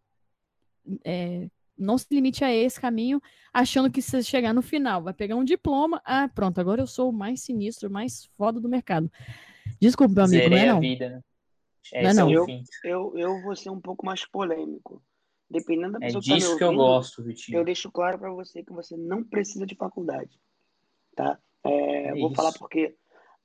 É, 1.05 1.49
não 1.77 1.97
se 1.97 2.07
limite 2.11 2.43
a 2.43 2.53
esse 2.53 2.79
caminho, 2.79 3.21
achando 3.51 3.89
que 3.91 4.01
se 4.01 4.23
chegar 4.23 4.53
no 4.53 4.61
final, 4.61 5.01
vai 5.01 5.13
pegar 5.13 5.35
um 5.35 5.43
diploma, 5.43 6.01
ah, 6.05 6.29
pronto, 6.29 6.59
agora 6.59 6.81
eu 6.81 6.87
sou 6.87 7.09
o 7.09 7.13
mais 7.13 7.41
sinistro, 7.41 7.89
o 7.89 7.91
mais 7.91 8.25
foda 8.37 8.59
do 8.59 8.69
mercado. 8.69 9.11
Desculpa, 9.81 10.13
meu 10.13 10.23
amigo, 10.25 10.43
Zerei 10.43 10.59
não 10.59 10.63
é 10.63 10.73
não. 10.73 10.79
Vida, 10.79 11.09
né? 11.09 11.21
É, 11.91 12.03
não, 12.03 12.09
é 12.09 12.13
não. 12.13 12.31
Eu, 12.31 12.47
eu, 12.83 13.17
eu 13.17 13.41
vou 13.41 13.55
ser 13.55 13.69
um 13.69 13.81
pouco 13.81 14.05
mais 14.05 14.25
polêmico. 14.25 15.03
Dependendo 15.49 15.99
da 15.99 16.05
é 16.05 16.11
pessoa 16.11 16.21
é 16.21 16.39
disso 16.39 16.53
que, 16.53 16.53
tá 16.53 16.57
que 16.59 16.63
eu 16.63 16.75
gosto, 16.75 17.23
Vitinho. 17.23 17.57
Eu 17.57 17.65
deixo 17.65 17.91
claro 17.91 18.17
para 18.17 18.31
você 18.31 18.63
que 18.63 18.71
você 18.71 18.95
não 18.95 19.23
precisa 19.23 19.65
de 19.65 19.75
faculdade, 19.75 20.39
tá? 21.13 21.37
É, 21.65 22.07
é 22.07 22.11
vou 22.11 22.27
isso. 22.27 22.35
falar 22.35 22.53
porque 22.53 22.95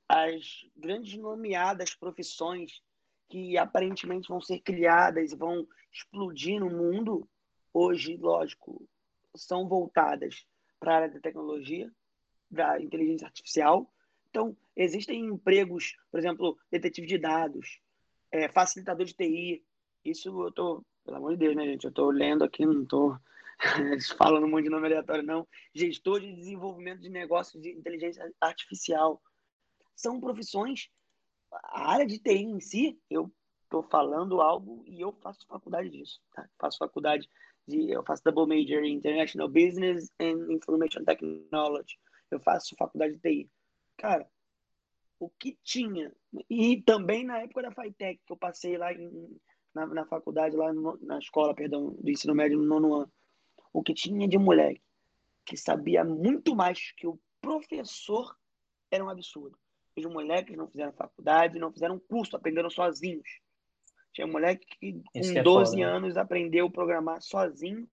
as 0.07 0.65
grandes 0.75 1.17
nomeadas 1.19 1.93
profissões 1.93 2.81
que 3.29 3.57
aparentemente 3.57 4.29
vão 4.29 4.39
ser 4.39 4.59
criadas 4.59 5.33
e 5.33 5.35
vão 5.35 5.67
explodir 5.91 6.61
no 6.61 6.69
mundo, 6.69 7.27
hoje, 7.73 8.15
lógico, 8.15 8.87
são 9.35 9.67
voltadas 9.67 10.45
para 10.79 10.93
a 10.93 10.95
área 10.95 11.09
da 11.09 11.19
tecnologia, 11.19 11.91
da 12.49 12.81
inteligência 12.81 13.27
artificial. 13.27 13.91
Então, 14.37 14.55
existem 14.75 15.19
empregos, 15.25 15.95
por 16.11 16.19
exemplo, 16.19 16.59
detetive 16.69 17.07
de 17.07 17.17
dados, 17.17 17.81
é, 18.31 18.47
facilitador 18.47 19.03
de 19.03 19.15
TI. 19.15 19.65
Isso 20.05 20.29
eu 20.29 20.49
estou 20.49 20.85
pelo 21.03 21.17
amor 21.17 21.31
de 21.31 21.37
Deus, 21.37 21.55
né, 21.55 21.65
gente? 21.65 21.85
Eu 21.85 21.89
estou 21.89 22.11
lendo 22.11 22.43
aqui, 22.43 22.63
não 22.63 22.83
estou 22.83 23.17
falando 24.15 24.45
um 24.45 24.49
monte 24.51 24.65
de 24.65 24.69
nome 24.69 24.85
aleatório, 24.85 25.23
não. 25.23 25.47
Gestor 25.73 26.19
de 26.19 26.35
desenvolvimento 26.35 27.01
de 27.01 27.09
negócios 27.09 27.59
de 27.59 27.71
inteligência 27.71 28.31
artificial. 28.39 29.19
São 29.95 30.19
profissões. 30.19 30.87
A 31.51 31.93
área 31.93 32.05
de 32.05 32.19
TI 32.19 32.43
em 32.43 32.59
si, 32.59 33.01
eu 33.09 33.33
estou 33.63 33.81
falando 33.81 34.39
algo 34.39 34.83
e 34.85 35.01
eu 35.01 35.13
faço 35.13 35.47
faculdade 35.47 35.89
disso. 35.89 36.21
Tá? 36.31 36.47
Faço 36.59 36.77
faculdade 36.77 37.27
de. 37.67 37.89
Eu 37.89 38.03
faço 38.03 38.21
double 38.23 38.45
major 38.45 38.83
em 38.83 38.93
International 38.93 39.49
Business 39.49 40.11
and 40.21 40.53
Information 40.53 41.03
Technology. 41.03 41.97
Eu 42.29 42.39
faço 42.39 42.75
faculdade 42.77 43.15
de 43.15 43.19
TI. 43.19 43.49
Cara, 43.97 44.29
o 45.19 45.29
que 45.29 45.57
tinha. 45.63 46.13
E 46.49 46.81
também 46.81 47.25
na 47.25 47.39
época 47.39 47.63
da 47.63 47.71
FITEC, 47.71 48.21
que 48.25 48.31
eu 48.31 48.37
passei 48.37 48.77
lá 48.77 48.93
em 48.93 49.39
na, 49.73 49.85
na 49.85 50.05
faculdade, 50.05 50.55
lá 50.55 50.73
no, 50.73 50.97
na 51.01 51.19
escola, 51.19 51.53
perdão, 51.53 51.91
do 51.91 52.09
ensino 52.09 52.33
médio 52.33 52.57
no 52.57 52.65
nono 52.65 52.95
ano, 52.95 53.11
o 53.71 53.83
que 53.83 53.93
tinha 53.93 54.27
de 54.27 54.37
moleque 54.37 54.81
que 55.45 55.55
sabia 55.55 56.03
muito 56.03 56.55
mais 56.55 56.91
que 56.91 57.07
o 57.07 57.17
professor 57.39 58.35
era 58.91 59.03
um 59.03 59.09
absurdo. 59.09 59.57
Os 59.95 60.05
moleques 60.05 60.57
não 60.57 60.67
fizeram 60.67 60.91
faculdade, 60.91 61.57
não 61.57 61.71
fizeram 61.71 61.97
curso, 61.97 62.35
aprenderam 62.35 62.69
sozinhos. 62.69 63.27
Tinha 64.13 64.27
um 64.27 64.31
moleque 64.31 64.67
que 64.79 64.93
com 64.93 65.21
12 65.21 65.37
é 65.37 65.43
foda, 65.43 65.75
né? 65.77 65.83
anos 65.83 66.17
aprendeu 66.17 66.67
a 66.67 66.71
programar 66.71 67.21
sozinho 67.21 67.87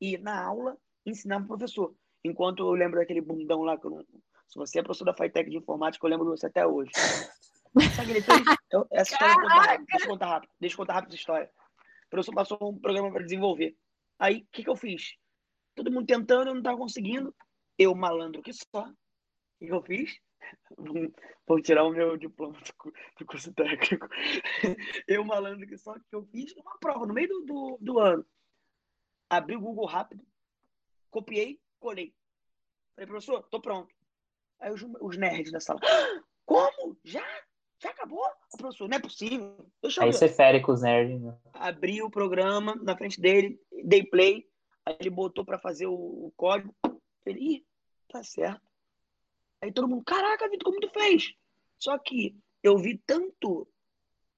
e 0.00 0.16
na 0.18 0.42
aula 0.42 0.78
ensinava 1.04 1.44
o 1.44 1.48
professor. 1.48 1.94
Enquanto 2.24 2.60
eu 2.60 2.70
lembro 2.70 3.00
daquele 3.00 3.20
bundão 3.20 3.62
lá, 3.62 3.76
que 3.76 3.86
eu 3.86 3.90
não... 3.90 4.04
se 4.50 4.58
você 4.58 4.80
é 4.80 4.82
professor 4.82 5.04
da 5.04 5.14
FITEC 5.14 5.48
de 5.48 5.58
informática, 5.58 6.04
eu 6.04 6.10
lembro 6.10 6.26
de 6.26 6.32
você 6.32 6.46
até 6.46 6.66
hoje. 6.66 6.90
Sabe 7.94 8.10
ele 8.10 8.20
fez? 8.20 8.42
Eu, 8.72 8.84
essa 8.90 9.12
história 9.12 9.36
deixa 9.88 10.04
eu 10.04 10.10
contar 10.10 10.26
rápido. 10.26 10.50
Deixa 10.58 10.74
eu 10.74 10.76
contar 10.78 10.94
rápido 10.94 11.10
essa 11.10 11.20
história. 11.20 11.50
O 12.06 12.10
professor 12.10 12.34
passou 12.34 12.58
um 12.60 12.78
programa 12.78 13.12
para 13.12 13.22
desenvolver. 13.22 13.76
Aí, 14.18 14.38
o 14.38 14.46
que, 14.50 14.64
que 14.64 14.68
eu 14.68 14.74
fiz? 14.74 15.14
Todo 15.76 15.90
mundo 15.90 16.06
tentando, 16.06 16.48
eu 16.48 16.54
não 16.54 16.58
estava 16.58 16.76
conseguindo. 16.76 17.32
Eu, 17.78 17.94
malandro 17.94 18.42
que 18.42 18.52
só. 18.52 18.82
O 18.82 18.94
que, 19.60 19.66
que 19.66 19.72
eu 19.72 19.82
fiz? 19.82 20.18
Vou 21.46 21.62
tirar 21.62 21.84
o 21.84 21.90
meu 21.90 22.16
diploma 22.16 22.58
do, 22.58 22.92
do 23.18 23.26
curso 23.26 23.52
técnico. 23.54 24.08
Eu, 25.06 25.24
malandro 25.24 25.66
que 25.66 25.76
só, 25.76 25.94
que 25.94 26.14
eu 26.14 26.24
fiz 26.26 26.54
uma 26.56 26.78
prova 26.78 27.06
no 27.06 27.12
meio 27.12 27.26
do, 27.26 27.40
do, 27.40 27.78
do 27.80 27.98
ano. 27.98 28.24
Abri 29.28 29.56
o 29.56 29.60
Google 29.60 29.86
rápido, 29.86 30.24
copiei, 31.10 31.60
colei. 31.80 32.14
Falei, 32.94 33.06
professor, 33.08 33.42
tô 33.48 33.60
pronto. 33.60 33.92
Aí 34.60 34.72
os, 34.72 34.82
os 35.00 35.16
nerds 35.16 35.50
da 35.50 35.60
sala, 35.60 35.80
ah, 35.82 36.22
como? 36.44 36.96
Já? 37.04 37.24
Já 37.82 37.90
acabou? 37.90 38.24
O 38.52 38.58
professor, 38.58 38.88
não 38.88 38.96
é 38.96 39.00
possível. 39.00 39.66
Deixa 39.82 40.04
Aí 40.04 40.12
você 40.12 40.28
fere 40.28 40.60
com 40.60 40.72
os 40.72 40.82
nerds. 40.82 41.20
Né? 41.20 41.34
Abri 41.54 42.02
o 42.02 42.10
programa 42.10 42.74
na 42.76 42.96
frente 42.96 43.18
dele, 43.20 43.58
dei 43.84 44.04
play, 44.04 44.46
aí 44.84 44.96
ele 45.00 45.08
botou 45.08 45.44
para 45.44 45.58
fazer 45.58 45.86
o, 45.86 45.94
o, 45.94 46.32
código. 46.36 46.74
Ele, 47.24 47.56
ih, 47.56 47.66
tá 48.08 48.22
certo. 48.22 48.60
Aí 49.62 49.72
todo 49.72 49.88
mundo, 49.88 50.04
caraca, 50.04 50.48
Vitor, 50.48 50.64
como 50.64 50.80
tu 50.80 50.90
fez? 50.90 51.32
Só 51.78 51.98
que 51.98 52.36
eu 52.62 52.76
vi 52.76 52.98
tanto 53.06 53.66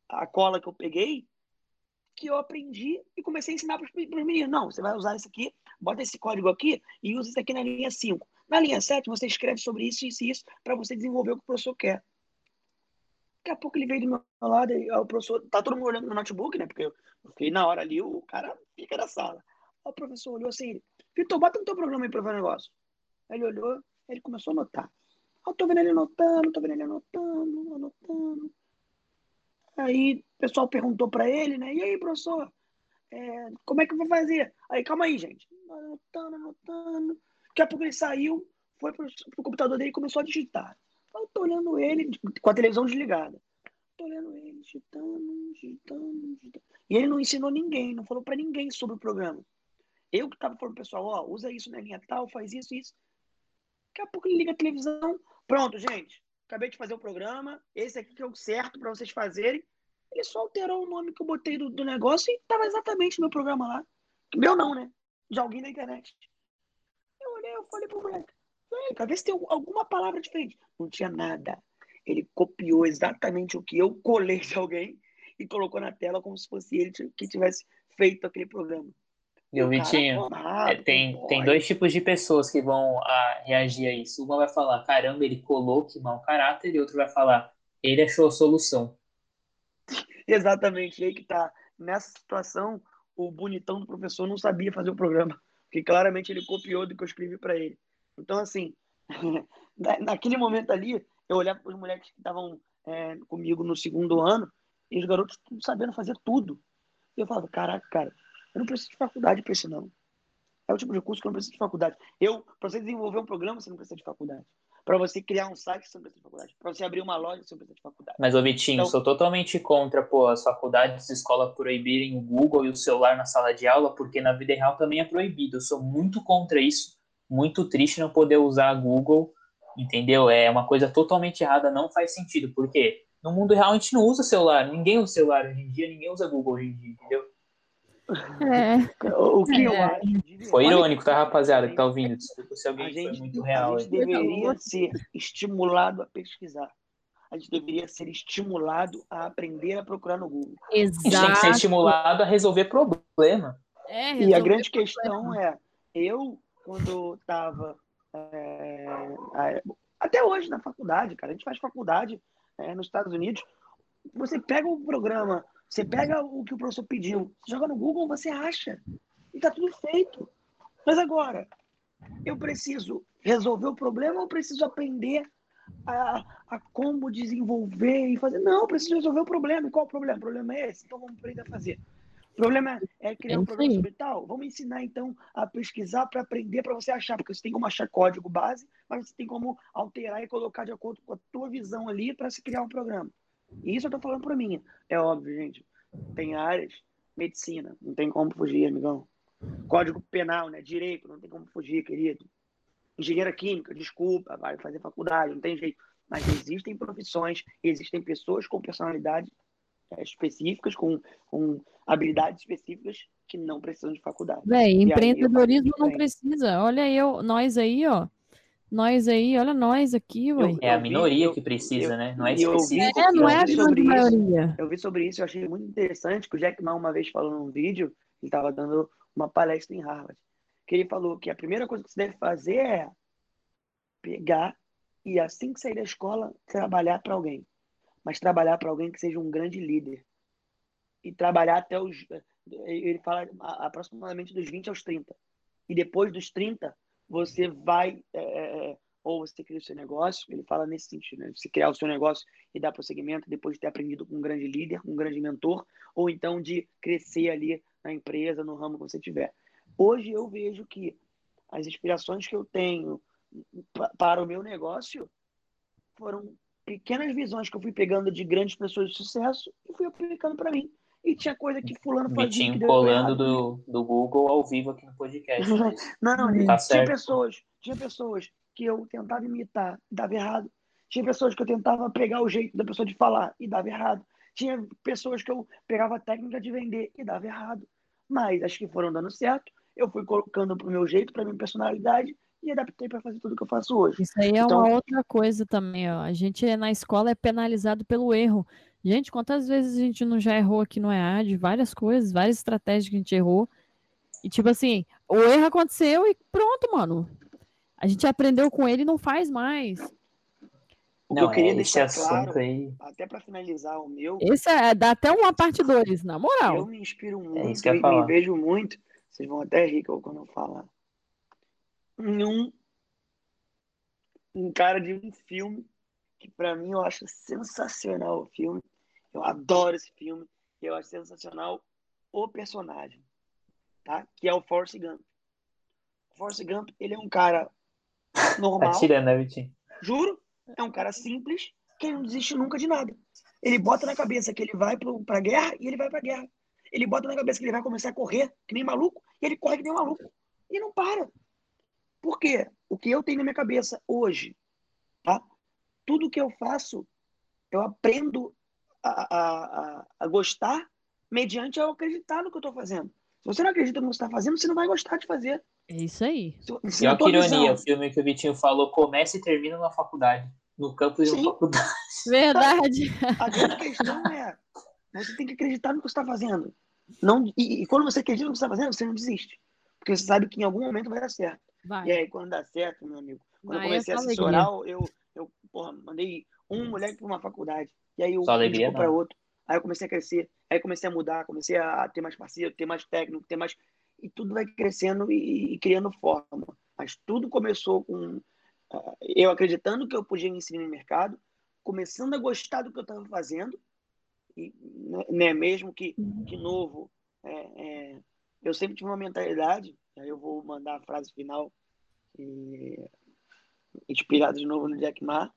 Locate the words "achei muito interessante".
225.26-226.26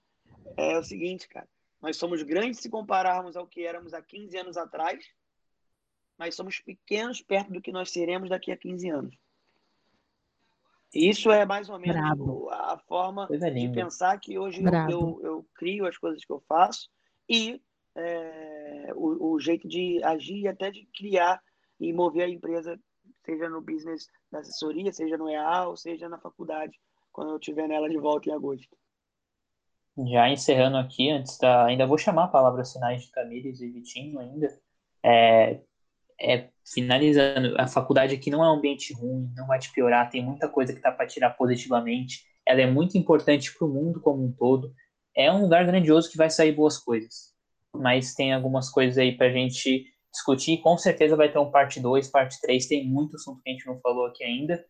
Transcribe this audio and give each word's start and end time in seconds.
é 0.56 0.78
o 0.78 0.84
seguinte, 0.84 1.28
cara, 1.28 1.48
nós 1.86 1.98
somos 1.98 2.24
grandes 2.24 2.62
se 2.62 2.68
compararmos 2.68 3.38
ao 3.38 3.46
que 3.46 3.64
éramos 3.64 3.94
há 3.94 4.02
15 4.02 4.36
anos 4.40 4.58
atrás, 4.58 5.06
mas 6.18 6.34
somos 6.34 6.60
pequenos 6.60 7.22
perto 7.22 7.54
do 7.54 7.62
que 7.62 7.72
nós 7.72 7.92
seremos 7.92 8.28
daqui 8.28 8.52
a 8.52 8.58
15 8.58 8.90
anos. 8.90 9.16
Isso 10.92 11.30
é 11.30 11.46
mais 11.46 11.70
ou 11.70 11.78
menos 11.78 11.96
Brabo. 11.96 12.50
a 12.50 12.80
forma 12.88 13.28
Coisa 13.28 13.52
de 13.52 13.60
linda. 13.60 13.84
pensar 13.84 14.20
que 14.20 14.40
hoje 14.40 14.64
eu, 14.64 14.90
eu, 14.90 15.22
eu 15.22 15.48
crio 15.54 15.86
as 15.86 15.96
coisas 15.96 16.26
que 16.26 16.32
eu 16.32 16.40
faço 16.48 16.90
e 17.30 17.62
é, 17.96 18.92
o, 18.96 19.34
o, 19.34 19.40
jeito 19.40 19.68
de 19.68 20.04
agir 20.04 20.40
e 20.40 20.48
até 20.48 20.72
de 20.72 20.88
criar 20.88 21.40
e 21.80 21.94
mover 21.94 22.24
a 22.24 22.30
empresa, 22.30 22.80
seja 23.24 23.48
no 23.48 23.62
business 23.62 24.08
da 24.32 24.40
assessoria, 24.40 24.92
seja 24.92 25.20
no 25.20 25.30
EA, 25.30 25.68
ou 25.68 25.78
seja 25.78 26.10
na 26.10 26.18
faculdade, 26.18 26.80
quando 27.14 27.30
eu 27.30 27.38
estiver 27.38 27.68
nela 27.68 27.88
de 27.88 27.98
volta 28.00 28.28
em 28.28 28.34
agosto. 28.34 28.76
Já 29.98 30.30
encerrando 30.30 30.78
aqui, 30.78 31.10
antes 31.10 31.38
da. 31.38 31.66
Ainda 31.66 31.88
vou 31.88 31.98
chamar 31.98 32.26
a 32.26 32.30
palavra 32.30 32.66
sinais 32.66 33.04
de 33.04 33.12
Tamires 33.12 33.62
e 33.62 33.70
Vitinho 33.70 34.20
ainda. 34.20 34.60
É, 35.04 35.62
é, 36.20 36.50
finalizando, 36.66 37.56
a 37.60 37.68
faculdade 37.68 38.16
aqui 38.16 38.30
não 38.30 38.44
é 38.44 38.50
um 38.50 38.58
ambiente 38.58 38.94
ruim, 38.94 39.32
não 39.36 39.48
vai 39.48 39.60
te 39.60 39.72
piorar, 39.72 40.10
tem 40.10 40.24
muita 40.24 40.50
coisa 40.50 40.74
que 40.74 40.82
tá 40.82 40.92
para 40.92 41.08
tirar 41.08 41.32
positivamente. 41.32 42.24
Ela 42.46 42.62
é 42.62 42.68
muito 42.68 42.98
importante 42.98 43.54
para 43.58 43.68
o 43.68 43.70
mundo 43.70 44.02
como 44.02 44.24
um 44.24 44.32
todo. 44.32 44.74
É 45.16 45.32
um 45.32 45.42
lugar 45.42 45.66
grandioso 45.66 46.12
que 46.12 46.18
vai 46.18 46.30
sair 46.30 46.52
boas 46.52 46.78
coisas. 46.78 47.34
Mas 47.74 48.14
tem 48.14 48.34
algumas 48.34 48.70
coisas 48.70 48.98
aí 48.98 49.16
para 49.16 49.28
a 49.28 49.32
gente 49.32 49.86
discutir. 50.12 50.58
Com 50.62 50.78
certeza 50.78 51.16
vai 51.16 51.32
ter 51.32 51.40
um 51.40 51.52
parte 51.52 51.80
2, 51.80 52.08
parte 52.10 52.40
3. 52.42 52.68
Tem 52.68 52.86
muito 52.86 53.16
assunto 53.16 53.42
que 53.42 53.50
a 53.50 53.54
gente 53.54 53.66
não 53.66 53.80
falou 53.80 54.06
aqui 54.08 54.24
ainda. 54.24 54.64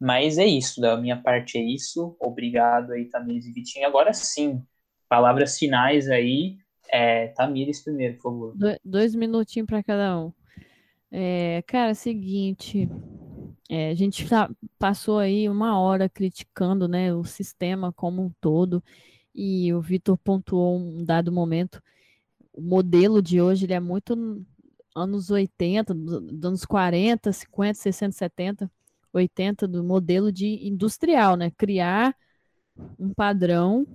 Mas 0.00 0.38
é 0.38 0.46
isso, 0.46 0.80
da 0.80 0.96
minha 0.96 1.20
parte 1.20 1.58
é 1.58 1.62
isso. 1.62 2.16
Obrigado 2.18 2.92
aí, 2.92 3.04
Tamires 3.04 3.46
e 3.46 3.52
Vitinho. 3.52 3.86
Agora 3.86 4.14
sim, 4.14 4.64
palavras 5.08 5.58
finais 5.58 6.08
aí. 6.08 6.56
É, 6.90 7.28
Tamires 7.28 7.84
primeiro, 7.84 8.14
por 8.14 8.22
favor. 8.22 8.56
Do, 8.56 8.80
dois 8.82 9.14
minutinhos 9.14 9.66
para 9.66 9.82
cada 9.82 10.18
um. 10.18 10.32
É, 11.12 11.62
cara, 11.66 11.92
seguinte, 11.94 12.88
é, 13.68 13.90
a 13.90 13.94
gente 13.94 14.26
tá, 14.26 14.50
passou 14.78 15.18
aí 15.18 15.48
uma 15.48 15.78
hora 15.78 16.08
criticando 16.08 16.88
né, 16.88 17.12
o 17.12 17.24
sistema 17.24 17.92
como 17.92 18.22
um 18.22 18.30
todo, 18.40 18.82
e 19.34 19.72
o 19.74 19.80
Vitor 19.80 20.16
pontuou 20.16 20.78
um 20.78 21.04
dado 21.04 21.30
momento. 21.30 21.82
O 22.52 22.62
modelo 22.62 23.20
de 23.20 23.40
hoje 23.40 23.66
ele 23.66 23.74
é 23.74 23.80
muito 23.80 24.44
anos 24.94 25.30
80, 25.30 25.94
dos 25.94 26.44
anos 26.44 26.64
40, 26.64 27.32
50, 27.32 27.74
60, 27.74 28.12
70, 28.12 28.70
80, 29.12 29.66
do 29.66 29.82
modelo 29.84 30.32
de 30.32 30.66
industrial, 30.66 31.36
né? 31.36 31.50
Criar 31.50 32.16
um 32.98 33.12
padrão 33.12 33.86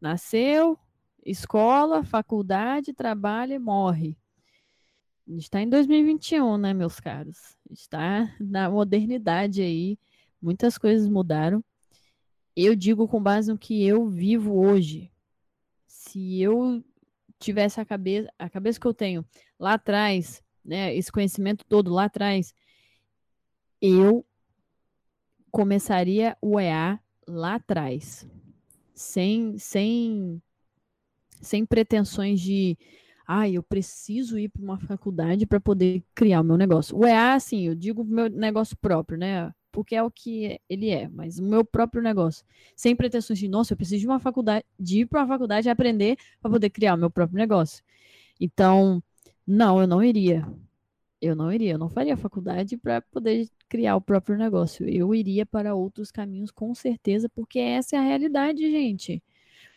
Nasceu, 0.00 0.78
escola, 1.24 2.02
faculdade, 2.02 2.94
trabalha 2.94 3.54
e 3.54 3.58
morre. 3.58 4.16
A 5.28 5.32
gente 5.32 5.42
está 5.42 5.60
em 5.60 5.68
2021, 5.68 6.56
né, 6.56 6.72
meus 6.72 6.98
caros? 6.98 7.36
está 7.70 8.34
na 8.40 8.70
modernidade 8.70 9.60
aí. 9.62 9.98
Muitas 10.40 10.78
coisas 10.78 11.06
mudaram. 11.06 11.62
Eu 12.56 12.74
digo 12.74 13.06
com 13.06 13.22
base 13.22 13.52
no 13.52 13.58
que 13.58 13.86
eu 13.86 14.06
vivo 14.06 14.58
hoje. 14.58 15.12
Se 15.86 16.40
eu 16.40 16.82
tivesse 17.38 17.80
a 17.80 17.84
cabeça, 17.84 18.32
a 18.38 18.48
cabeça 18.48 18.80
que 18.80 18.86
eu 18.86 18.94
tenho 18.94 19.24
lá 19.58 19.74
atrás, 19.74 20.42
né, 20.64 20.94
esse 20.96 21.12
conhecimento 21.12 21.64
todo 21.68 21.92
lá 21.92 22.04
atrás, 22.04 22.54
eu 23.80 24.24
começaria 25.50 26.36
o 26.40 26.58
EA 26.60 26.98
lá 27.26 27.56
atrás 27.56 28.26
sem, 28.94 29.56
sem, 29.58 30.42
sem 31.40 31.64
pretensões 31.64 32.40
de 32.40 32.76
ah, 33.26 33.48
eu 33.48 33.62
preciso 33.62 34.38
ir 34.38 34.48
para 34.48 34.62
uma 34.62 34.78
faculdade 34.78 35.46
para 35.46 35.60
poder 35.60 36.02
criar 36.14 36.40
o 36.40 36.44
meu 36.44 36.56
negócio. 36.56 36.96
O 36.98 37.06
EA, 37.06 37.34
assim, 37.34 37.68
eu 37.68 37.74
digo 37.74 38.04
meu 38.04 38.28
negócio 38.28 38.76
próprio, 38.76 39.16
né? 39.16 39.52
Porque 39.70 39.94
é 39.94 40.02
o 40.02 40.10
que 40.10 40.60
ele 40.68 40.90
é, 40.90 41.08
mas 41.08 41.38
o 41.38 41.44
meu 41.44 41.64
próprio 41.64 42.02
negócio. 42.02 42.44
Sem 42.74 42.96
pretensões 42.96 43.38
de, 43.38 43.48
nossa, 43.48 43.72
eu 43.72 43.76
preciso 43.76 44.00
de 44.00 44.06
uma 44.06 44.18
faculdade, 44.18 44.64
de 44.78 45.02
ir 45.02 45.06
para 45.06 45.20
uma 45.20 45.28
faculdade 45.28 45.68
e 45.68 45.70
aprender 45.70 46.16
para 46.40 46.50
poder 46.50 46.70
criar 46.70 46.94
o 46.94 46.98
meu 46.98 47.10
próprio 47.10 47.38
negócio. 47.38 47.84
Então, 48.40 49.02
não, 49.46 49.80
eu 49.80 49.86
não 49.86 50.02
iria. 50.02 50.46
Eu 51.20 51.36
não 51.36 51.52
iria, 51.52 51.72
eu 51.72 51.78
não 51.78 51.90
faria 51.90 52.16
faculdade 52.16 52.76
para 52.76 53.02
poder 53.02 53.48
criar 53.68 53.96
o 53.96 54.00
próprio 54.00 54.38
negócio. 54.38 54.88
Eu 54.88 55.14
iria 55.14 55.44
para 55.44 55.74
outros 55.74 56.10
caminhos 56.10 56.50
com 56.50 56.74
certeza, 56.74 57.28
porque 57.28 57.58
essa 57.58 57.96
é 57.96 57.98
a 57.98 58.02
realidade, 58.02 58.70
gente. 58.70 59.22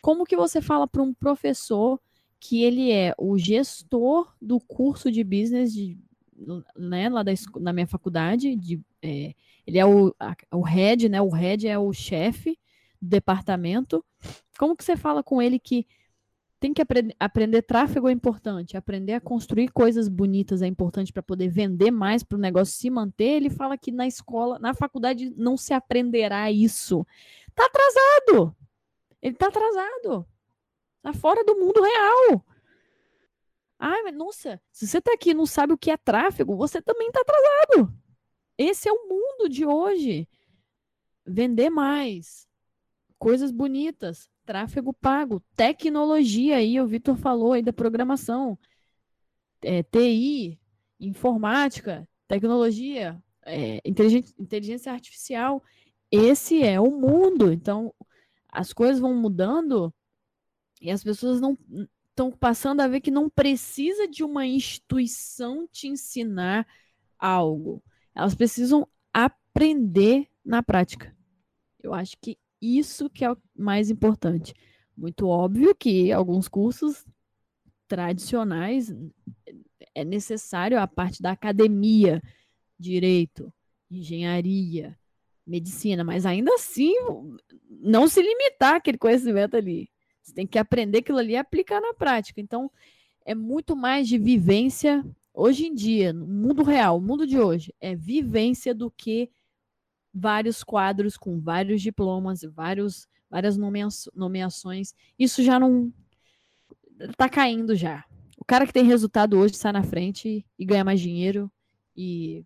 Como 0.00 0.24
que 0.24 0.36
você 0.36 0.62
fala 0.62 0.86
para 0.86 1.02
um 1.02 1.12
professor 1.12 2.00
que 2.40 2.62
ele 2.62 2.90
é 2.90 3.14
o 3.18 3.38
gestor 3.38 4.34
do 4.40 4.60
curso 4.60 5.10
de 5.10 5.24
business 5.24 5.72
de, 5.72 5.98
né, 6.76 7.08
lá 7.08 7.22
da, 7.22 7.32
na 7.58 7.72
minha 7.72 7.86
faculdade, 7.86 8.54
de, 8.56 8.80
é, 9.00 9.34
ele 9.66 9.78
é 9.78 9.86
o, 9.86 10.14
a, 10.18 10.36
o 10.52 10.62
head, 10.62 11.08
né? 11.08 11.20
O 11.22 11.30
head 11.30 11.66
é 11.66 11.78
o 11.78 11.92
chefe 11.92 12.58
do 13.00 13.08
departamento. 13.08 14.04
Como 14.58 14.76
que 14.76 14.84
você 14.84 14.96
fala 14.96 15.22
com 15.22 15.40
ele 15.40 15.58
que 15.58 15.86
tem 16.64 16.72
que 16.72 16.80
aprender, 16.80 17.14
aprender 17.20 17.60
tráfego 17.60 18.08
é 18.08 18.12
importante, 18.12 18.74
aprender 18.74 19.12
a 19.12 19.20
construir 19.20 19.68
coisas 19.68 20.08
bonitas 20.08 20.62
é 20.62 20.66
importante 20.66 21.12
para 21.12 21.22
poder 21.22 21.48
vender 21.48 21.90
mais 21.90 22.22
para 22.22 22.38
o 22.38 22.40
negócio 22.40 22.74
se 22.74 22.88
manter. 22.88 23.32
Ele 23.32 23.50
fala 23.50 23.76
que 23.76 23.92
na 23.92 24.06
escola, 24.06 24.58
na 24.58 24.72
faculdade 24.72 25.30
não 25.36 25.58
se 25.58 25.74
aprenderá 25.74 26.50
isso. 26.50 27.06
Tá 27.54 27.66
atrasado. 27.66 28.56
Ele 29.20 29.34
tá 29.34 29.48
atrasado. 29.48 30.26
Tá 31.02 31.12
fora 31.12 31.44
do 31.44 31.54
mundo 31.54 31.82
real. 31.82 32.46
Ai, 33.78 34.02
mas 34.04 34.16
nossa, 34.16 34.58
se 34.72 34.86
você 34.86 35.02
tá 35.02 35.12
aqui 35.12 35.32
e 35.32 35.34
não 35.34 35.44
sabe 35.44 35.74
o 35.74 35.78
que 35.78 35.90
é 35.90 35.98
tráfego, 35.98 36.56
você 36.56 36.80
também 36.80 37.12
tá 37.12 37.20
atrasado. 37.20 37.94
Esse 38.56 38.88
é 38.88 38.92
o 38.92 39.06
mundo 39.06 39.50
de 39.50 39.66
hoje. 39.66 40.26
Vender 41.26 41.68
mais, 41.68 42.48
coisas 43.18 43.50
bonitas, 43.50 44.30
tráfego 44.44 44.92
pago, 44.92 45.42
tecnologia 45.56 46.56
aí, 46.56 46.80
o 46.80 46.86
Vitor 46.86 47.16
falou 47.16 47.52
aí 47.52 47.62
da 47.62 47.72
programação, 47.72 48.58
é, 49.62 49.82
TI, 49.82 50.58
informática, 51.00 52.08
tecnologia, 52.28 53.22
é, 53.44 53.80
inteligência, 53.84 54.34
inteligência 54.38 54.92
artificial. 54.92 55.62
Esse 56.10 56.62
é 56.62 56.80
o 56.80 56.90
mundo. 56.90 57.52
Então, 57.52 57.92
as 58.48 58.72
coisas 58.72 59.00
vão 59.00 59.14
mudando 59.14 59.92
e 60.80 60.90
as 60.90 61.02
pessoas 61.02 61.40
não 61.40 61.58
estão 62.10 62.30
passando 62.30 62.80
a 62.80 62.88
ver 62.88 63.00
que 63.00 63.10
não 63.10 63.28
precisa 63.28 64.06
de 64.06 64.22
uma 64.22 64.46
instituição 64.46 65.66
te 65.66 65.88
ensinar 65.88 66.66
algo. 67.18 67.82
Elas 68.14 68.34
precisam 68.34 68.86
aprender 69.12 70.28
na 70.44 70.62
prática. 70.62 71.14
Eu 71.82 71.92
acho 71.92 72.16
que 72.20 72.38
isso 72.64 73.10
que 73.10 73.24
é 73.24 73.32
o 73.32 73.36
mais 73.56 73.90
importante. 73.90 74.54
Muito 74.96 75.26
óbvio 75.26 75.74
que 75.74 76.12
alguns 76.12 76.48
cursos 76.48 77.04
tradicionais 77.88 78.94
é 79.94 80.04
necessário 80.04 80.80
a 80.80 80.86
parte 80.86 81.20
da 81.20 81.32
academia, 81.32 82.22
direito, 82.78 83.52
engenharia, 83.90 84.96
medicina, 85.46 86.02
mas 86.02 86.24
ainda 86.24 86.54
assim 86.54 86.94
não 87.68 88.08
se 88.08 88.22
limitar 88.22 88.76
aquele 88.76 88.98
conhecimento 88.98 89.56
ali. 89.56 89.90
Você 90.22 90.32
tem 90.32 90.46
que 90.46 90.58
aprender 90.58 90.98
aquilo 90.98 91.18
ali 91.18 91.32
e 91.32 91.36
aplicar 91.36 91.80
na 91.80 91.92
prática. 91.92 92.40
Então, 92.40 92.70
é 93.26 93.34
muito 93.34 93.76
mais 93.76 94.08
de 94.08 94.16
vivência 94.16 95.04
hoje 95.34 95.66
em 95.66 95.74
dia, 95.74 96.12
no 96.12 96.26
mundo 96.26 96.62
real, 96.62 96.98
o 96.98 97.00
mundo 97.00 97.26
de 97.26 97.38
hoje, 97.38 97.74
é 97.80 97.94
vivência 97.94 98.72
do 98.72 98.90
que 98.90 99.28
vários 100.14 100.62
quadros 100.62 101.16
com 101.16 101.40
vários 101.40 101.82
diplomas, 101.82 102.42
vários, 102.42 103.08
várias 103.28 103.56
nomeações. 104.14 104.94
Isso 105.18 105.42
já 105.42 105.58
não 105.58 105.92
está 107.00 107.28
caindo 107.28 107.74
já. 107.74 108.04
O 108.38 108.44
cara 108.44 108.66
que 108.66 108.72
tem 108.72 108.84
resultado 108.84 109.38
hoje 109.38 109.56
sai 109.56 109.72
na 109.72 109.82
frente 109.82 110.46
e 110.58 110.64
ganha 110.64 110.84
mais 110.84 111.00
dinheiro 111.00 111.50
e 111.96 112.44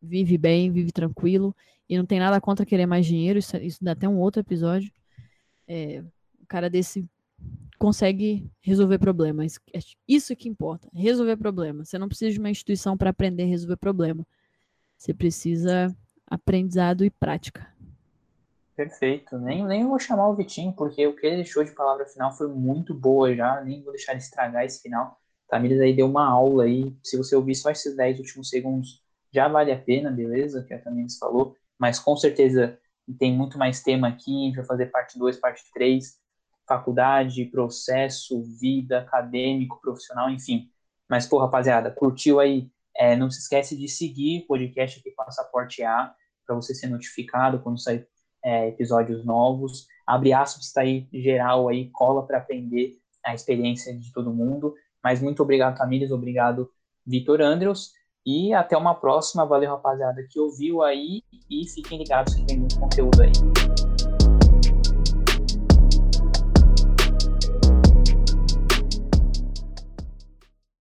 vive 0.00 0.38
bem, 0.38 0.72
vive 0.72 0.90
tranquilo 0.90 1.54
e 1.88 1.98
não 1.98 2.06
tem 2.06 2.18
nada 2.18 2.40
contra 2.40 2.64
querer 2.64 2.86
mais 2.86 3.04
dinheiro. 3.04 3.38
Isso, 3.38 3.56
isso 3.58 3.84
dá 3.84 3.92
até 3.92 4.08
um 4.08 4.18
outro 4.18 4.40
episódio. 4.40 4.90
É, 5.68 6.02
o 6.40 6.46
cara 6.46 6.70
desse 6.70 7.04
consegue 7.78 8.48
resolver 8.60 8.98
problemas. 8.98 9.58
É 9.74 9.80
isso 10.06 10.36
que 10.36 10.48
importa, 10.48 10.88
resolver 10.94 11.36
problemas. 11.36 11.88
Você 11.88 11.98
não 11.98 12.08
precisa 12.08 12.30
de 12.30 12.38
uma 12.38 12.50
instituição 12.50 12.96
para 12.96 13.10
aprender 13.10 13.42
a 13.42 13.46
resolver 13.46 13.76
problema. 13.76 14.26
Você 14.96 15.12
precisa 15.12 15.94
aprendizado 16.32 17.04
e 17.04 17.10
prática. 17.10 17.66
Perfeito. 18.74 19.38
Nem, 19.38 19.64
nem 19.66 19.86
vou 19.86 19.98
chamar 19.98 20.28
o 20.28 20.34
Vitinho, 20.34 20.72
porque 20.72 21.06
o 21.06 21.14
que 21.14 21.26
ele 21.26 21.36
deixou 21.36 21.62
de 21.62 21.72
palavra 21.72 22.06
final 22.06 22.32
foi 22.32 22.48
muito 22.48 22.94
boa 22.94 23.34
já. 23.34 23.60
Nem 23.60 23.82
vou 23.82 23.92
deixar 23.92 24.12
ele 24.12 24.22
estragar 24.22 24.64
esse 24.64 24.80
final. 24.80 25.20
Tamires 25.46 25.80
aí 25.80 25.94
deu 25.94 26.06
uma 26.06 26.26
aula 26.26 26.64
aí. 26.64 26.96
Se 27.02 27.18
você 27.18 27.36
ouvir 27.36 27.54
só 27.54 27.70
esses 27.70 27.94
10 27.94 28.18
últimos 28.20 28.48
segundos, 28.48 29.02
já 29.30 29.46
vale 29.46 29.70
a 29.70 29.78
pena, 29.78 30.10
beleza? 30.10 30.64
Que 30.64 30.72
a 30.72 30.80
Tamires 30.80 31.18
falou. 31.18 31.54
Mas 31.78 31.98
com 31.98 32.16
certeza 32.16 32.78
tem 33.18 33.36
muito 33.36 33.58
mais 33.58 33.82
tema 33.82 34.08
aqui. 34.08 34.44
A 34.44 34.46
gente 34.46 34.56
vai 34.56 34.64
fazer 34.64 34.86
parte 34.86 35.18
2, 35.18 35.36
parte 35.36 35.62
3. 35.74 36.18
Faculdade, 36.66 37.44
processo, 37.46 38.42
vida, 38.58 39.00
acadêmico, 39.00 39.78
profissional, 39.82 40.30
enfim. 40.30 40.70
Mas, 41.10 41.26
pô, 41.26 41.38
rapaziada, 41.38 41.90
curtiu 41.90 42.40
aí? 42.40 42.70
É, 42.96 43.14
não 43.16 43.30
se 43.30 43.40
esquece 43.40 43.76
de 43.76 43.86
seguir 43.86 44.44
o 44.44 44.46
podcast 44.46 44.98
aqui 44.98 45.10
Passaporte 45.10 45.82
A 45.82 46.14
para 46.46 46.56
você 46.56 46.74
ser 46.74 46.88
notificado 46.88 47.60
quando 47.60 47.80
sair 47.80 48.06
é, 48.44 48.68
episódios 48.68 49.24
novos. 49.24 49.86
Abre 50.06 50.32
aspas 50.32 50.66
está 50.66 50.80
aí 50.82 51.08
geral 51.12 51.68
aí, 51.68 51.90
cola 51.90 52.26
para 52.26 52.38
aprender 52.38 52.98
a 53.24 53.34
experiência 53.34 53.96
de 53.96 54.12
todo 54.12 54.32
mundo. 54.32 54.74
Mas 55.02 55.20
muito 55.20 55.42
obrigado, 55.42 55.76
Tamires, 55.76 56.10
obrigado, 56.10 56.70
Vitor 57.06 57.40
Andrews. 57.40 57.92
E 58.24 58.54
até 58.54 58.76
uma 58.76 58.94
próxima. 58.94 59.44
Valeu, 59.44 59.70
rapaziada, 59.70 60.24
que 60.30 60.38
ouviu 60.38 60.82
aí. 60.82 61.22
E 61.50 61.68
fiquem 61.68 61.98
ligados 61.98 62.34
que 62.34 62.44
tem 62.44 62.58
muito 62.58 62.78
conteúdo 62.78 63.20
aí. 63.20 63.32